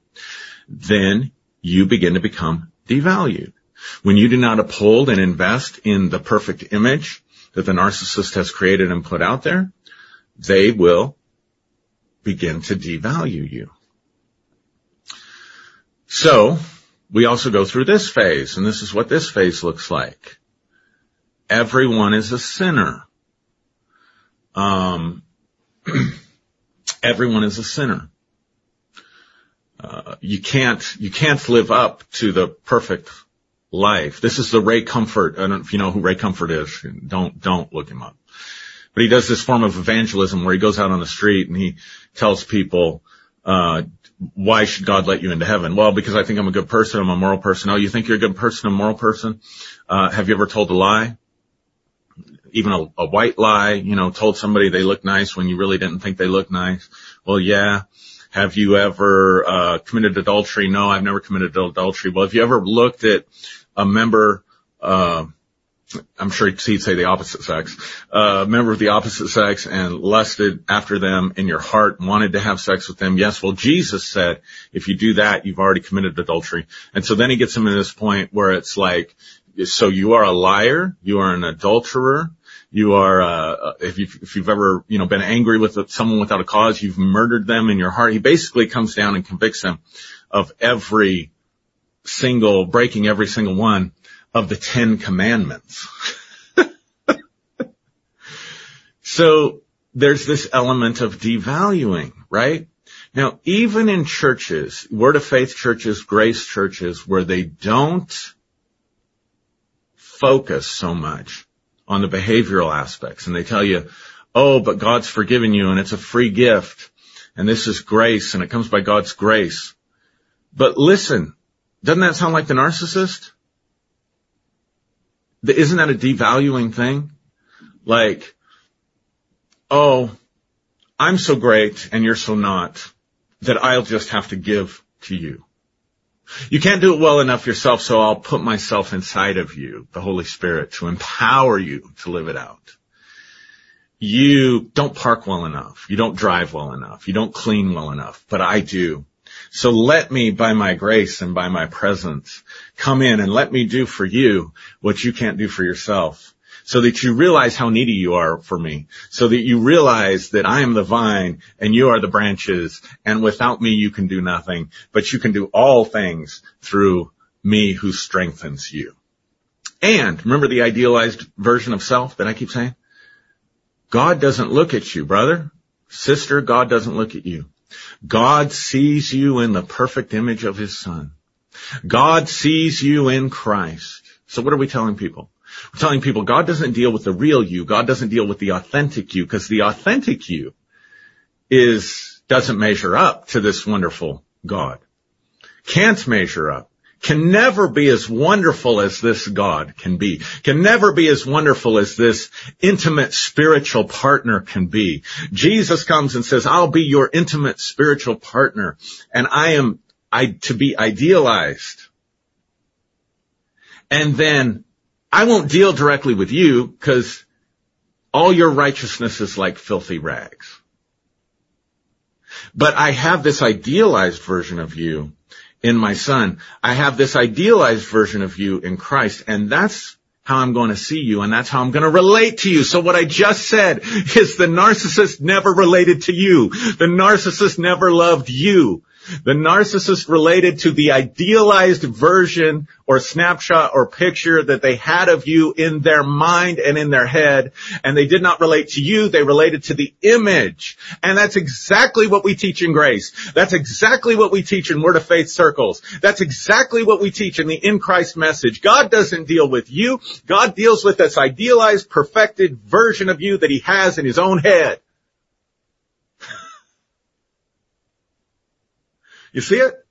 then 0.68 1.32
you 1.60 1.86
begin 1.86 2.14
to 2.14 2.20
become 2.20 2.72
devalued. 2.86 3.52
When 4.02 4.16
you 4.16 4.28
do 4.28 4.36
not 4.36 4.60
uphold 4.60 5.08
and 5.08 5.20
invest 5.20 5.80
in 5.84 6.08
the 6.08 6.20
perfect 6.20 6.72
image 6.72 7.22
that 7.54 7.62
the 7.62 7.72
narcissist 7.72 8.34
has 8.34 8.50
created 8.50 8.92
and 8.92 9.04
put 9.04 9.22
out 9.22 9.42
there, 9.42 9.72
they 10.36 10.70
will 10.70 11.16
begin 12.22 12.62
to 12.62 12.76
devalue 12.76 13.50
you. 13.50 13.70
So 16.14 16.58
we 17.10 17.24
also 17.24 17.48
go 17.48 17.64
through 17.64 17.86
this 17.86 18.10
phase, 18.10 18.58
and 18.58 18.66
this 18.66 18.82
is 18.82 18.92
what 18.92 19.08
this 19.08 19.30
phase 19.30 19.62
looks 19.64 19.90
like. 19.90 20.36
Everyone 21.48 22.12
is 22.12 22.30
a 22.32 22.38
sinner. 22.38 23.06
Um, 24.54 25.22
everyone 27.02 27.44
is 27.44 27.58
a 27.58 27.64
sinner. 27.64 28.10
Uh, 29.80 30.16
you 30.20 30.42
can't 30.42 30.84
you 31.00 31.10
can't 31.10 31.48
live 31.48 31.70
up 31.70 32.04
to 32.20 32.30
the 32.30 32.48
perfect 32.48 33.08
life. 33.70 34.20
This 34.20 34.38
is 34.38 34.50
the 34.50 34.60
Ray 34.60 34.82
Comfort. 34.82 35.36
I 35.38 35.40
don't 35.40 35.50
know 35.50 35.56
if 35.60 35.72
you 35.72 35.78
know 35.78 35.92
who 35.92 36.00
Ray 36.00 36.16
Comfort 36.16 36.50
is. 36.50 36.84
Don't, 37.06 37.40
don't 37.40 37.72
look 37.72 37.88
him 37.88 38.02
up. 38.02 38.18
But 38.92 39.02
he 39.04 39.08
does 39.08 39.28
this 39.28 39.42
form 39.42 39.64
of 39.64 39.78
evangelism 39.78 40.44
where 40.44 40.52
he 40.52 40.60
goes 40.60 40.78
out 40.78 40.90
on 40.90 41.00
the 41.00 41.06
street 41.06 41.48
and 41.48 41.56
he 41.56 41.76
tells 42.14 42.44
people, 42.44 43.02
uh, 43.46 43.84
why 44.34 44.64
should 44.64 44.86
God 44.86 45.06
let 45.06 45.22
you 45.22 45.32
into 45.32 45.46
heaven? 45.46 45.74
Well, 45.74 45.92
because 45.92 46.14
I 46.14 46.22
think 46.22 46.38
I'm 46.38 46.48
a 46.48 46.52
good 46.52 46.68
person. 46.68 47.00
I'm 47.00 47.08
a 47.08 47.16
moral 47.16 47.38
person. 47.38 47.70
Oh, 47.70 47.76
you 47.76 47.88
think 47.88 48.06
you're 48.06 48.18
a 48.18 48.20
good 48.20 48.36
person, 48.36 48.68
a 48.68 48.70
moral 48.70 48.94
person? 48.94 49.40
Uh, 49.88 50.10
have 50.10 50.28
you 50.28 50.34
ever 50.34 50.46
told 50.46 50.70
a 50.70 50.74
lie? 50.74 51.16
Even 52.52 52.72
a, 52.72 52.92
a 52.98 53.06
white 53.06 53.38
lie, 53.38 53.72
you 53.72 53.96
know, 53.96 54.10
told 54.10 54.36
somebody 54.36 54.68
they 54.68 54.82
look 54.82 55.04
nice 55.04 55.36
when 55.36 55.48
you 55.48 55.56
really 55.56 55.78
didn't 55.78 56.00
think 56.00 56.18
they 56.18 56.26
looked 56.26 56.50
nice. 56.50 56.88
Well, 57.24 57.40
yeah. 57.40 57.82
Have 58.30 58.56
you 58.56 58.76
ever, 58.76 59.44
uh, 59.46 59.78
committed 59.78 60.16
adultery? 60.16 60.68
No, 60.68 60.88
I've 60.88 61.02
never 61.02 61.20
committed 61.20 61.56
adultery. 61.56 62.10
Well, 62.10 62.24
have 62.24 62.34
you 62.34 62.42
ever 62.42 62.60
looked 62.60 63.04
at 63.04 63.26
a 63.76 63.84
member, 63.84 64.44
uh, 64.80 65.26
I'm 66.18 66.30
sure 66.30 66.48
he'd 66.48 66.82
say 66.82 66.94
the 66.94 67.04
opposite 67.04 67.42
sex, 67.42 67.76
uh, 68.10 68.44
member 68.48 68.72
of 68.72 68.78
the 68.78 68.88
opposite 68.88 69.28
sex 69.28 69.66
and 69.66 69.94
lusted 69.94 70.64
after 70.68 70.98
them 70.98 71.32
in 71.36 71.48
your 71.48 71.60
heart, 71.60 72.00
wanted 72.00 72.32
to 72.32 72.40
have 72.40 72.60
sex 72.60 72.88
with 72.88 72.98
them. 72.98 73.18
Yes, 73.18 73.42
well, 73.42 73.52
Jesus 73.52 74.06
said, 74.06 74.42
if 74.72 74.88
you 74.88 74.96
do 74.96 75.14
that, 75.14 75.46
you've 75.46 75.58
already 75.58 75.80
committed 75.80 76.18
adultery. 76.18 76.66
And 76.94 77.04
so 77.04 77.14
then 77.14 77.30
he 77.30 77.36
gets 77.36 77.56
him 77.56 77.64
to 77.64 77.72
this 77.72 77.92
point 77.92 78.32
where 78.32 78.52
it's 78.52 78.76
like, 78.76 79.14
so 79.64 79.88
you 79.88 80.14
are 80.14 80.24
a 80.24 80.32
liar, 80.32 80.96
you 81.02 81.18
are 81.20 81.34
an 81.34 81.44
adulterer, 81.44 82.30
you 82.70 82.94
are, 82.94 83.20
uh, 83.20 83.72
if 83.80 83.98
you've, 83.98 84.18
if 84.22 84.36
you've 84.36 84.48
ever, 84.48 84.84
you 84.88 84.98
know, 84.98 85.06
been 85.06 85.20
angry 85.20 85.58
with 85.58 85.90
someone 85.90 86.20
without 86.20 86.40
a 86.40 86.44
cause, 86.44 86.80
you've 86.80 86.98
murdered 86.98 87.46
them 87.46 87.68
in 87.68 87.78
your 87.78 87.90
heart. 87.90 88.12
He 88.12 88.18
basically 88.18 88.66
comes 88.66 88.94
down 88.94 89.14
and 89.14 89.26
convicts 89.26 89.60
them 89.60 89.80
of 90.30 90.52
every 90.58 91.30
single, 92.04 92.66
breaking 92.66 93.06
every 93.06 93.26
single 93.26 93.54
one 93.54 93.92
of 94.34 94.48
the 94.48 94.56
Ten 94.56 94.98
Commandments. 94.98 95.88
so 99.02 99.60
there's 99.94 100.26
this 100.26 100.48
element 100.52 101.00
of 101.00 101.18
devaluing, 101.18 102.12
right? 102.30 102.68
Now, 103.14 103.40
even 103.44 103.88
in 103.88 104.04
churches, 104.06 104.86
word 104.90 105.16
of 105.16 105.24
faith 105.24 105.54
churches, 105.54 106.02
grace 106.02 106.46
churches, 106.46 107.06
where 107.06 107.24
they 107.24 107.42
don't 107.42 108.12
focus 109.96 110.66
so 110.66 110.94
much 110.94 111.46
on 111.86 112.00
the 112.00 112.08
behavioral 112.08 112.74
aspects 112.74 113.26
and 113.26 113.36
they 113.36 113.44
tell 113.44 113.62
you, 113.62 113.90
oh, 114.34 114.60
but 114.60 114.78
God's 114.78 115.08
forgiven 115.08 115.52
you 115.52 115.70
and 115.70 115.78
it's 115.78 115.92
a 115.92 115.98
free 115.98 116.30
gift 116.30 116.90
and 117.36 117.46
this 117.46 117.66
is 117.66 117.80
grace 117.80 118.34
and 118.34 118.42
it 118.42 118.50
comes 118.50 118.68
by 118.68 118.80
God's 118.80 119.12
grace. 119.12 119.74
But 120.54 120.78
listen, 120.78 121.34
doesn't 121.84 122.00
that 122.00 122.16
sound 122.16 122.32
like 122.32 122.46
the 122.46 122.54
narcissist? 122.54 123.32
Isn't 125.46 125.78
that 125.78 125.90
a 125.90 125.94
devaluing 125.94 126.72
thing? 126.72 127.12
Like, 127.84 128.34
oh, 129.70 130.10
I'm 130.98 131.18
so 131.18 131.34
great 131.34 131.88
and 131.92 132.04
you're 132.04 132.14
so 132.14 132.34
not 132.34 132.86
that 133.42 133.62
I'll 133.62 133.82
just 133.82 134.10
have 134.10 134.28
to 134.28 134.36
give 134.36 134.82
to 135.02 135.16
you. 135.16 135.44
You 136.48 136.60
can't 136.60 136.80
do 136.80 136.94
it 136.94 137.00
well 137.00 137.20
enough 137.20 137.46
yourself, 137.46 137.82
so 137.82 138.00
I'll 138.00 138.16
put 138.16 138.42
myself 138.42 138.92
inside 138.92 139.36
of 139.36 139.54
you, 139.54 139.88
the 139.92 140.00
Holy 140.00 140.24
Spirit, 140.24 140.72
to 140.72 140.86
empower 140.86 141.58
you 141.58 141.90
to 142.02 142.10
live 142.10 142.28
it 142.28 142.36
out. 142.36 142.76
You 143.98 144.70
don't 144.74 144.94
park 144.94 145.26
well 145.26 145.44
enough. 145.44 145.86
You 145.88 145.96
don't 145.96 146.16
drive 146.16 146.54
well 146.54 146.72
enough. 146.72 147.06
You 147.08 147.14
don't 147.14 147.34
clean 147.34 147.74
well 147.74 147.90
enough, 147.90 148.24
but 148.28 148.40
I 148.40 148.60
do. 148.60 149.04
So 149.54 149.70
let 149.70 150.10
me, 150.10 150.30
by 150.30 150.54
my 150.54 150.72
grace 150.72 151.20
and 151.20 151.34
by 151.34 151.48
my 151.50 151.66
presence, 151.66 152.42
come 152.78 153.02
in 153.02 153.20
and 153.20 153.30
let 153.30 153.52
me 153.52 153.66
do 153.66 153.84
for 153.84 154.06
you 154.06 154.54
what 154.80 155.04
you 155.04 155.12
can't 155.12 155.36
do 155.36 155.46
for 155.46 155.62
yourself. 155.62 156.32
So 156.64 156.80
that 156.80 157.02
you 157.02 157.12
realize 157.12 157.54
how 157.54 157.68
needy 157.68 157.92
you 157.92 158.14
are 158.14 158.38
for 158.38 158.58
me. 158.58 158.86
So 159.10 159.28
that 159.28 159.42
you 159.42 159.58
realize 159.58 160.30
that 160.30 160.46
I 160.46 160.62
am 160.62 160.72
the 160.72 160.82
vine 160.82 161.42
and 161.58 161.74
you 161.74 161.90
are 161.90 162.00
the 162.00 162.08
branches 162.08 162.80
and 163.04 163.22
without 163.22 163.60
me 163.60 163.70
you 163.70 163.90
can 163.90 164.06
do 164.06 164.22
nothing, 164.22 164.70
but 164.90 165.12
you 165.12 165.18
can 165.18 165.32
do 165.32 165.50
all 165.52 165.84
things 165.84 166.42
through 166.62 167.12
me 167.44 167.74
who 167.74 167.92
strengthens 167.92 168.72
you. 168.72 168.96
And 169.82 170.24
remember 170.24 170.48
the 170.48 170.62
idealized 170.62 171.26
version 171.36 171.74
of 171.74 171.82
self 171.82 172.16
that 172.16 172.26
I 172.26 172.32
keep 172.32 172.48
saying? 172.48 172.74
God 173.90 174.18
doesn't 174.18 174.50
look 174.50 174.72
at 174.72 174.94
you, 174.94 175.04
brother, 175.04 175.50
sister, 175.90 176.40
God 176.40 176.70
doesn't 176.70 176.96
look 176.96 177.14
at 177.16 177.26
you. 177.26 177.50
God 178.06 178.52
sees 178.52 179.12
you 179.12 179.40
in 179.40 179.52
the 179.52 179.62
perfect 179.62 180.14
image 180.14 180.44
of 180.44 180.56
his 180.56 180.78
son. 180.78 181.12
God 181.86 182.28
sees 182.28 182.82
you 182.82 183.08
in 183.08 183.30
Christ. 183.30 184.02
So 184.26 184.42
what 184.42 184.52
are 184.52 184.58
we 184.58 184.66
telling 184.66 184.96
people? 184.96 185.30
We're 185.72 185.80
telling 185.80 186.00
people 186.00 186.22
God 186.22 186.46
doesn't 186.46 186.72
deal 186.72 186.90
with 186.90 187.04
the 187.04 187.12
real 187.12 187.42
you. 187.42 187.64
God 187.64 187.86
doesn't 187.86 188.08
deal 188.08 188.26
with 188.26 188.38
the 188.38 188.50
authentic 188.50 189.14
you 189.14 189.24
because 189.24 189.48
the 189.48 189.62
authentic 189.62 190.28
you 190.28 190.54
is, 191.50 192.22
doesn't 192.28 192.58
measure 192.58 192.96
up 192.96 193.28
to 193.28 193.40
this 193.40 193.66
wonderful 193.66 194.24
God. 194.44 194.78
Can't 195.66 196.08
measure 196.08 196.50
up 196.50 196.71
can 197.02 197.32
never 197.32 197.68
be 197.68 197.88
as 197.88 198.08
wonderful 198.08 198.80
as 198.80 199.00
this 199.00 199.26
God 199.26 199.76
can 199.76 199.96
be, 199.98 200.22
can 200.44 200.62
never 200.62 200.92
be 200.92 201.08
as 201.08 201.26
wonderful 201.26 201.78
as 201.78 201.96
this 201.96 202.30
intimate 202.60 203.12
spiritual 203.12 203.84
partner 203.84 204.40
can 204.40 204.68
be. 204.68 205.02
Jesus 205.32 205.82
comes 205.84 206.14
and 206.14 206.24
says, 206.24 206.46
I'll 206.46 206.70
be 206.70 206.82
your 206.82 207.10
intimate 207.12 207.58
spiritual 207.58 208.16
partner 208.16 208.78
and 209.12 209.26
I 209.28 209.54
am 209.54 209.80
I, 210.12 210.36
to 210.42 210.54
be 210.54 210.78
idealized. 210.78 211.82
And 213.90 214.14
then 214.14 214.64
I 215.10 215.24
won't 215.24 215.50
deal 215.50 215.72
directly 215.72 216.14
with 216.14 216.30
you 216.30 216.68
because 216.68 217.24
all 218.14 218.32
your 218.32 218.50
righteousness 218.50 219.20
is 219.20 219.36
like 219.36 219.58
filthy 219.58 219.98
rags. 219.98 220.60
But 222.54 222.74
I 222.74 222.92
have 222.92 223.22
this 223.22 223.42
idealized 223.42 224.22
version 224.22 224.58
of 224.58 224.74
you 224.74 225.12
in 225.62 225.76
my 225.76 225.94
son. 225.94 226.38
I 226.62 226.74
have 226.74 226.96
this 226.96 227.16
idealized 227.16 227.86
version 227.86 228.22
of 228.22 228.38
you 228.38 228.58
in 228.58 228.76
Christ 228.76 229.24
and 229.26 229.48
that's 229.48 229.96
how 230.24 230.38
I'm 230.38 230.52
going 230.52 230.70
to 230.70 230.76
see 230.76 231.00
you 231.00 231.22
and 231.22 231.32
that's 231.32 231.48
how 231.48 231.62
I'm 231.62 231.72
going 231.72 231.82
to 231.82 231.90
relate 231.90 232.38
to 232.38 232.50
you. 232.50 232.62
So 232.62 232.80
what 232.80 232.94
I 232.94 233.04
just 233.04 233.48
said 233.48 233.80
is 233.82 234.36
the 234.36 234.46
narcissist 234.46 235.20
never 235.20 235.52
related 235.52 236.02
to 236.02 236.12
you. 236.12 236.50
The 236.50 236.86
narcissist 236.86 237.58
never 237.58 237.92
loved 237.92 238.28
you. 238.28 238.84
The 239.24 239.32
narcissist 239.32 240.08
related 240.08 240.60
to 240.60 240.70
the 240.70 240.92
idealized 240.92 241.82
version 241.82 242.68
or 242.86 243.00
snapshot 243.00 243.70
or 243.74 243.86
picture 243.86 244.42
that 244.42 244.60
they 244.60 244.76
had 244.76 245.08
of 245.08 245.26
you 245.26 245.54
in 245.56 245.80
their 245.80 246.02
mind 246.02 246.58
and 246.58 246.76
in 246.76 246.90
their 246.90 247.06
head. 247.06 247.52
And 247.82 247.96
they 247.96 248.06
did 248.06 248.22
not 248.22 248.40
relate 248.40 248.68
to 248.70 248.82
you. 248.82 249.08
They 249.08 249.22
related 249.22 249.64
to 249.64 249.74
the 249.74 249.94
image. 250.02 250.76
And 251.02 251.16
that's 251.16 251.36
exactly 251.36 252.06
what 252.06 252.24
we 252.24 252.34
teach 252.34 252.62
in 252.62 252.72
grace. 252.72 253.32
That's 253.32 253.54
exactly 253.54 254.14
what 254.14 254.30
we 254.30 254.42
teach 254.42 254.70
in 254.70 254.82
word 254.82 254.96
of 254.96 255.06
faith 255.06 255.30
circles. 255.30 255.80
That's 256.02 256.20
exactly 256.20 256.82
what 256.82 257.00
we 257.00 257.10
teach 257.10 257.38
in 257.38 257.46
the 257.46 257.54
in 257.54 257.78
Christ 257.78 258.16
message. 258.16 258.60
God 258.60 258.90
doesn't 258.90 259.26
deal 259.26 259.48
with 259.48 259.70
you. 259.70 260.00
God 260.26 260.54
deals 260.54 260.84
with 260.84 260.98
this 260.98 261.16
idealized, 261.16 261.88
perfected 261.88 262.58
version 262.58 263.08
of 263.08 263.20
you 263.20 263.38
that 263.38 263.50
he 263.50 263.60
has 263.60 263.98
in 263.98 264.04
his 264.04 264.18
own 264.18 264.38
head. 264.38 264.81
You 269.32 269.40
see 269.40 269.56
it? 269.56 269.82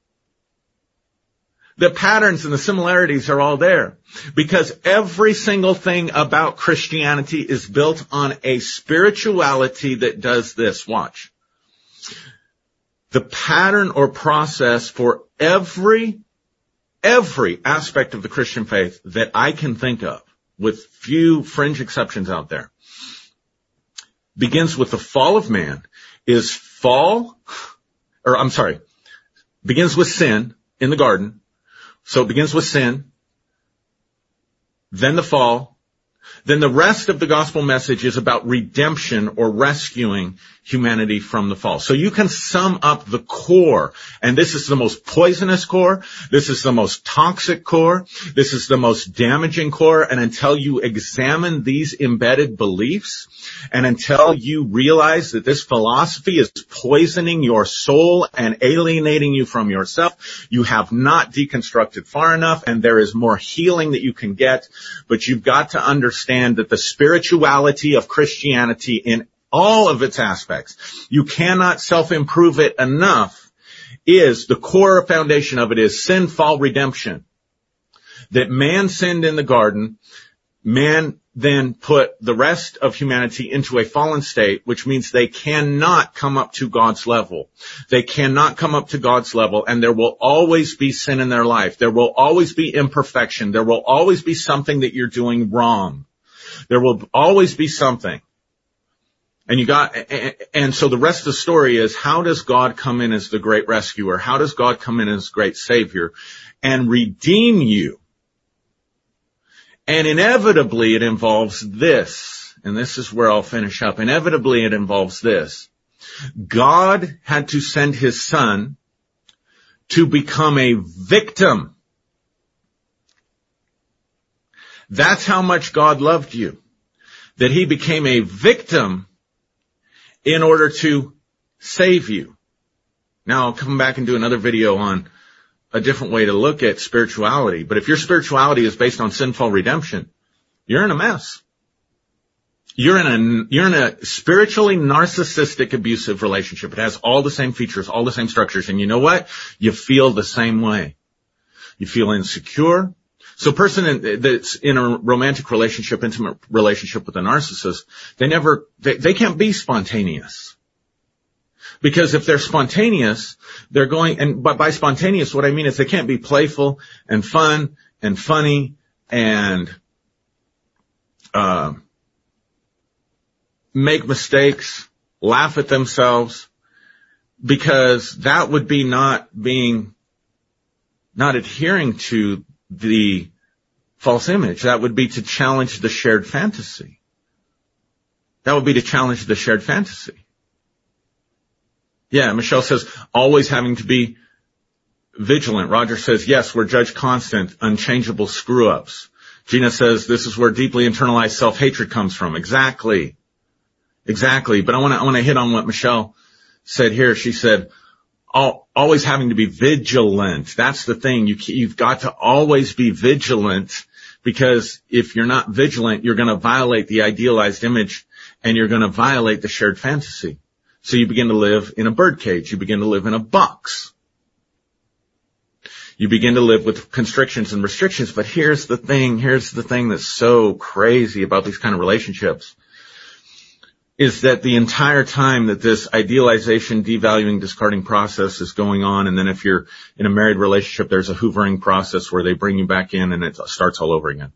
the 1.82 1.90
patterns 1.90 2.46
and 2.46 2.54
the 2.54 2.60
similarities 2.60 3.28
are 3.32 3.42
all 3.42 3.58
there 3.58 3.98
because 4.36 4.72
every 4.86 5.34
single 5.34 5.74
thing 5.74 6.12
about 6.14 6.56
Christianity 6.56 7.42
is 7.42 7.68
built 7.68 8.06
on 8.12 8.36
a 8.44 8.60
spirituality 8.60 9.96
that 9.96 10.22
does 10.22 10.54
this. 10.54 10.88
Watch. 10.88 11.34
The 13.10 13.22
pattern 13.22 13.90
or 13.90 14.10
process 14.10 14.90
for 14.90 15.24
every, 15.40 16.20
every 17.04 17.60
aspect 17.66 18.14
of 18.14 18.22
the 18.22 18.30
Christian 18.30 18.66
faith 18.66 19.02
that 19.06 19.32
I 19.34 19.52
can 19.52 19.74
think 19.74 20.04
of 20.04 20.22
with 20.60 20.86
few 20.86 21.42
fringe 21.42 21.82
exceptions 21.82 22.30
out 22.30 22.50
there 22.50 22.72
begins 24.38 24.78
with 24.78 24.92
the 24.92 25.00
fall 25.00 25.36
of 25.36 25.50
man 25.50 25.84
is 26.28 26.52
fall, 26.52 27.36
or 28.24 28.38
I'm 28.38 28.52
sorry, 28.52 28.82
begins 29.64 29.96
with 29.96 30.08
sin 30.08 30.56
in 30.80 30.90
the 30.90 30.96
garden. 30.96 31.42
So 32.04 32.24
it 32.24 32.28
begins 32.28 32.54
with 32.54 32.66
sin, 32.66 33.12
then 34.92 35.16
the 35.16 35.24
fall, 35.24 35.78
then 36.46 36.60
the 36.60 36.70
rest 36.70 37.10
of 37.10 37.20
the 37.20 37.28
gospel 37.28 37.62
message 37.62 38.04
is 38.06 38.18
about 38.18 38.48
redemption 38.48 39.30
or 39.38 39.52
rescuing 39.52 40.40
humanity 40.64 41.20
from 41.20 41.50
the 41.50 41.56
fall. 41.56 41.80
So 41.80 41.94
you 41.94 42.12
can 42.12 42.28
sum 42.28 42.80
up 42.84 43.06
the 43.06 43.20
core, 43.20 43.94
and 44.22 44.38
this 44.38 44.54
is 44.54 44.68
the 44.68 44.76
most 44.76 45.06
poisonous 45.06 45.66
core, 45.66 46.04
this 46.30 46.50
is 46.50 46.62
the 46.62 46.72
most 46.72 47.04
toxic 47.04 47.64
core, 47.64 48.06
this 48.36 48.54
is 48.54 48.68
the 48.68 48.78
most 48.78 49.14
damaging 49.14 49.72
core, 49.72 50.04
and 50.04 50.20
until 50.20 50.56
you 50.56 50.80
examine 50.80 51.64
these 51.64 52.00
embedded 52.00 52.58
beliefs, 52.58 53.28
and 53.72 53.88
until 53.88 54.36
you 54.36 54.66
realize 54.66 55.32
that 55.32 55.46
this 55.46 55.64
philosophy 55.64 56.38
is 56.38 56.52
poisoning 56.70 57.42
your 57.42 57.66
soul 57.66 58.28
and 58.36 58.58
alienating 58.62 59.34
you 59.34 59.46
from 59.46 59.72
yourself, 59.72 60.48
you 60.52 60.62
have 60.64 60.92
not 60.92 61.32
deconstructed 61.32 62.06
far 62.06 62.36
enough, 62.36 62.66
and 62.68 62.84
there 62.84 63.00
is 63.00 63.16
more 63.16 63.36
healing 63.36 63.92
that 63.92 64.04
you 64.04 64.14
can 64.14 64.36
get, 64.36 64.70
but 65.08 65.26
you've 65.26 65.44
got 65.44 65.72
to 65.72 65.84
understand 65.84 66.58
that 66.58 66.70
the 66.70 66.78
spirituality 66.78 67.96
of 67.96 68.08
Christianity 68.08 68.98
in 68.98 69.28
all 69.52 69.90
of 69.90 70.02
its 70.02 70.20
aspects. 70.20 71.08
You 71.10 71.26
cannot 71.26 71.82
self-improve 71.82 72.60
it 72.60 72.76
enough 72.80 73.52
is 74.06 74.48
the 74.48 74.56
core 74.56 75.06
foundation 75.06 75.60
of 75.60 75.72
it 75.72 75.80
is 75.80 76.04
sin, 76.04 76.28
fall, 76.28 76.58
redemption. 76.58 77.26
That 78.32 78.50
man 78.50 78.90
sinned 78.90 79.26
in 79.26 79.36
the 79.36 79.44
garden, 79.44 79.98
man 80.64 81.20
then 81.34 81.74
put 81.74 82.20
the 82.20 82.36
rest 82.36 82.78
of 82.78 82.94
humanity 82.96 83.50
into 83.50 83.80
a 83.80 83.86
fallen 83.86 84.22
state, 84.22 84.64
which 84.66 84.86
means 84.86 85.12
they 85.12 85.28
cannot 85.28 86.14
come 86.14 86.38
up 86.38 86.52
to 86.54 86.70
God's 86.70 87.08
level. 87.08 87.50
They 87.90 88.04
cannot 88.04 88.58
come 88.58 88.76
up 88.76 88.90
to 88.90 88.98
God's 88.98 89.34
level 89.34 89.66
and 89.66 89.82
there 89.82 89.94
will 89.94 90.18
always 90.20 90.76
be 90.76 90.92
sin 90.92 91.22
in 91.22 91.30
their 91.30 91.46
life. 91.46 91.78
There 91.78 91.92
will 91.92 92.12
always 92.16 92.54
be 92.54 92.74
imperfection. 92.74 93.52
There 93.52 93.64
will 93.64 93.82
always 93.86 94.22
be 94.22 94.34
something 94.34 94.82
that 94.82 94.94
you're 94.94 95.08
doing 95.08 95.52
wrong. 95.52 96.06
There 96.68 96.82
will 96.82 97.02
always 97.14 97.56
be 97.56 97.70
something. 97.70 98.22
And 99.52 99.60
you 99.60 99.66
got, 99.66 99.98
and 100.54 100.74
so 100.74 100.88
the 100.88 100.98
rest 100.98 101.20
of 101.20 101.26
the 101.26 101.34
story 101.34 101.76
is 101.76 101.94
how 101.94 102.24
does 102.24 102.44
God 102.44 102.78
come 102.78 103.02
in 103.02 103.12
as 103.12 103.30
the 103.30 103.38
great 103.38 103.68
rescuer? 103.68 104.18
How 104.18 104.38
does 104.38 104.54
God 104.54 104.80
come 104.80 105.02
in 105.02 105.10
as 105.10 105.28
great 105.28 105.58
savior 105.58 106.14
and 106.64 106.90
redeem 106.90 107.60
you? 107.60 108.00
And 109.86 110.08
inevitably 110.08 110.96
it 110.96 111.04
involves 111.04 111.60
this, 111.70 112.56
and 112.64 112.78
this 112.78 112.98
is 112.98 113.12
where 113.12 113.30
I'll 113.30 113.44
finish 113.44 113.82
up. 113.82 114.00
Inevitably 114.00 114.64
it 114.64 114.72
involves 114.72 115.20
this. 115.20 115.68
God 116.48 117.20
had 117.24 117.50
to 117.50 117.60
send 117.60 117.94
his 117.94 118.26
son 118.26 118.78
to 119.90 120.08
become 120.08 120.58
a 120.60 120.76
victim. 120.76 121.76
That's 124.90 125.26
how 125.26 125.42
much 125.42 125.74
God 125.74 126.00
loved 126.00 126.34
you. 126.34 126.64
That 127.36 127.52
he 127.52 127.66
became 127.66 128.08
a 128.08 128.22
victim 128.22 129.08
in 130.24 130.44
order 130.44 130.70
to 130.70 131.14
save 131.60 132.10
you. 132.10 132.36
Now 133.26 133.46
I'll 133.46 133.54
come 133.54 133.78
back 133.78 133.98
and 133.98 134.08
do 134.08 134.16
another 134.16 134.38
video 134.38 134.78
on 134.78 135.10
a 135.74 135.82
different 135.82 136.14
way 136.14 136.26
to 136.26 136.34
look 136.34 136.64
at 136.64 136.80
spirituality. 136.80 137.64
But 137.64 137.78
if 137.78 137.88
your 137.88 137.98
spirituality 137.98 138.66
is 138.66 138.76
based 138.76 139.00
on 139.00 139.12
sinful 139.12 139.52
redemption, 139.52 140.10
you're 140.66 140.84
in 140.84 140.92
a 140.92 140.96
mess. 140.96 141.42
You're 142.76 143.00
in 143.00 143.08
a, 143.08 143.46
you're 143.50 143.68
in 143.68 143.74
a 143.74 144.06
spiritually 144.06 144.78
narcissistic 144.78 145.74
abusive 145.74 146.22
relationship. 146.22 146.72
It 146.74 146.80
has 146.80 146.98
all 146.98 147.22
the 147.22 147.32
same 147.32 147.52
features, 147.52 147.90
all 147.90 148.06
the 148.06 148.12
same 148.12 148.28
structures. 148.28 148.70
And 148.70 148.80
you 148.80 148.88
know 148.88 149.00
what? 149.00 149.28
You 149.60 149.72
feel 149.72 150.12
the 150.12 150.24
same 150.24 150.62
way. 150.62 150.96
You 151.78 151.88
feel 151.88 152.12
insecure. 152.12 152.94
So 153.36 153.52
person 153.52 154.22
that's 154.22 154.56
in 154.56 154.78
a 154.78 154.98
romantic 154.98 155.52
relationship, 155.52 156.04
intimate 156.04 156.38
relationship 156.50 157.06
with 157.06 157.16
a 157.16 157.22
narcissist, 157.22 157.86
they 158.18 158.28
never, 158.28 158.68
they, 158.80 158.98
they 158.98 159.14
can't 159.14 159.38
be 159.38 159.52
spontaneous. 159.52 160.56
Because 161.82 162.14
if 162.14 162.26
they're 162.26 162.40
spontaneous, 162.40 163.38
they're 163.72 163.88
going, 163.88 164.20
and 164.20 164.44
but 164.44 164.58
by 164.58 164.70
spontaneous, 164.72 165.34
what 165.34 165.46
I 165.46 165.52
mean 165.52 165.66
is 165.66 165.78
they 165.78 165.86
can't 165.86 166.08
be 166.08 166.18
playful 166.18 166.80
and 167.08 167.26
fun 167.26 167.78
and 168.02 168.18
funny 168.18 168.76
and, 169.10 169.74
uh, 171.34 171.74
make 173.74 174.06
mistakes, 174.06 174.88
laugh 175.22 175.58
at 175.58 175.68
themselves, 175.68 176.48
because 177.44 178.18
that 178.18 178.50
would 178.50 178.68
be 178.68 178.84
not 178.84 179.30
being, 179.40 179.96
not 181.16 181.36
adhering 181.36 181.98
to 181.98 182.46
the 182.72 183.30
false 183.98 184.30
image. 184.30 184.64
That 184.64 184.82
would 184.82 184.96
be 184.96 185.10
to 185.10 185.22
challenge 185.22 185.80
the 185.80 185.90
shared 185.90 186.26
fantasy. 186.26 187.00
That 188.44 188.54
would 188.54 188.66
be 188.66 188.74
to 188.74 188.82
challenge 188.82 189.26
the 189.26 189.36
shared 189.36 189.62
fantasy. 189.62 190.26
Yeah, 192.10 192.34
Michelle 192.34 192.64
says 192.64 192.92
always 193.14 193.48
having 193.48 193.76
to 193.76 193.84
be 193.84 194.18
vigilant. 195.16 195.70
Roger 195.70 195.98
says, 195.98 196.28
yes, 196.28 196.56
we're 196.56 196.66
judge 196.66 196.94
constant, 196.94 197.56
unchangeable 197.62 198.28
screw 198.28 198.70
ups. 198.70 199.10
Gina 199.46 199.72
says 199.72 200.08
this 200.08 200.26
is 200.26 200.38
where 200.38 200.52
deeply 200.52 200.88
internalized 200.88 201.38
self-hatred 201.38 201.92
comes 201.92 202.16
from. 202.16 202.36
Exactly. 202.36 203.16
Exactly. 204.06 204.62
But 204.62 204.76
I 204.76 204.80
want 204.80 204.94
to, 204.94 205.00
I 205.00 205.04
want 205.04 205.18
to 205.18 205.24
hit 205.24 205.38
on 205.38 205.52
what 205.52 205.68
Michelle 205.68 206.16
said 206.64 206.92
here. 206.92 207.16
She 207.16 207.32
said, 207.32 207.70
always 208.34 209.04
having 209.04 209.30
to 209.30 209.36
be 209.36 209.46
vigilant. 209.46 210.56
That's 210.56 210.86
the 210.86 210.96
thing. 210.96 211.28
You, 211.28 211.36
you've 211.40 211.78
got 211.78 212.02
to 212.02 212.12
always 212.12 212.74
be 212.74 212.92
vigilant 212.92 213.86
because 214.24 214.82
if 214.90 215.16
you're 215.16 215.26
not 215.26 215.50
vigilant, 215.50 216.04
you're 216.04 216.16
going 216.16 216.30
to 216.30 216.36
violate 216.36 216.88
the 216.88 217.02
idealized 217.02 217.64
image 217.64 218.06
and 218.44 218.56
you're 218.56 218.68
going 218.68 218.82
to 218.82 218.88
violate 218.88 219.42
the 219.42 219.48
shared 219.48 219.80
fantasy. 219.80 220.38
So 220.84 220.98
you 220.98 221.08
begin 221.08 221.28
to 221.28 221.36
live 221.36 221.74
in 221.78 221.88
a 221.88 221.92
birdcage. 221.92 222.52
You 222.52 222.58
begin 222.58 222.80
to 222.80 222.86
live 222.86 223.06
in 223.06 223.14
a 223.14 223.20
box. 223.20 223.94
You 225.98 226.10
begin 226.10 226.36
to 226.36 226.42
live 226.42 226.66
with 226.66 226.92
constrictions 226.92 227.54
and 227.54 227.62
restrictions. 227.62 228.12
But 228.12 228.26
here's 228.26 228.66
the 228.66 228.78
thing. 228.78 229.20
Here's 229.20 229.52
the 229.52 229.62
thing 229.62 229.90
that's 229.90 230.08
so 230.08 230.56
crazy 230.56 231.22
about 231.22 231.46
these 231.46 231.60
kind 231.60 231.76
of 231.76 231.80
relationships 231.80 232.56
is 234.02 234.22
that 234.22 234.42
the 234.42 234.56
entire 234.56 235.06
time 235.06 235.46
that 235.46 235.62
this 235.62 235.88
idealization, 235.94 236.84
devaluing, 236.84 237.40
discarding 237.40 237.84
process 237.84 238.42
is 238.42 238.54
going 238.54 238.84
on, 238.84 239.06
and 239.06 239.16
then 239.16 239.28
if 239.28 239.46
you're 239.46 239.68
in 239.96 240.08
a 240.08 240.10
married 240.10 240.38
relationship, 240.38 240.90
there's 240.90 241.12
a 241.12 241.14
hoovering 241.14 241.62
process 241.62 242.12
where 242.12 242.24
they 242.24 242.34
bring 242.34 242.58
you 242.58 242.66
back 242.66 242.96
in 242.96 243.14
and 243.14 243.24
it 243.24 243.36
starts 243.46 243.80
all 243.80 243.92
over 243.92 244.10
again. 244.10 244.32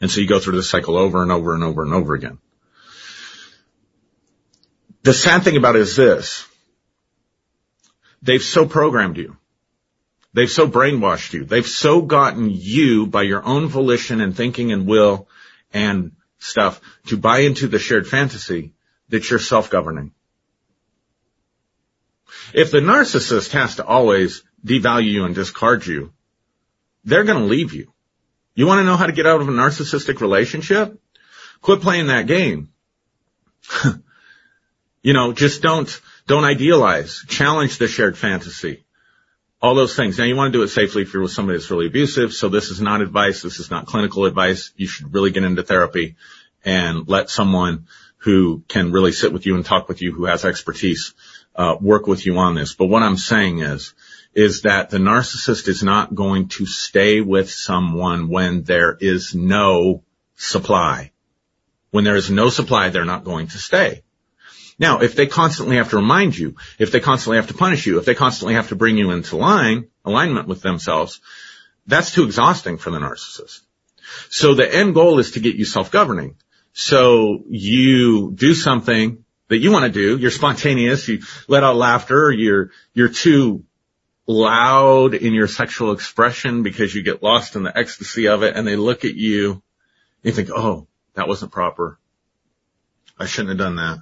And 0.00 0.08
so 0.08 0.20
you 0.20 0.28
go 0.28 0.38
through 0.38 0.54
this 0.54 0.70
cycle 0.70 0.96
over 0.96 1.20
and 1.20 1.32
over 1.32 1.52
and 1.52 1.64
over 1.64 1.82
and 1.82 1.92
over 1.92 2.14
again. 2.14 2.38
The 5.02 5.12
sad 5.12 5.42
thing 5.42 5.56
about 5.56 5.74
it 5.74 5.82
is 5.82 5.96
this. 5.96 6.46
They've 8.22 8.40
so 8.40 8.66
programmed 8.66 9.16
you. 9.16 9.36
They've 10.32 10.48
so 10.48 10.68
brainwashed 10.68 11.32
you. 11.32 11.44
They've 11.44 11.66
so 11.66 12.02
gotten 12.02 12.50
you 12.50 13.08
by 13.08 13.22
your 13.22 13.44
own 13.44 13.66
volition 13.66 14.20
and 14.20 14.36
thinking 14.36 14.70
and 14.70 14.86
will 14.86 15.26
and 15.72 16.12
stuff 16.44 16.80
to 17.06 17.16
buy 17.16 17.38
into 17.38 17.68
the 17.68 17.78
shared 17.78 18.06
fantasy 18.06 18.74
that 19.08 19.28
you're 19.30 19.38
self-governing. 19.38 20.12
If 22.52 22.70
the 22.70 22.80
narcissist 22.80 23.52
has 23.52 23.76
to 23.76 23.86
always 23.86 24.42
devalue 24.64 25.10
you 25.10 25.24
and 25.24 25.34
discard 25.34 25.86
you, 25.86 26.12
they're 27.04 27.24
going 27.24 27.38
to 27.38 27.44
leave 27.46 27.72
you. 27.72 27.92
You 28.54 28.66
want 28.66 28.80
to 28.80 28.84
know 28.84 28.96
how 28.96 29.06
to 29.06 29.12
get 29.12 29.26
out 29.26 29.40
of 29.40 29.48
a 29.48 29.52
narcissistic 29.52 30.20
relationship? 30.20 31.00
Quit 31.62 31.80
playing 31.80 32.08
that 32.08 32.26
game. 32.26 32.68
you 35.02 35.14
know, 35.14 35.32
just 35.32 35.62
don't, 35.62 36.00
don't 36.26 36.44
idealize. 36.44 37.24
Challenge 37.26 37.78
the 37.78 37.88
shared 37.88 38.18
fantasy. 38.18 38.83
All 39.64 39.74
those 39.74 39.96
things. 39.96 40.18
Now 40.18 40.24
you 40.24 40.36
want 40.36 40.52
to 40.52 40.58
do 40.58 40.62
it 40.62 40.68
safely 40.68 41.00
if 41.00 41.14
you're 41.14 41.22
with 41.22 41.32
somebody 41.32 41.56
that's 41.56 41.70
really 41.70 41.86
abusive. 41.86 42.34
So 42.34 42.50
this 42.50 42.68
is 42.68 42.82
not 42.82 43.00
advice. 43.00 43.40
This 43.40 43.60
is 43.60 43.70
not 43.70 43.86
clinical 43.86 44.26
advice. 44.26 44.74
You 44.76 44.86
should 44.86 45.14
really 45.14 45.30
get 45.30 45.42
into 45.42 45.62
therapy 45.62 46.16
and 46.66 47.08
let 47.08 47.30
someone 47.30 47.86
who 48.18 48.62
can 48.68 48.92
really 48.92 49.12
sit 49.12 49.32
with 49.32 49.46
you 49.46 49.54
and 49.54 49.64
talk 49.64 49.88
with 49.88 50.02
you, 50.02 50.12
who 50.12 50.26
has 50.26 50.44
expertise, 50.44 51.14
uh, 51.56 51.76
work 51.80 52.06
with 52.06 52.26
you 52.26 52.36
on 52.36 52.54
this. 52.54 52.74
But 52.74 52.88
what 52.88 53.02
I'm 53.02 53.16
saying 53.16 53.60
is, 53.60 53.94
is 54.34 54.60
that 54.62 54.90
the 54.90 54.98
narcissist 54.98 55.66
is 55.66 55.82
not 55.82 56.14
going 56.14 56.48
to 56.48 56.66
stay 56.66 57.22
with 57.22 57.50
someone 57.50 58.28
when 58.28 58.64
there 58.64 58.94
is 59.00 59.34
no 59.34 60.02
supply. 60.36 61.10
When 61.90 62.04
there 62.04 62.16
is 62.16 62.30
no 62.30 62.50
supply, 62.50 62.90
they're 62.90 63.06
not 63.06 63.24
going 63.24 63.46
to 63.46 63.58
stay. 63.58 64.02
Now, 64.78 65.00
if 65.00 65.14
they 65.14 65.26
constantly 65.26 65.76
have 65.76 65.90
to 65.90 65.96
remind 65.96 66.36
you, 66.36 66.56
if 66.78 66.90
they 66.90 67.00
constantly 67.00 67.36
have 67.36 67.48
to 67.48 67.54
punish 67.54 67.86
you, 67.86 67.98
if 67.98 68.04
they 68.04 68.14
constantly 68.14 68.54
have 68.54 68.68
to 68.68 68.76
bring 68.76 68.98
you 68.98 69.12
into 69.12 69.36
line, 69.36 69.88
alignment 70.04 70.48
with 70.48 70.62
themselves, 70.62 71.20
that's 71.86 72.12
too 72.12 72.24
exhausting 72.24 72.78
for 72.78 72.90
the 72.90 72.98
narcissist. 72.98 73.60
So 74.30 74.54
the 74.54 74.72
end 74.72 74.94
goal 74.94 75.18
is 75.18 75.32
to 75.32 75.40
get 75.40 75.56
you 75.56 75.64
self-governing. 75.64 76.36
So 76.72 77.44
you 77.48 78.32
do 78.32 78.54
something 78.54 79.24
that 79.48 79.58
you 79.58 79.70
want 79.70 79.84
to 79.84 79.90
do. 79.92 80.18
You're 80.18 80.30
spontaneous. 80.30 81.06
You 81.06 81.22
let 81.46 81.62
out 81.62 81.76
laughter. 81.76 82.32
You're, 82.32 82.70
you're 82.94 83.08
too 83.08 83.64
loud 84.26 85.14
in 85.14 85.34
your 85.34 85.46
sexual 85.46 85.92
expression 85.92 86.62
because 86.62 86.94
you 86.94 87.02
get 87.02 87.22
lost 87.22 87.56
in 87.56 87.62
the 87.62 87.76
ecstasy 87.76 88.26
of 88.28 88.42
it 88.42 88.56
and 88.56 88.66
they 88.66 88.76
look 88.76 89.04
at 89.04 89.14
you 89.14 89.52
and 89.52 89.60
you 90.22 90.32
think, 90.32 90.50
oh, 90.50 90.88
that 91.14 91.28
wasn't 91.28 91.52
proper. 91.52 91.98
I 93.18 93.26
shouldn't 93.26 93.50
have 93.50 93.58
done 93.58 93.76
that. 93.76 93.98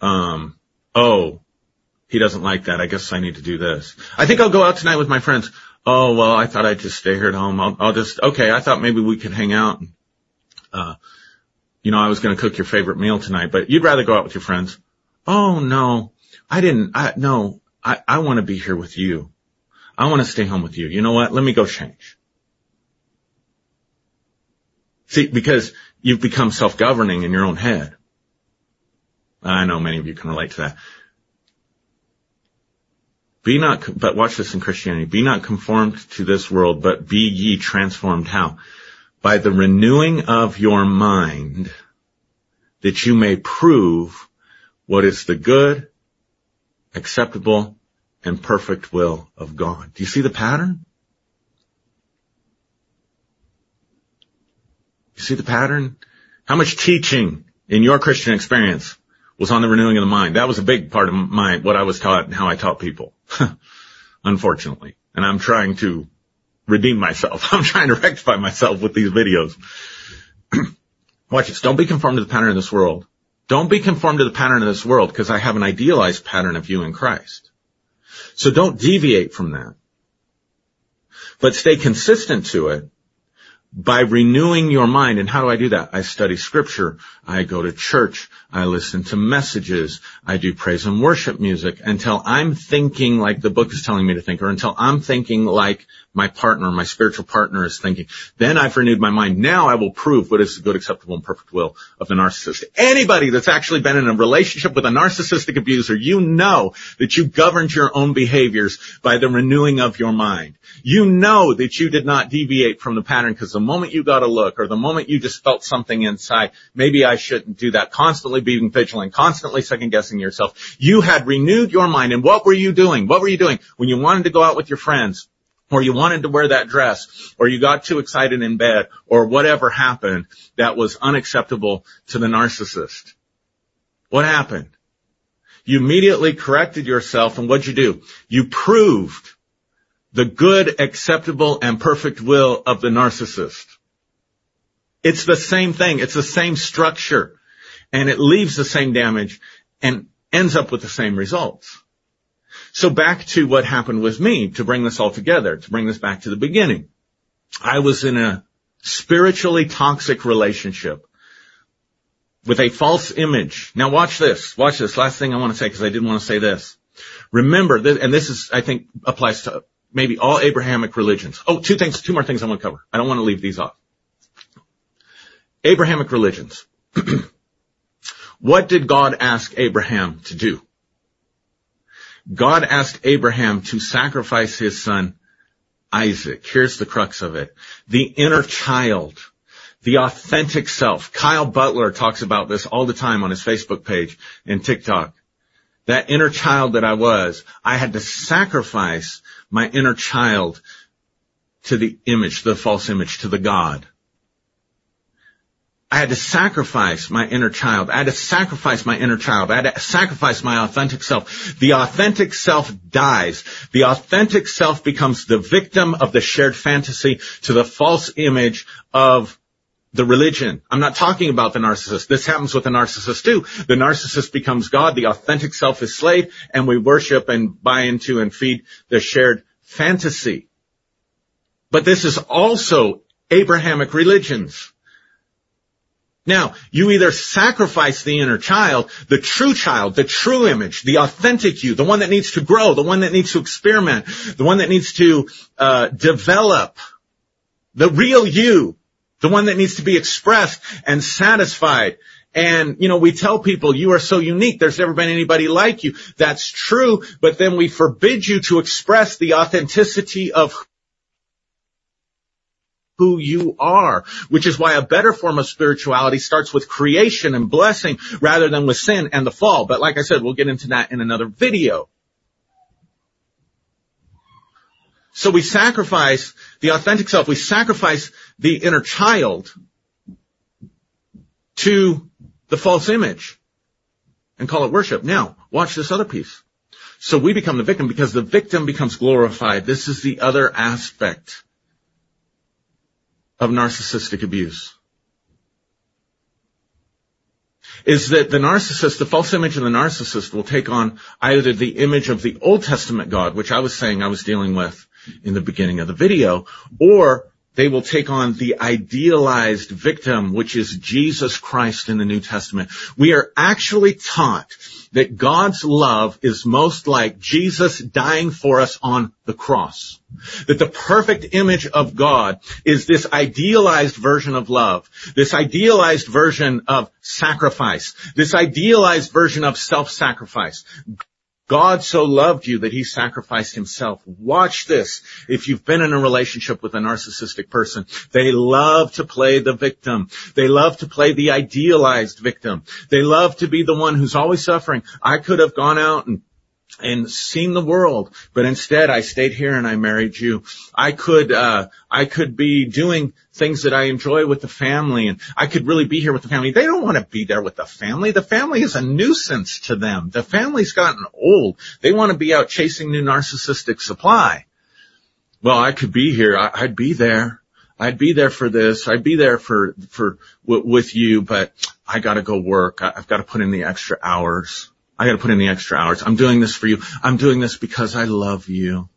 Um, 0.00 0.58
oh, 0.94 1.40
he 2.08 2.18
doesn't 2.18 2.42
like 2.42 2.64
that. 2.64 2.80
I 2.80 2.86
guess 2.86 3.12
I 3.12 3.20
need 3.20 3.36
to 3.36 3.42
do 3.42 3.58
this. 3.58 3.96
I 4.16 4.26
think 4.26 4.40
I'll 4.40 4.50
go 4.50 4.62
out 4.62 4.76
tonight 4.76 4.96
with 4.96 5.08
my 5.08 5.20
friends. 5.20 5.50
Oh, 5.84 6.14
well, 6.14 6.32
I 6.32 6.46
thought 6.46 6.66
I'd 6.66 6.80
just 6.80 6.98
stay 6.98 7.14
here 7.14 7.28
at 7.28 7.34
home. 7.34 7.60
I'll, 7.60 7.76
I'll 7.78 7.92
just, 7.92 8.20
okay, 8.20 8.50
I 8.50 8.60
thought 8.60 8.80
maybe 8.80 9.00
we 9.00 9.16
could 9.16 9.32
hang 9.32 9.52
out. 9.52 9.82
Uh, 10.72 10.94
you 11.82 11.92
know, 11.92 11.98
I 11.98 12.08
was 12.08 12.20
going 12.20 12.34
to 12.34 12.40
cook 12.40 12.58
your 12.58 12.64
favorite 12.64 12.98
meal 12.98 13.18
tonight, 13.18 13.52
but 13.52 13.70
you'd 13.70 13.84
rather 13.84 14.02
go 14.02 14.16
out 14.16 14.24
with 14.24 14.34
your 14.34 14.42
friends. 14.42 14.78
Oh, 15.26 15.60
no, 15.60 16.12
I 16.50 16.60
didn't. 16.60 16.92
I, 16.94 17.12
no, 17.16 17.60
I, 17.82 18.02
I 18.06 18.18
want 18.18 18.38
to 18.38 18.42
be 18.42 18.58
here 18.58 18.76
with 18.76 18.98
you. 18.98 19.30
I 19.96 20.10
want 20.10 20.20
to 20.20 20.30
stay 20.30 20.44
home 20.44 20.62
with 20.62 20.76
you. 20.76 20.88
You 20.88 21.02
know 21.02 21.12
what? 21.12 21.32
Let 21.32 21.44
me 21.44 21.52
go 21.52 21.64
change. 21.64 22.18
See, 25.06 25.28
because 25.28 25.72
you've 26.02 26.20
become 26.20 26.50
self-governing 26.50 27.22
in 27.22 27.30
your 27.30 27.44
own 27.44 27.56
head. 27.56 27.94
I 29.50 29.64
know 29.64 29.80
many 29.80 29.98
of 29.98 30.06
you 30.06 30.14
can 30.14 30.30
relate 30.30 30.52
to 30.52 30.56
that. 30.58 30.76
Be 33.44 33.58
not, 33.58 33.84
but 33.96 34.16
watch 34.16 34.36
this 34.36 34.54
in 34.54 34.60
Christianity. 34.60 35.04
Be 35.04 35.22
not 35.22 35.44
conformed 35.44 35.98
to 36.12 36.24
this 36.24 36.50
world, 36.50 36.82
but 36.82 37.08
be 37.08 37.28
ye 37.28 37.58
transformed. 37.58 38.26
How? 38.26 38.58
By 39.22 39.38
the 39.38 39.52
renewing 39.52 40.24
of 40.24 40.58
your 40.58 40.84
mind 40.84 41.72
that 42.80 43.06
you 43.06 43.14
may 43.14 43.36
prove 43.36 44.28
what 44.86 45.04
is 45.04 45.24
the 45.24 45.36
good, 45.36 45.88
acceptable, 46.94 47.76
and 48.24 48.42
perfect 48.42 48.92
will 48.92 49.28
of 49.36 49.54
God. 49.54 49.94
Do 49.94 50.02
you 50.02 50.08
see 50.08 50.22
the 50.22 50.30
pattern? 50.30 50.84
You 55.14 55.22
see 55.22 55.34
the 55.34 55.44
pattern? 55.44 55.96
How 56.46 56.56
much 56.56 56.76
teaching 56.76 57.44
in 57.68 57.84
your 57.84 57.98
Christian 58.00 58.34
experience 58.34 58.96
was 59.38 59.50
on 59.50 59.62
the 59.62 59.68
renewing 59.68 59.96
of 59.96 60.02
the 60.02 60.06
mind. 60.06 60.36
That 60.36 60.48
was 60.48 60.58
a 60.58 60.62
big 60.62 60.90
part 60.90 61.08
of 61.08 61.14
my, 61.14 61.58
what 61.58 61.76
I 61.76 61.82
was 61.82 62.00
taught 62.00 62.24
and 62.24 62.34
how 62.34 62.48
I 62.48 62.56
taught 62.56 62.78
people. 62.78 63.12
Unfortunately. 64.24 64.96
And 65.14 65.24
I'm 65.24 65.38
trying 65.38 65.76
to 65.76 66.06
redeem 66.66 66.98
myself. 66.98 67.48
I'm 67.52 67.62
trying 67.62 67.88
to 67.88 67.94
rectify 67.94 68.36
myself 68.36 68.80
with 68.80 68.94
these 68.94 69.10
videos. 69.10 69.56
Watch 71.30 71.48
this. 71.48 71.60
Don't 71.60 71.76
be 71.76 71.86
conformed 71.86 72.18
to 72.18 72.24
the 72.24 72.30
pattern 72.30 72.50
of 72.50 72.56
this 72.56 72.72
world. 72.72 73.06
Don't 73.48 73.70
be 73.70 73.80
conformed 73.80 74.18
to 74.18 74.24
the 74.24 74.32
pattern 74.32 74.62
of 74.62 74.68
this 74.68 74.84
world 74.84 75.10
because 75.10 75.30
I 75.30 75.38
have 75.38 75.56
an 75.56 75.62
idealized 75.62 76.24
pattern 76.24 76.56
of 76.56 76.68
you 76.68 76.82
in 76.82 76.92
Christ. 76.92 77.50
So 78.34 78.50
don't 78.50 78.78
deviate 78.78 79.32
from 79.32 79.52
that. 79.52 79.74
But 81.40 81.54
stay 81.54 81.76
consistent 81.76 82.46
to 82.46 82.68
it 82.68 82.88
by 83.72 84.00
renewing 84.00 84.70
your 84.70 84.86
mind. 84.86 85.18
And 85.18 85.28
how 85.28 85.42
do 85.42 85.50
I 85.50 85.56
do 85.56 85.68
that? 85.70 85.90
I 85.92 86.02
study 86.02 86.36
scripture. 86.36 86.98
I 87.26 87.44
go 87.44 87.62
to 87.62 87.72
church. 87.72 88.28
I 88.52 88.64
listen 88.64 89.04
to 89.04 89.16
messages. 89.16 90.00
I 90.26 90.36
do 90.36 90.54
praise 90.54 90.86
and 90.86 91.02
worship 91.02 91.40
music 91.40 91.80
until 91.84 92.22
I'm 92.24 92.54
thinking 92.54 93.18
like 93.18 93.40
the 93.40 93.50
book 93.50 93.72
is 93.72 93.82
telling 93.82 94.06
me 94.06 94.14
to 94.14 94.22
think 94.22 94.40
or 94.40 94.48
until 94.48 94.74
I'm 94.76 95.00
thinking 95.00 95.44
like 95.44 95.86
my 96.16 96.28
partner, 96.28 96.70
my 96.70 96.84
spiritual 96.84 97.26
partner 97.26 97.66
is 97.66 97.78
thinking. 97.78 98.06
Then 98.38 98.56
I've 98.56 98.76
renewed 98.76 98.98
my 98.98 99.10
mind. 99.10 99.36
Now 99.36 99.68
I 99.68 99.74
will 99.74 99.90
prove 99.90 100.30
what 100.30 100.40
is 100.40 100.56
the 100.56 100.62
good, 100.62 100.74
acceptable, 100.74 101.14
and 101.14 101.22
perfect 101.22 101.52
will 101.52 101.76
of 102.00 102.08
the 102.08 102.14
narcissist. 102.14 102.64
Anybody 102.74 103.28
that's 103.28 103.48
actually 103.48 103.80
been 103.82 103.98
in 103.98 104.08
a 104.08 104.14
relationship 104.14 104.74
with 104.74 104.86
a 104.86 104.88
narcissistic 104.88 105.58
abuser, 105.58 105.94
you 105.94 106.22
know 106.22 106.72
that 106.98 107.18
you 107.18 107.26
governed 107.26 107.74
your 107.74 107.90
own 107.94 108.14
behaviors 108.14 108.78
by 109.02 109.18
the 109.18 109.28
renewing 109.28 109.80
of 109.80 109.98
your 109.98 110.12
mind. 110.12 110.54
You 110.82 111.04
know 111.04 111.52
that 111.52 111.78
you 111.78 111.90
did 111.90 112.06
not 112.06 112.30
deviate 112.30 112.80
from 112.80 112.94
the 112.94 113.02
pattern 113.02 113.34
because 113.34 113.52
the 113.52 113.60
moment 113.60 113.92
you 113.92 114.02
got 114.02 114.22
a 114.22 114.26
look 114.26 114.58
or 114.58 114.68
the 114.68 114.76
moment 114.76 115.10
you 115.10 115.18
just 115.18 115.44
felt 115.44 115.64
something 115.64 116.00
inside, 116.00 116.52
maybe 116.74 117.04
I 117.04 117.16
shouldn't 117.16 117.58
do 117.58 117.72
that. 117.72 117.90
Constantly 117.90 118.35
being 118.40 118.70
vigilant, 118.70 119.12
constantly 119.12 119.62
second 119.62 119.90
guessing 119.90 120.18
yourself. 120.18 120.76
You 120.78 121.00
had 121.00 121.26
renewed 121.26 121.72
your 121.72 121.88
mind 121.88 122.12
and 122.12 122.22
what 122.22 122.44
were 122.44 122.52
you 122.52 122.72
doing? 122.72 123.06
What 123.06 123.20
were 123.20 123.28
you 123.28 123.38
doing 123.38 123.58
when 123.76 123.88
you 123.88 123.98
wanted 123.98 124.24
to 124.24 124.30
go 124.30 124.42
out 124.42 124.56
with 124.56 124.70
your 124.70 124.78
friends? 124.78 125.28
or 125.70 125.82
you 125.82 125.92
wanted 125.92 126.22
to 126.22 126.28
wear 126.28 126.48
that 126.48 126.68
dress, 126.68 127.34
or 127.38 127.48
you 127.48 127.60
got 127.60 127.84
too 127.84 127.98
excited 127.98 128.42
in 128.42 128.56
bed, 128.56 128.88
or 129.06 129.26
whatever 129.26 129.68
happened 129.68 130.26
that 130.56 130.76
was 130.76 130.96
unacceptable 130.96 131.84
to 132.08 132.18
the 132.18 132.26
narcissist. 132.26 133.14
What 134.08 134.24
happened? 134.24 134.70
You 135.64 135.78
immediately 135.78 136.34
corrected 136.34 136.86
yourself 136.86 137.38
and 137.38 137.48
what'd 137.48 137.66
you 137.66 137.72
do? 137.72 138.02
You 138.28 138.46
proved 138.46 139.30
the 140.12 140.24
good, 140.24 140.80
acceptable, 140.80 141.58
and 141.60 141.80
perfect 141.80 142.20
will 142.20 142.62
of 142.64 142.80
the 142.80 142.88
narcissist. 142.88 143.66
It's 145.02 145.24
the 145.24 145.36
same 145.36 145.72
thing. 145.72 145.98
It's 145.98 146.14
the 146.14 146.22
same 146.22 146.56
structure 146.56 147.35
and 147.96 148.10
it 148.10 148.18
leaves 148.18 148.56
the 148.56 148.64
same 148.64 148.92
damage 148.92 149.40
and 149.80 150.08
ends 150.30 150.54
up 150.54 150.70
with 150.70 150.82
the 150.82 150.88
same 150.88 151.16
results. 151.16 151.82
So 152.72 152.90
back 152.90 153.24
to 153.28 153.46
what 153.46 153.64
happened 153.64 154.02
with 154.02 154.20
me 154.20 154.50
to 154.52 154.64
bring 154.64 154.84
this 154.84 155.00
all 155.00 155.10
together, 155.10 155.56
to 155.56 155.70
bring 155.70 155.86
this 155.86 155.96
back 155.96 156.22
to 156.22 156.30
the 156.30 156.36
beginning. 156.36 156.88
I 157.62 157.78
was 157.78 158.04
in 158.04 158.18
a 158.18 158.44
spiritually 158.82 159.64
toxic 159.64 160.26
relationship 160.26 161.06
with 162.44 162.60
a 162.60 162.68
false 162.68 163.12
image. 163.12 163.72
Now 163.74 163.88
watch 163.88 164.18
this. 164.18 164.58
Watch 164.58 164.76
this. 164.76 164.98
Last 164.98 165.18
thing 165.18 165.32
I 165.32 165.38
want 165.38 165.54
to 165.54 165.58
say 165.58 165.66
because 165.66 165.82
I 165.82 165.88
didn't 165.88 166.06
want 166.06 166.20
to 166.20 166.26
say 166.26 166.38
this. 166.38 166.76
Remember, 167.32 167.80
this, 167.80 167.98
and 167.98 168.12
this 168.12 168.28
is, 168.28 168.50
I 168.52 168.60
think, 168.60 168.88
applies 169.06 169.42
to 169.42 169.64
maybe 169.90 170.18
all 170.18 170.38
Abrahamic 170.38 170.98
religions. 170.98 171.42
Oh, 171.46 171.60
two 171.60 171.76
things, 171.76 172.02
two 172.02 172.12
more 172.12 172.24
things 172.24 172.42
I 172.42 172.46
want 172.46 172.60
to 172.60 172.68
cover. 172.68 172.84
I 172.92 172.98
don't 172.98 173.08
want 173.08 173.18
to 173.18 173.24
leave 173.24 173.40
these 173.40 173.58
off. 173.58 173.74
Abrahamic 175.64 176.12
religions. 176.12 176.66
what 178.40 178.68
did 178.68 178.86
God 178.86 179.16
ask 179.20 179.54
Abraham 179.56 180.20
to 180.26 180.34
do? 180.34 180.62
God 182.32 182.64
asked 182.64 183.00
Abraham 183.04 183.62
to 183.62 183.78
sacrifice 183.78 184.58
his 184.58 184.82
son 184.82 185.14
Isaac. 185.92 186.46
Here's 186.46 186.78
the 186.78 186.86
crux 186.86 187.22
of 187.22 187.36
it. 187.36 187.54
The 187.88 188.02
inner 188.02 188.42
child, 188.42 189.18
the 189.82 189.98
authentic 189.98 190.68
self. 190.68 191.12
Kyle 191.12 191.46
Butler 191.46 191.92
talks 191.92 192.22
about 192.22 192.48
this 192.48 192.66
all 192.66 192.86
the 192.86 192.92
time 192.92 193.22
on 193.22 193.30
his 193.30 193.42
Facebook 193.42 193.84
page 193.84 194.18
and 194.44 194.64
TikTok. 194.64 195.14
That 195.86 196.10
inner 196.10 196.30
child 196.30 196.72
that 196.72 196.84
I 196.84 196.94
was, 196.94 197.44
I 197.64 197.76
had 197.76 197.92
to 197.92 198.00
sacrifice 198.00 199.22
my 199.50 199.68
inner 199.68 199.94
child 199.94 200.60
to 201.64 201.76
the 201.76 201.98
image, 202.06 202.42
the 202.42 202.56
false 202.56 202.90
image, 202.90 203.18
to 203.18 203.28
the 203.28 203.38
God. 203.38 203.86
I 205.88 205.98
had 205.98 206.08
to 206.08 206.16
sacrifice 206.16 207.10
my 207.10 207.28
inner 207.28 207.48
child. 207.48 207.90
I 207.90 207.98
had 207.98 208.06
to 208.06 208.12
sacrifice 208.12 208.84
my 208.84 208.98
inner 208.98 209.16
child. 209.16 209.52
I 209.52 209.56
had 209.56 209.74
to 209.74 209.80
sacrifice 209.80 210.42
my 210.42 210.64
authentic 210.64 211.02
self. 211.04 211.58
The 211.60 211.74
authentic 211.74 212.34
self 212.34 212.72
dies. 212.88 213.44
The 213.72 213.84
authentic 213.84 214.48
self 214.48 214.82
becomes 214.82 215.26
the 215.26 215.38
victim 215.38 215.94
of 215.94 216.10
the 216.10 216.20
shared 216.20 216.56
fantasy 216.56 217.20
to 217.42 217.52
the 217.52 217.64
false 217.64 218.12
image 218.16 218.66
of 218.92 219.38
the 219.92 220.04
religion. 220.04 220.60
I'm 220.70 220.80
not 220.80 220.96
talking 220.96 221.30
about 221.30 221.52
the 221.52 221.60
narcissist. 221.60 222.08
This 222.08 222.26
happens 222.26 222.52
with 222.52 222.64
the 222.64 222.70
narcissist 222.70 223.22
too. 223.22 223.46
The 223.64 223.74
narcissist 223.74 224.32
becomes 224.32 224.68
God. 224.68 224.96
The 224.96 225.06
authentic 225.06 225.54
self 225.54 225.82
is 225.82 225.96
slave 225.96 226.34
and 226.52 226.66
we 226.66 226.78
worship 226.78 227.28
and 227.28 227.62
buy 227.62 227.82
into 227.82 228.20
and 228.20 228.34
feed 228.34 228.64
the 228.88 228.98
shared 228.98 229.44
fantasy. 229.62 230.48
But 231.70 231.84
this 231.84 232.04
is 232.04 232.18
also 232.18 233.02
Abrahamic 233.30 233.94
religions. 233.94 234.72
Now, 236.26 236.54
you 236.70 236.90
either 236.90 237.12
sacrifice 237.12 238.02
the 238.02 238.18
inner 238.20 238.38
child, 238.38 238.90
the 239.08 239.18
true 239.18 239.54
child, 239.54 239.94
the 239.94 240.04
true 240.04 240.46
image, 240.48 240.82
the 240.82 240.98
authentic 240.98 241.62
you, 241.62 241.74
the 241.74 241.84
one 241.84 242.00
that 242.00 242.10
needs 242.10 242.32
to 242.32 242.40
grow, 242.40 242.74
the 242.74 242.82
one 242.82 243.00
that 243.00 243.12
needs 243.12 243.32
to 243.32 243.38
experiment, 243.38 244.06
the 244.36 244.44
one 244.44 244.58
that 244.58 244.68
needs 244.68 244.94
to 244.94 245.28
uh, 245.56 245.88
develop, 245.88 246.78
the 247.74 247.88
real 247.88 248.26
you, 248.26 248.76
the 249.20 249.28
one 249.28 249.46
that 249.46 249.56
needs 249.56 249.76
to 249.76 249.82
be 249.82 249.96
expressed 249.96 250.60
and 250.86 251.02
satisfied 251.02 251.98
And, 252.36 252.76
you 252.80 252.88
know, 252.88 252.98
we 252.98 253.12
tell 253.12 253.38
people 253.38 253.74
you 253.74 253.92
are 253.92 253.98
so 253.98 254.18
unique. 254.18 254.60
There's 254.60 254.78
never 254.78 254.92
been 254.92 255.08
anybody 255.08 255.48
like 255.48 255.84
you. 255.84 255.94
That's 256.18 256.46
true. 256.46 257.02
But 257.22 257.38
then 257.38 257.56
we 257.56 257.68
forbid 257.68 258.28
you 258.28 258.42
to 258.42 258.58
express 258.58 259.16
the 259.16 259.34
authenticity 259.34 260.32
of 260.32 260.54
who 262.98 263.18
you 263.18 263.56
are, 263.58 264.04
which 264.28 264.46
is 264.46 264.58
why 264.58 264.74
a 264.74 264.82
better 264.82 265.12
form 265.12 265.38
of 265.38 265.46
spirituality 265.46 266.18
starts 266.18 266.52
with 266.52 266.68
creation 266.68 267.34
and 267.34 267.50
blessing 267.50 267.98
rather 268.20 268.48
than 268.48 268.66
with 268.66 268.76
sin 268.76 269.10
and 269.12 269.26
the 269.26 269.30
fall. 269.30 269.66
But 269.66 269.80
like 269.80 269.98
I 269.98 270.02
said, 270.02 270.22
we'll 270.22 270.34
get 270.34 270.48
into 270.48 270.68
that 270.68 270.92
in 270.92 271.00
another 271.00 271.26
video. 271.26 271.88
So 275.12 275.30
we 275.30 275.42
sacrifice 275.42 276.34
the 276.60 276.70
authentic 276.70 277.08
self. 277.08 277.26
We 277.26 277.36
sacrifice 277.36 278.12
the 278.38 278.56
inner 278.56 278.80
child 278.80 279.52
to 281.56 282.10
the 282.48 282.58
false 282.58 282.88
image 282.90 283.38
and 284.38 284.48
call 284.48 284.64
it 284.64 284.72
worship. 284.72 285.04
Now, 285.04 285.36
watch 285.50 285.74
this 285.74 285.90
other 285.90 286.04
piece. 286.04 286.42
So 286.98 287.18
we 287.18 287.32
become 287.32 287.56
the 287.56 287.62
victim 287.62 287.88
because 287.88 288.12
the 288.12 288.22
victim 288.22 288.66
becomes 288.66 288.96
glorified. 288.96 289.64
This 289.64 289.88
is 289.88 290.02
the 290.02 290.20
other 290.20 290.54
aspect 290.54 291.42
of 293.38 293.50
narcissistic 293.50 294.22
abuse 294.22 294.74
is 297.84 298.08
that 298.10 298.30
the 298.30 298.38
narcissist, 298.38 298.98
the 298.98 299.06
false 299.06 299.32
image 299.32 299.56
of 299.56 299.62
the 299.62 299.70
narcissist 299.70 300.34
will 300.34 300.42
take 300.42 300.68
on 300.68 300.98
either 301.20 301.52
the 301.52 301.78
image 301.78 302.08
of 302.08 302.22
the 302.22 302.36
Old 302.40 302.64
Testament 302.64 303.10
God, 303.10 303.34
which 303.34 303.52
I 303.52 303.60
was 303.60 303.74
saying 303.74 304.02
I 304.02 304.08
was 304.08 304.24
dealing 304.24 304.54
with 304.54 304.86
in 305.22 305.34
the 305.34 305.40
beginning 305.40 305.80
of 305.80 305.86
the 305.86 305.94
video, 305.94 306.46
or 306.80 307.30
they 307.54 307.68
will 307.68 307.82
take 307.82 308.10
on 308.10 308.34
the 308.34 308.60
idealized 308.60 309.70
victim, 309.70 310.34
which 310.34 310.56
is 310.56 310.76
Jesus 310.76 311.38
Christ 311.38 311.88
in 311.88 311.98
the 311.98 312.04
New 312.04 312.20
Testament. 312.20 312.70
We 312.96 313.14
are 313.14 313.32
actually 313.36 313.94
taught 313.94 314.52
that 314.96 315.14
God's 315.14 315.62
love 315.62 316.18
is 316.22 316.46
most 316.46 316.88
like 316.88 317.18
Jesus 317.18 317.78
dying 317.78 318.30
for 318.30 318.60
us 318.60 318.78
on 318.82 319.12
the 319.26 319.34
cross. 319.34 320.00
That 320.46 320.58
the 320.58 320.70
perfect 320.70 321.34
image 321.34 321.66
of 321.66 321.94
God 321.94 322.40
is 322.64 322.86
this 322.86 323.06
idealized 323.12 323.96
version 323.96 324.34
of 324.34 324.48
love, 324.48 324.88
this 325.14 325.34
idealized 325.34 326.06
version 326.06 326.62
of 326.68 326.90
sacrifice, 327.02 327.94
this 328.16 328.34
idealized 328.34 329.12
version 329.12 329.44
of 329.44 329.58
self-sacrifice. 329.58 330.64
God 331.48 331.82
so 331.84 332.04
loved 332.04 332.46
you 332.46 332.60
that 332.60 332.72
he 332.72 332.82
sacrificed 332.82 333.54
himself. 333.54 334.02
Watch 334.04 334.66
this. 334.66 335.02
If 335.28 335.46
you've 335.46 335.64
been 335.64 335.80
in 335.80 335.92
a 335.92 335.98
relationship 335.98 336.62
with 336.62 336.74
a 336.74 336.78
narcissistic 336.78 337.50
person, 337.50 337.86
they 338.12 338.32
love 338.32 338.92
to 338.94 339.04
play 339.04 339.38
the 339.38 339.52
victim. 339.52 340.08
They 340.34 340.48
love 340.48 340.78
to 340.78 340.88
play 340.88 341.12
the 341.12 341.30
idealized 341.30 342.18
victim. 342.18 342.64
They 342.90 343.02
love 343.02 343.36
to 343.36 343.48
be 343.48 343.62
the 343.62 343.76
one 343.76 343.94
who's 343.94 344.16
always 344.16 344.44
suffering. 344.44 344.82
I 345.00 345.18
could 345.18 345.38
have 345.38 345.54
gone 345.54 345.78
out 345.78 346.06
and 346.06 346.22
and 346.80 347.10
seen 347.10 347.54
the 347.54 347.64
world, 347.64 348.14
but 348.34 348.44
instead 348.44 348.90
I 348.90 349.00
stayed 349.00 349.32
here 349.32 349.54
and 349.54 349.66
I 349.66 349.76
married 349.76 350.18
you. 350.18 350.42
I 350.74 350.92
could, 350.92 351.32
uh, 351.32 351.68
I 351.90 352.04
could 352.04 352.36
be 352.36 352.66
doing 352.66 353.14
things 353.32 353.62
that 353.62 353.72
I 353.72 353.84
enjoy 353.84 354.26
with 354.26 354.42
the 354.42 354.48
family 354.48 355.08
and 355.08 355.20
I 355.36 355.46
could 355.46 355.66
really 355.66 355.86
be 355.86 356.00
here 356.00 356.12
with 356.12 356.22
the 356.22 356.28
family. 356.28 356.50
They 356.50 356.64
don't 356.64 356.82
want 356.82 356.98
to 356.98 357.04
be 357.04 357.24
there 357.24 357.42
with 357.42 357.56
the 357.56 357.64
family. 357.64 358.10
The 358.10 358.22
family 358.22 358.62
is 358.62 358.76
a 358.76 358.82
nuisance 358.82 359.60
to 359.60 359.76
them. 359.76 360.10
The 360.10 360.22
family's 360.22 360.72
gotten 360.72 361.06
old. 361.14 361.56
They 361.80 361.92
want 361.92 362.12
to 362.12 362.18
be 362.18 362.34
out 362.34 362.48
chasing 362.48 362.90
new 362.90 363.02
narcissistic 363.02 363.80
supply. 363.80 364.44
Well, 365.42 365.58
I 365.58 365.72
could 365.72 365.92
be 365.92 366.14
here. 366.14 366.36
I, 366.36 366.62
would 366.62 366.76
be 366.76 366.92
there. 366.92 367.40
I'd 367.78 367.98
be 367.98 368.12
there 368.12 368.30
for 368.30 368.48
this. 368.48 368.88
I'd 368.88 369.04
be 369.04 369.16
there 369.16 369.38
for, 369.38 369.74
for, 369.90 370.18
w- 370.46 370.66
with 370.66 370.94
you, 370.94 371.22
but 371.22 371.52
I 371.86 372.00
gotta 372.00 372.22
go 372.22 372.38
work. 372.38 372.82
I, 372.82 372.92
I've 372.96 373.06
got 373.06 373.18
to 373.18 373.22
put 373.22 373.42
in 373.42 373.50
the 373.50 373.64
extra 373.64 373.98
hours. 374.02 374.70
I 374.98 375.06
gotta 375.06 375.18
put 375.18 375.30
in 375.30 375.38
the 375.38 375.48
extra 375.48 375.78
hours. 375.78 376.02
I'm 376.02 376.16
doing 376.16 376.40
this 376.40 376.54
for 376.54 376.66
you. 376.66 376.82
I'm 377.02 377.16
doing 377.16 377.40
this 377.40 377.56
because 377.56 377.94
I 377.94 378.04
love 378.04 378.48
you. 378.48 378.88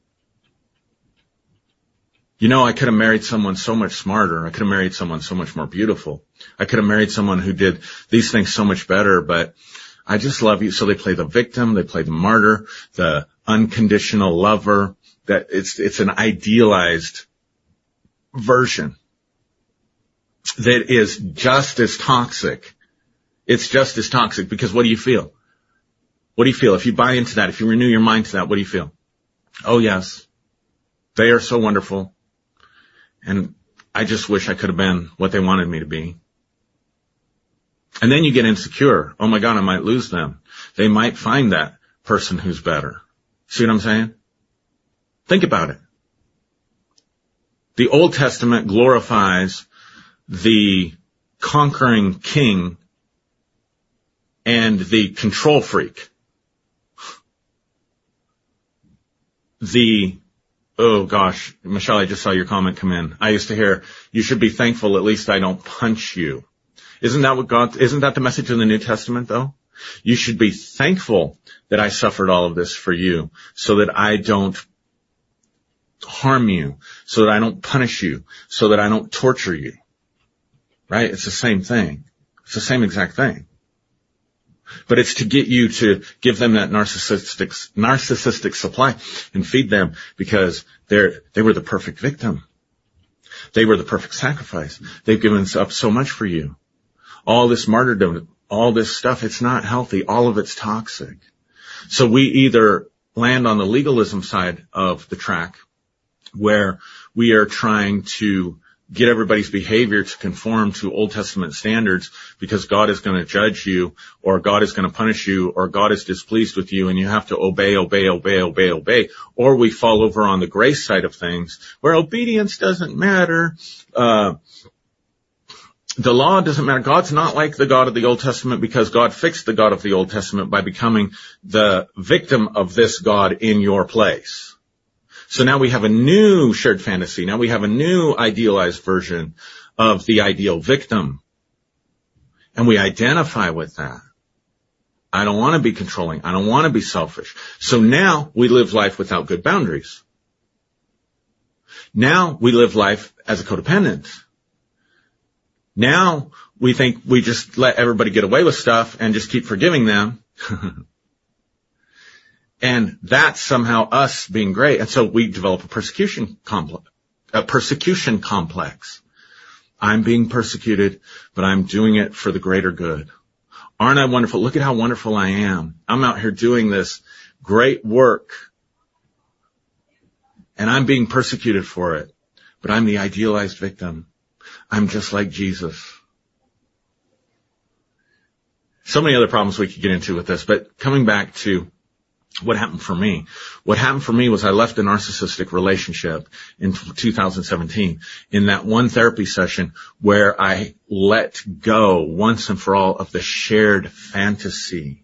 You 2.40 2.48
know, 2.48 2.66
I 2.66 2.72
could 2.72 2.88
have 2.88 2.96
married 2.96 3.26
someone 3.26 3.58
so 3.58 3.76
much 3.76 3.94
smarter. 3.94 4.46
I 4.46 4.50
could 4.50 4.62
have 4.62 4.70
married 4.70 4.94
someone 4.94 5.22
so 5.22 5.36
much 5.36 5.58
more 5.58 5.68
beautiful. 5.68 6.24
I 6.58 6.64
could 6.64 6.80
have 6.80 6.88
married 6.88 7.12
someone 7.12 7.40
who 7.40 7.52
did 7.52 7.82
these 8.10 8.32
things 8.32 8.54
so 8.54 8.64
much 8.64 8.88
better, 8.88 9.22
but 9.22 9.56
I 10.08 10.18
just 10.18 10.42
love 10.42 10.64
you. 10.64 10.72
So 10.72 10.86
they 10.86 10.96
play 10.96 11.16
the 11.16 11.26
victim, 11.26 11.74
they 11.74 11.84
play 11.84 12.04
the 12.04 12.12
martyr, 12.12 12.66
the 12.94 13.28
unconditional 13.46 14.38
lover, 14.38 14.96
that 15.26 15.48
it's, 15.52 15.80
it's 15.80 16.00
an 16.00 16.12
idealized 16.12 17.26
version 18.34 18.96
that 20.60 20.90
is 20.90 21.18
just 21.18 21.80
as 21.82 21.98
toxic. 21.98 22.74
It's 23.46 23.68
just 23.68 23.98
as 23.98 24.10
toxic 24.10 24.48
because 24.48 24.72
what 24.72 24.84
do 24.84 24.90
you 24.90 24.98
feel? 24.98 25.34
What 26.40 26.46
do 26.46 26.52
you 26.52 26.56
feel? 26.56 26.76
If 26.76 26.86
you 26.86 26.94
buy 26.94 27.16
into 27.16 27.36
that, 27.36 27.50
if 27.50 27.60
you 27.60 27.68
renew 27.68 27.86
your 27.86 28.00
mind 28.00 28.28
to 28.28 28.32
that, 28.38 28.48
what 28.48 28.56
do 28.56 28.62
you 28.62 28.66
feel? 28.66 28.94
Oh 29.66 29.80
yes, 29.80 30.26
they 31.18 31.32
are 31.32 31.42
so 31.42 31.60
wonderful. 31.60 32.16
And 33.22 33.56
I 33.94 34.06
just 34.06 34.30
wish 34.30 34.48
I 34.48 34.54
could 34.54 34.70
have 34.70 34.78
been 34.78 35.12
what 35.18 35.34
they 35.34 35.42
wanted 35.42 35.68
me 35.68 35.80
to 35.80 35.86
be. 35.86 36.16
And 38.02 38.10
then 38.10 38.24
you 38.24 38.32
get 38.32 38.46
insecure. 38.46 39.16
Oh 39.20 39.28
my 39.28 39.40
God, 39.40 39.58
I 39.58 39.60
might 39.60 39.84
lose 39.84 40.10
them. 40.10 40.40
They 40.78 40.88
might 40.88 41.18
find 41.18 41.52
that 41.52 41.76
person 42.06 42.38
who's 42.38 42.62
better. 42.62 43.02
See 43.48 43.66
what 43.66 43.74
I'm 43.74 43.82
saying? 43.82 44.14
Think 45.28 45.44
about 45.44 45.72
it. 45.72 45.80
The 47.76 47.90
Old 47.90 48.14
Testament 48.14 48.70
glorifies 48.70 49.66
the 50.30 50.94
conquering 51.42 52.20
king 52.20 52.78
and 54.46 54.80
the 54.80 55.10
control 55.10 55.60
freak. 55.60 56.10
The 59.62 60.18
oh 60.78 61.06
gosh, 61.06 61.56
Michelle, 61.62 61.98
I 61.98 62.06
just 62.06 62.24
saw 62.24 62.32
your 62.32 62.46
comment 62.46 62.78
come 62.78 62.94
in. 62.94 63.18
I 63.20 63.30
used 63.30 63.50
to 63.50 63.56
hear, 63.56 63.84
you 64.12 64.22
should 64.22 64.40
be 64.40 64.50
thankful 64.50 64.96
at 64.96 65.04
least 65.04 65.30
I 65.30 65.40
don't 65.40 65.64
punch 65.64 66.16
you. 66.16 66.46
Isn't 67.02 67.22
that 67.24 67.36
what 67.36 67.48
God, 67.48 67.76
isn't 67.76 68.00
that 68.00 68.16
the 68.16 68.22
message 68.22 68.50
in 68.50 68.60
the 68.60 68.66
New 68.66 68.80
Testament 68.80 69.28
though? 69.28 69.54
You 70.04 70.16
should 70.16 70.38
be 70.38 70.52
thankful 70.52 71.38
that 71.68 71.80
I 71.80 71.90
suffered 71.90 72.30
all 72.30 72.46
of 72.46 72.56
this 72.56 72.74
for 72.74 72.94
you 72.94 73.30
so 73.54 73.78
that 73.78 73.98
I 73.98 74.18
don't 74.18 74.58
harm 76.04 76.50
you, 76.50 76.78
so 77.06 77.26
that 77.26 77.32
I 77.32 77.40
don't 77.40 77.62
punish 77.62 78.02
you, 78.02 78.24
so 78.48 78.70
that 78.70 78.80
I 78.80 78.88
don't 78.88 79.12
torture 79.12 79.56
you. 79.56 79.74
Right? 80.88 81.12
It's 81.12 81.26
the 81.26 81.32
same 81.32 81.62
thing. 81.62 82.06
It's 82.46 82.56
the 82.56 82.62
same 82.62 82.84
exact 82.84 83.16
thing 83.16 83.46
but 84.88 85.00
it's 85.00 85.16
to 85.16 85.26
get 85.26 85.48
you 85.48 85.70
to 85.70 86.04
give 86.22 86.40
them 86.40 86.54
that 86.54 86.70
narcissistic, 86.70 87.50
narcissistic 87.76 88.56
supply 88.56 88.96
and 89.34 89.46
feed 89.46 89.70
them 89.70 89.94
because 90.18 90.66
they're, 90.88 91.22
they 91.34 91.42
were 91.42 91.54
the 91.54 91.62
perfect 91.62 92.00
victim. 92.00 92.44
They 93.54 93.66
were 93.66 93.78
the 93.78 93.84
perfect 93.84 94.14
sacrifice. 94.16 94.80
They've 95.06 95.22
given 95.22 95.46
up 95.56 95.72
so 95.72 95.90
much 95.90 96.10
for 96.10 96.26
you. 96.26 96.56
All 97.26 97.48
this 97.48 97.68
martyrdom, 97.68 98.28
all 98.50 98.72
this 98.72 98.96
stuff, 98.96 99.24
it's 99.24 99.42
not 99.42 99.64
healthy. 99.64 100.06
All 100.06 100.28
of 100.28 100.38
it's 100.38 100.56
toxic. 100.56 101.18
So 101.90 102.08
we 102.08 102.24
either 102.24 102.88
land 103.16 103.48
on 103.48 103.58
the 103.58 103.66
legalism 103.66 104.24
side 104.24 104.66
of 104.74 105.08
the 105.10 105.16
track 105.16 105.58
where 106.34 106.80
we 107.16 107.32
are 107.32 107.46
trying 107.46 108.04
to 108.04 108.60
get 108.92 109.08
everybody's 109.08 109.50
behavior 109.50 110.04
to 110.04 110.18
conform 110.18 110.72
to 110.74 110.94
Old 110.94 111.12
Testament 111.12 111.54
standards 111.54 112.10
because 112.40 112.66
God 112.66 112.90
is 112.90 113.02
going 113.02 113.18
to 113.18 113.26
judge 113.26 113.66
you 113.66 113.96
or 114.22 114.40
God 114.40 114.64
is 114.64 114.74
going 114.74 114.88
to 114.88 114.94
punish 114.94 115.28
you 115.28 115.50
or 115.50 115.68
God 115.68 115.92
is 115.92 116.06
displeased 116.06 116.56
with 116.56 116.74
you 116.74 116.90
and 116.90 116.98
you 116.98 117.08
have 117.08 117.28
to 117.28 117.38
obey, 117.38 117.76
obey, 117.76 118.08
obey, 118.08 118.42
obey, 118.42 118.72
obey. 118.72 119.10
Or 119.36 119.56
we 119.56 119.70
fall 119.70 120.04
over 120.04 120.24
on 120.24 120.40
the 120.40 120.48
grace 120.48 120.86
side 120.86 121.06
of 121.06 121.16
things 121.16 121.60
where 121.82 121.94
obedience 121.94 122.58
doesn't 122.58 122.98
matter. 122.98 123.56
Uh, 123.96 124.36
the 125.98 126.14
law 126.14 126.42
doesn't 126.42 126.66
matter. 126.66 126.80
God's 126.80 127.12
not 127.12 127.36
like 127.36 127.58
the 127.58 127.66
God 127.66 127.88
of 127.88 127.94
the 127.94 128.06
Old 128.06 128.22
Testament 128.22 128.62
because 128.62 128.90
God 128.90 129.14
fixed 129.14 129.46
the 129.46 129.54
God 129.54 129.74
of 129.74 129.82
the 129.82 129.94
Old 129.94 130.10
Testament 130.10 130.50
by 130.50 130.62
becoming 130.62 131.12
the 131.44 131.88
victim 131.98 132.56
of 132.56 132.74
this 132.74 133.00
God 133.00 133.34
in 133.42 133.60
your 133.60 133.86
place. 133.86 134.56
So 135.30 135.44
now 135.44 135.60
we 135.60 135.70
have 135.70 135.84
a 135.84 135.90
new 135.90 136.54
shared 136.54 136.82
fantasy. 136.82 137.24
Now 137.24 137.38
we 137.38 137.50
have 137.50 137.62
a 137.62 137.68
new 137.68 138.16
idealized 138.18 138.84
version 138.84 139.36
of 139.78 140.04
the 140.08 140.22
ideal 140.22 140.60
victim. 140.60 141.22
And 142.56 142.68
we 142.68 142.80
identify 142.80 143.52
with 143.52 143.76
that. 143.76 144.02
I 145.14 145.26
don't 145.26 145.38
want 145.38 145.54
to 145.54 145.60
be 145.60 145.74
controlling. 145.74 146.24
I 146.24 146.32
don't 146.32 146.48
want 146.48 146.66
to 146.66 146.72
be 146.72 146.82
selfish. 146.82 147.36
So 147.60 147.80
now 147.80 148.32
we 148.34 148.48
live 148.48 148.74
life 148.74 148.98
without 148.98 149.28
good 149.28 149.44
boundaries. 149.44 150.02
Now 151.94 152.36
we 152.42 152.52
live 152.52 152.76
life 152.76 153.14
as 153.28 153.40
a 153.40 153.44
codependent. 153.44 154.12
Now 155.76 156.32
we 156.60 156.74
think 156.74 157.04
we 157.06 157.22
just 157.22 157.56
let 157.56 157.76
everybody 157.76 158.10
get 158.10 158.24
away 158.24 158.44
with 158.44 158.56
stuff 158.56 158.98
and 159.00 159.14
just 159.14 159.30
keep 159.30 159.46
forgiving 159.46 159.86
them. 159.86 160.24
And 162.62 162.98
that's 163.04 163.42
somehow 163.42 163.90
us 163.90 164.28
being 164.28 164.54
great. 164.54 164.80
And 164.80 164.90
so 164.90 165.06
we 165.06 165.32
develop 165.32 165.64
a 165.64 165.68
persecution 165.68 166.38
complex, 166.44 166.90
a 167.34 167.44
persecution 167.44 168.20
complex. 168.20 169.02
I'm 169.80 170.04
being 170.04 170.28
persecuted, 170.28 171.00
but 171.34 171.46
I'm 171.46 171.64
doing 171.64 171.96
it 171.96 172.14
for 172.14 172.32
the 172.32 172.40
greater 172.40 172.72
good. 172.72 173.10
Aren't 173.80 174.00
I 174.00 174.06
wonderful? 174.06 174.42
Look 174.42 174.58
at 174.58 174.62
how 174.62 174.74
wonderful 174.74 175.16
I 175.16 175.30
am. 175.30 175.76
I'm 175.88 176.04
out 176.04 176.20
here 176.20 176.32
doing 176.32 176.70
this 176.70 177.02
great 177.42 177.86
work 177.86 178.34
and 180.58 180.70
I'm 180.70 180.86
being 180.86 181.08
persecuted 181.08 181.66
for 181.66 181.96
it, 181.96 182.14
but 182.62 182.72
I'm 182.72 182.86
the 182.86 182.98
idealized 182.98 183.58
victim. 183.58 184.08
I'm 184.70 184.90
just 184.90 185.14
like 185.14 185.30
Jesus. 185.30 185.94
So 188.84 189.02
many 189.02 189.16
other 189.16 189.30
problems 189.30 189.58
we 189.58 189.68
could 189.68 189.82
get 189.82 189.92
into 189.92 190.16
with 190.16 190.28
this, 190.28 190.44
but 190.44 190.78
coming 190.78 191.06
back 191.06 191.34
to 191.36 191.72
what 192.44 192.58
happened 192.58 192.82
for 192.82 192.96
me. 192.96 193.26
What 193.64 193.78
happened 193.78 194.04
for 194.04 194.14
me 194.14 194.30
was 194.30 194.46
I 194.46 194.52
left 194.52 194.78
a 194.78 194.82
narcissistic 194.82 195.52
relationship 195.52 196.30
in 196.58 196.74
2017 196.74 198.00
in 198.32 198.46
that 198.46 198.66
one 198.66 198.90
therapy 198.90 199.26
session 199.26 199.74
where 200.00 200.40
I 200.40 200.76
let 200.90 201.42
go 201.60 202.04
once 202.04 202.50
and 202.50 202.60
for 202.60 202.76
all 202.76 202.96
of 202.96 203.12
the 203.12 203.22
shared 203.22 203.92
fantasy 203.92 205.04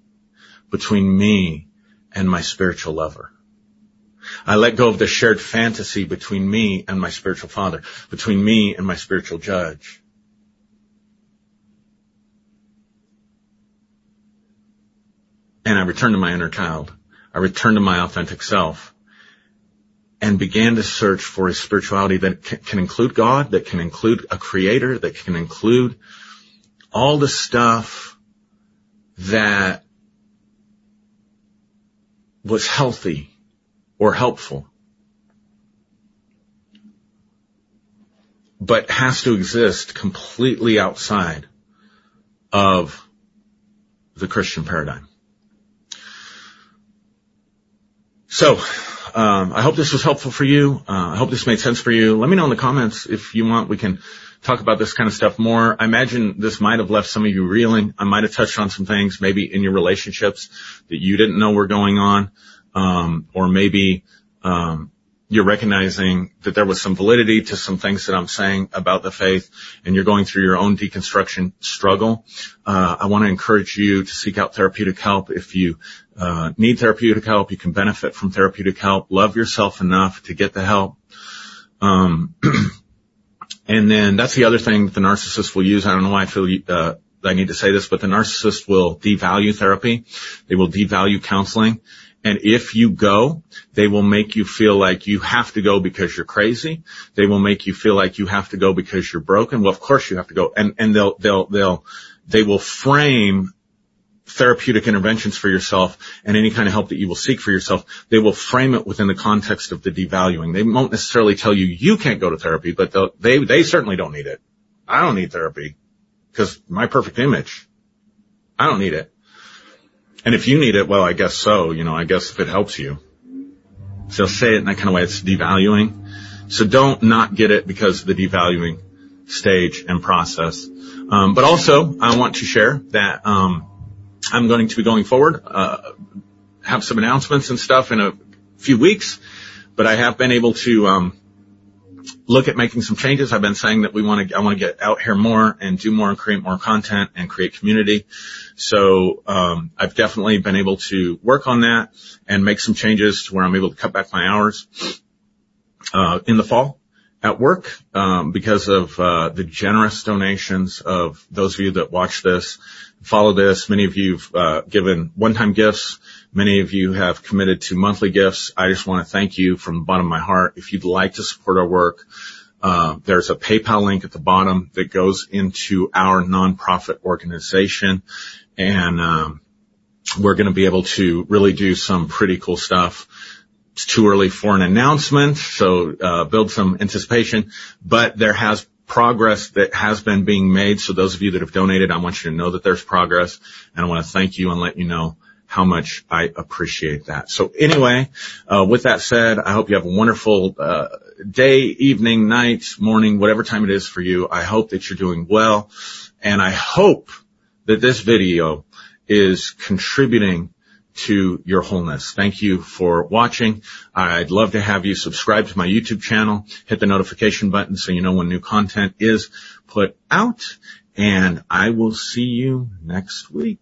between 0.70 1.18
me 1.18 1.68
and 2.12 2.30
my 2.30 2.42
spiritual 2.42 2.94
lover. 2.94 3.32
I 4.46 4.56
let 4.56 4.76
go 4.76 4.90
of 4.90 4.98
the 4.98 5.08
shared 5.08 5.40
fantasy 5.40 6.04
between 6.04 6.50
me 6.50 6.86
and 6.88 7.00
my 7.00 7.10
spiritual 7.10 7.50
father, 7.50 7.84
between 8.10 8.44
me 8.44 8.76
and 8.76 8.86
my 8.86 8.96
spiritual 8.96 9.38
judge. 9.38 10.02
And 15.64 15.78
I 15.78 15.84
returned 15.84 16.14
to 16.14 16.20
my 16.20 16.34
inner 16.34 16.50
child. 16.50 16.95
I 17.36 17.40
returned 17.40 17.76
to 17.76 17.82
my 17.82 18.00
authentic 18.00 18.42
self 18.42 18.96
and 20.22 20.40
began 20.40 20.78
to 20.78 20.84
search 20.84 21.22
for 21.22 21.50
a 21.50 21.54
spirituality 21.54 22.16
that 22.18 22.44
can 22.44 22.80
include 22.80 23.14
God, 23.14 23.52
that 23.52 23.66
can 23.66 23.82
include 23.82 24.26
a 24.32 24.38
creator, 24.38 24.98
that 24.98 25.16
can 25.16 25.36
include 25.36 26.00
all 26.94 27.18
the 27.18 27.28
stuff 27.28 28.18
that 29.18 29.84
was 32.46 32.68
healthy 32.68 33.30
or 34.00 34.14
helpful, 34.14 34.70
but 38.62 38.90
has 38.90 39.24
to 39.24 39.34
exist 39.34 39.94
completely 39.94 40.80
outside 40.80 41.48
of 42.54 43.06
the 44.16 44.30
Christian 44.30 44.64
paradigm. 44.64 45.10
So, 48.36 48.60
um, 49.16 49.54
I 49.54 49.62
hope 49.62 49.78
this 49.78 49.94
was 49.94 50.04
helpful 50.04 50.30
for 50.30 50.44
you. 50.44 50.84
Uh, 50.90 51.12
I 51.14 51.16
hope 51.16 51.30
this 51.30 51.48
made 51.48 51.62
sense 51.62 51.80
for 51.80 51.90
you. 51.90 52.18
Let 52.18 52.30
me 52.30 52.36
know 52.36 52.44
in 52.44 52.50
the 52.50 52.58
comments 52.58 53.06
if 53.06 53.34
you 53.34 53.46
want. 53.46 53.70
We 53.70 53.78
can 53.78 54.00
talk 54.42 54.60
about 54.60 54.78
this 54.78 54.92
kind 54.92 55.08
of 55.08 55.14
stuff 55.14 55.40
more. 55.40 55.78
I 55.80 55.86
imagine 55.86 56.42
this 56.42 56.60
might 56.60 56.80
have 56.80 56.90
left 56.90 57.08
some 57.08 57.24
of 57.24 57.32
you 57.32 57.48
reeling. 57.48 57.94
I 57.98 58.04
might 58.04 58.24
have 58.24 58.34
touched 58.34 58.60
on 58.60 58.70
some 58.70 58.86
things 58.86 59.22
maybe 59.22 59.46
in 59.46 59.64
your 59.64 59.72
relationships 59.72 60.50
that 60.90 60.98
you 60.98 61.16
didn't 61.16 61.40
know 61.40 61.54
were 61.54 61.68
going 61.68 61.98
on, 61.98 62.32
um, 62.74 63.30
or 63.34 63.48
maybe 63.48 64.04
um, 64.44 64.92
you're 65.28 65.46
recognizing 65.46 66.32
that 66.44 66.54
there 66.54 66.66
was 66.66 66.82
some 66.82 66.96
validity 66.96 67.42
to 67.42 67.58
some 67.58 67.78
things 67.78 68.06
that 68.06 68.16
I'm 68.16 68.28
saying 68.28 68.70
about 68.74 69.02
the 69.02 69.12
faith 69.12 69.50
and 69.84 69.96
you're 69.96 70.04
going 70.04 70.26
through 70.26 70.44
your 70.44 70.58
own 70.58 70.78
deconstruction 70.78 71.54
struggle, 71.60 72.26
uh, 72.66 72.98
I 73.00 73.08
want 73.08 73.24
to 73.24 73.30
encourage 73.30 73.76
you 73.76 74.04
to 74.04 74.12
seek 74.12 74.38
out 74.38 74.54
therapeutic 74.54 75.00
help. 75.00 75.32
If 75.32 75.56
you 75.56 75.80
uh, 76.18 76.54
need 76.58 76.78
therapeutic 76.80 77.26
help, 77.26 77.52
you 77.52 77.58
can 77.58 77.72
benefit 77.72 78.14
from 78.14 78.32
therapeutic 78.32 78.78
help. 78.78 79.08
Love 79.10 79.36
yourself 79.36 79.82
enough 79.82 80.22
to 80.24 80.36
get 80.36 80.54
the 80.54 80.64
help. 80.64 80.98
Um, 81.82 82.36
and 83.68 83.90
then 83.90 84.18
that's 84.18 84.36
the 84.36 84.44
other 84.44 84.60
thing 84.60 84.86
that 84.86 84.94
the 84.94 85.02
narcissist 85.02 85.56
will 85.56 85.66
use. 85.66 85.88
I 85.88 85.94
don't 85.94 86.04
know 86.04 86.12
why 86.12 86.24
I 86.24 86.26
feel 86.28 86.48
uh, 86.68 86.96
I 87.24 87.34
need 87.34 87.48
to 87.48 87.56
say 87.56 87.72
this, 87.72 87.88
but 87.88 88.02
the 88.02 88.08
narcissist 88.08 88.68
will 88.68 89.00
devalue 89.00 89.56
therapy. 89.56 90.06
They 90.48 90.56
will 90.56 90.70
devalue 90.70 91.24
counseling. 91.24 91.82
And 92.24 92.40
if 92.44 92.76
you 92.76 92.92
go, 92.92 93.44
they 93.76 93.88
will 93.88 94.02
make 94.02 94.36
you 94.36 94.46
feel 94.46 94.78
like 94.78 95.08
you 95.08 95.20
have 95.20 95.54
to 95.54 95.62
go 95.62 95.80
because 95.80 96.16
you're 96.16 96.26
crazy. 96.26 96.84
They 97.14 97.26
will 97.26 97.40
make 97.40 97.68
you 97.68 97.74
feel 97.74 97.96
like 97.96 98.18
you 98.18 98.26
have 98.26 98.50
to 98.50 98.58
go 98.58 98.74
because 98.74 99.12
you're 99.12 99.22
broken. 99.22 99.62
Well, 99.62 99.72
of 99.72 99.80
course 99.80 100.10
you 100.10 100.18
have 100.18 100.28
to 100.28 100.34
go. 100.34 100.54
And, 100.56 100.76
and 100.78 100.96
they'll, 100.96 101.18
they'll, 101.18 101.46
they'll, 101.48 101.86
they 102.28 102.44
will 102.44 102.60
frame 102.60 103.54
therapeutic 104.26 104.88
interventions 104.88 105.38
for 105.38 105.50
yourself 105.50 105.98
and 106.24 106.36
any 106.36 106.52
kind 106.52 106.68
of 106.68 106.74
help 106.74 106.90
that 106.90 106.98
you 106.98 107.08
will 107.08 107.16
seek 107.16 107.40
for 107.40 107.52
yourself, 107.52 107.86
they 108.10 108.18
will 108.18 108.34
frame 108.34 108.74
it 108.74 108.88
within 108.88 109.08
the 109.08 109.16
context 109.16 109.72
of 109.72 109.84
the 109.84 109.92
devaluing. 109.92 110.54
They 110.54 110.64
won't 110.64 110.92
necessarily 110.92 111.36
tell 111.36 111.54
you 111.54 111.66
you 111.66 111.98
can't 111.98 112.20
go 112.20 112.32
to 112.32 112.38
therapy, 112.38 112.72
but 112.72 112.94
they, 113.20 113.38
they 113.44 113.64
certainly 113.64 113.96
don't 113.96 114.14
need 114.14 114.26
it. 114.26 114.42
I 114.88 115.02
don't 115.02 115.16
need 115.16 115.32
therapy 115.32 115.76
because 116.32 116.60
my 116.68 116.88
perfect 116.88 117.20
image. 117.20 117.68
I 118.58 118.68
don't 118.68 118.80
need 118.80 118.94
it. 118.94 119.12
And 120.24 120.34
if 120.34 120.48
you 120.48 120.60
need 120.60 120.76
it, 120.76 120.88
well, 120.88 121.04
I 121.04 121.14
guess 121.14 121.36
so. 121.36 121.72
You 121.72 121.84
know, 121.84 121.96
I 121.96 122.06
guess 122.06 122.32
if 122.32 122.40
it 122.40 122.48
helps 122.48 122.80
you. 122.80 123.00
So 124.10 124.26
say 124.26 124.56
it 124.56 124.58
in 124.58 124.66
that 124.66 124.78
kind 124.78 124.90
of 124.90 124.96
way. 124.96 125.04
It's 125.04 125.22
devaluing. 125.22 126.52
So 126.52 126.66
don't 126.66 127.02
not 127.04 127.36
get 127.36 127.52
it 127.52 127.68
because 127.68 128.02
of 128.02 128.08
the 128.08 128.14
devaluing 128.14 128.80
stage 129.28 129.86
and 129.88 130.02
process. 130.02 130.66
Um, 130.66 131.34
but 131.34 131.44
also, 131.44 131.98
I 132.00 132.18
want 132.18 132.36
to 132.36 132.46
share 132.46 132.82
that 132.90 133.26
um, 133.26 133.66
I'm 134.32 134.48
going 134.48 134.68
to 134.68 134.76
be 134.76 134.84
going 134.84 135.04
forward, 135.04 135.42
uh, 135.46 135.92
have 136.64 136.84
some 136.84 136.98
announcements 136.98 137.50
and 137.50 137.60
stuff 137.60 137.92
in 137.92 138.00
a 138.00 138.14
few 138.58 138.80
weeks. 138.80 139.20
But 139.76 139.88
I 139.88 139.96
have 139.96 140.18
been 140.18 140.32
able 140.32 140.54
to 140.54 140.88
um, 140.88 141.20
look 142.28 142.48
at 142.48 142.58
making 142.58 142.82
some 142.82 142.96
changes. 142.96 143.32
I've 143.32 143.42
been 143.42 143.56
saying 143.56 143.84
that 143.84 143.94
we 143.94 144.02
want 144.02 144.30
to, 144.30 144.36
I 144.36 144.40
want 144.40 144.58
to 144.58 144.66
get 144.66 144.82
out 144.82 145.02
here 145.02 145.16
more 145.16 145.58
and 145.62 145.78
do 145.78 145.92
more 145.92 146.10
and 146.10 146.18
create 146.18 146.42
more 146.42 146.58
content 146.58 147.12
and 147.16 147.30
create 147.30 147.60
community. 147.60 148.06
So, 148.56 149.24
um, 149.28 149.72
I've 149.78 149.96
definitely 149.96 150.40
been 150.40 150.56
able 150.56 150.78
to 150.78 151.20
work 151.22 151.48
on 151.48 151.62
that 151.62 151.94
and 152.28 152.44
make 152.44 152.60
some 152.60 152.74
changes 152.74 153.26
to 153.26 153.36
where 153.36 153.46
I'm 153.46 153.56
able 153.56 153.70
to 153.70 153.76
cut 153.76 153.94
back 153.94 154.12
my 154.12 154.28
hours, 154.28 154.68
uh, 155.94 156.20
in 156.26 156.38
the 156.38 156.44
fall 156.44 156.80
at 157.22 157.40
work, 157.40 157.72
um, 157.94 158.32
because 158.32 158.68
of, 158.68 159.00
uh, 159.00 159.30
the 159.30 159.44
generous 159.44 160.04
donations 160.04 160.82
of 160.82 161.26
those 161.32 161.56
of 161.56 161.60
you 161.60 161.72
that 161.72 161.92
watch 161.92 162.24
this, 162.24 162.58
follow 163.02 163.34
this. 163.34 163.70
Many 163.70 163.86
of 163.86 163.98
you've, 163.98 164.34
uh, 164.34 164.62
given 164.62 165.12
one-time 165.16 165.54
gifts. 165.54 166.00
Many 166.36 166.60
of 166.60 166.74
you 166.74 166.92
have 166.92 167.24
committed 167.24 167.62
to 167.62 167.78
monthly 167.78 168.10
gifts. 168.10 168.52
I 168.58 168.68
just 168.68 168.86
want 168.86 169.08
to 169.08 169.10
thank 169.10 169.38
you 169.38 169.56
from 169.56 169.76
the 169.76 169.86
bottom 169.86 170.06
of 170.06 170.10
my 170.10 170.20
heart. 170.20 170.56
If 170.58 170.74
you'd 170.74 170.84
like 170.84 171.14
to 171.14 171.24
support 171.24 171.58
our 171.58 171.66
work, 171.66 172.06
uh, 172.62 172.98
there's 173.06 173.30
a 173.30 173.36
PayPal 173.36 173.84
link 173.84 174.04
at 174.04 174.12
the 174.12 174.20
bottom 174.20 174.70
that 174.74 174.92
goes 174.92 175.30
into 175.32 175.90
our 175.94 176.24
nonprofit 176.24 177.06
organization, 177.06 178.04
and 178.58 179.00
um, 179.00 179.40
we're 180.20 180.36
going 180.36 180.48
to 180.48 180.54
be 180.54 180.66
able 180.66 180.84
to 180.84 181.26
really 181.30 181.54
do 181.54 181.74
some 181.74 182.10
pretty 182.10 182.38
cool 182.38 182.58
stuff. 182.58 183.08
It's 183.72 183.86
too 183.86 184.10
early 184.10 184.28
for 184.28 184.58
an 184.58 184.62
announcement, 184.62 185.38
so 185.38 185.96
uh, 185.96 186.26
build 186.26 186.52
some 186.52 186.80
anticipation. 186.82 187.54
But 187.82 188.18
there 188.18 188.34
has 188.34 188.68
progress 188.88 189.52
that 189.52 189.74
has 189.74 190.02
been 190.02 190.26
being 190.26 190.52
made. 190.52 190.82
So 190.82 190.92
those 190.92 191.16
of 191.16 191.22
you 191.22 191.32
that 191.32 191.42
have 191.42 191.54
donated, 191.54 191.92
I 191.92 191.98
want 192.00 192.26
you 192.26 192.32
to 192.32 192.36
know 192.36 192.52
that 192.52 192.64
there's 192.64 192.84
progress, 192.84 193.40
and 193.74 193.86
I 193.86 193.88
want 193.88 194.06
to 194.06 194.12
thank 194.12 194.38
you 194.38 194.52
and 194.52 194.60
let 194.60 194.78
you 194.78 194.84
know 194.84 195.16
how 195.48 195.66
much 195.66 196.06
I 196.10 196.32
appreciate 196.36 197.06
that. 197.06 197.30
So 197.30 197.52
anyway, 197.58 198.10
uh, 198.48 198.66
with 198.68 198.84
that 198.84 199.02
said, 199.02 199.40
I 199.40 199.52
hope 199.52 199.70
you 199.70 199.76
have 199.76 199.86
a 199.86 199.90
wonderful 199.90 200.56
uh, 200.58 200.88
day, 201.30 201.60
evening, 201.62 202.28
night, 202.28 202.66
morning, 202.80 203.20
whatever 203.20 203.44
time 203.44 203.64
it 203.64 203.70
is 203.70 203.88
for 203.88 204.02
you. 204.02 204.28
I 204.30 204.44
hope 204.44 204.70
that 204.70 204.90
you're 204.90 204.98
doing 204.98 205.28
well, 205.30 205.70
and 206.22 206.42
I 206.42 206.50
hope 206.50 207.10
that 207.66 207.82
this 207.82 208.00
video 208.00 208.66
is 209.08 209.52
contributing 209.52 210.50
to 210.96 211.42
your 211.46 211.62
wholeness. 211.62 212.14
Thank 212.14 212.42
you 212.42 212.62
for 212.62 213.04
watching. 213.04 213.64
I'd 213.94 214.32
love 214.32 214.54
to 214.54 214.62
have 214.62 214.86
you 214.86 214.96
subscribe 214.96 215.48
to 215.48 215.58
my 215.58 215.68
YouTube 215.68 216.02
channel, 216.02 216.46
hit 216.66 216.80
the 216.80 216.86
notification 216.86 217.50
button 217.50 217.76
so 217.76 217.92
you 217.92 218.02
know 218.02 218.14
when 218.14 218.30
new 218.30 218.40
content 218.40 218.96
is 219.00 219.30
put 219.68 219.98
out, 220.10 220.42
and 220.96 221.44
I 221.50 221.72
will 221.72 221.92
see 221.94 222.22
you 222.22 222.70
next 222.82 223.30
week. 223.30 223.60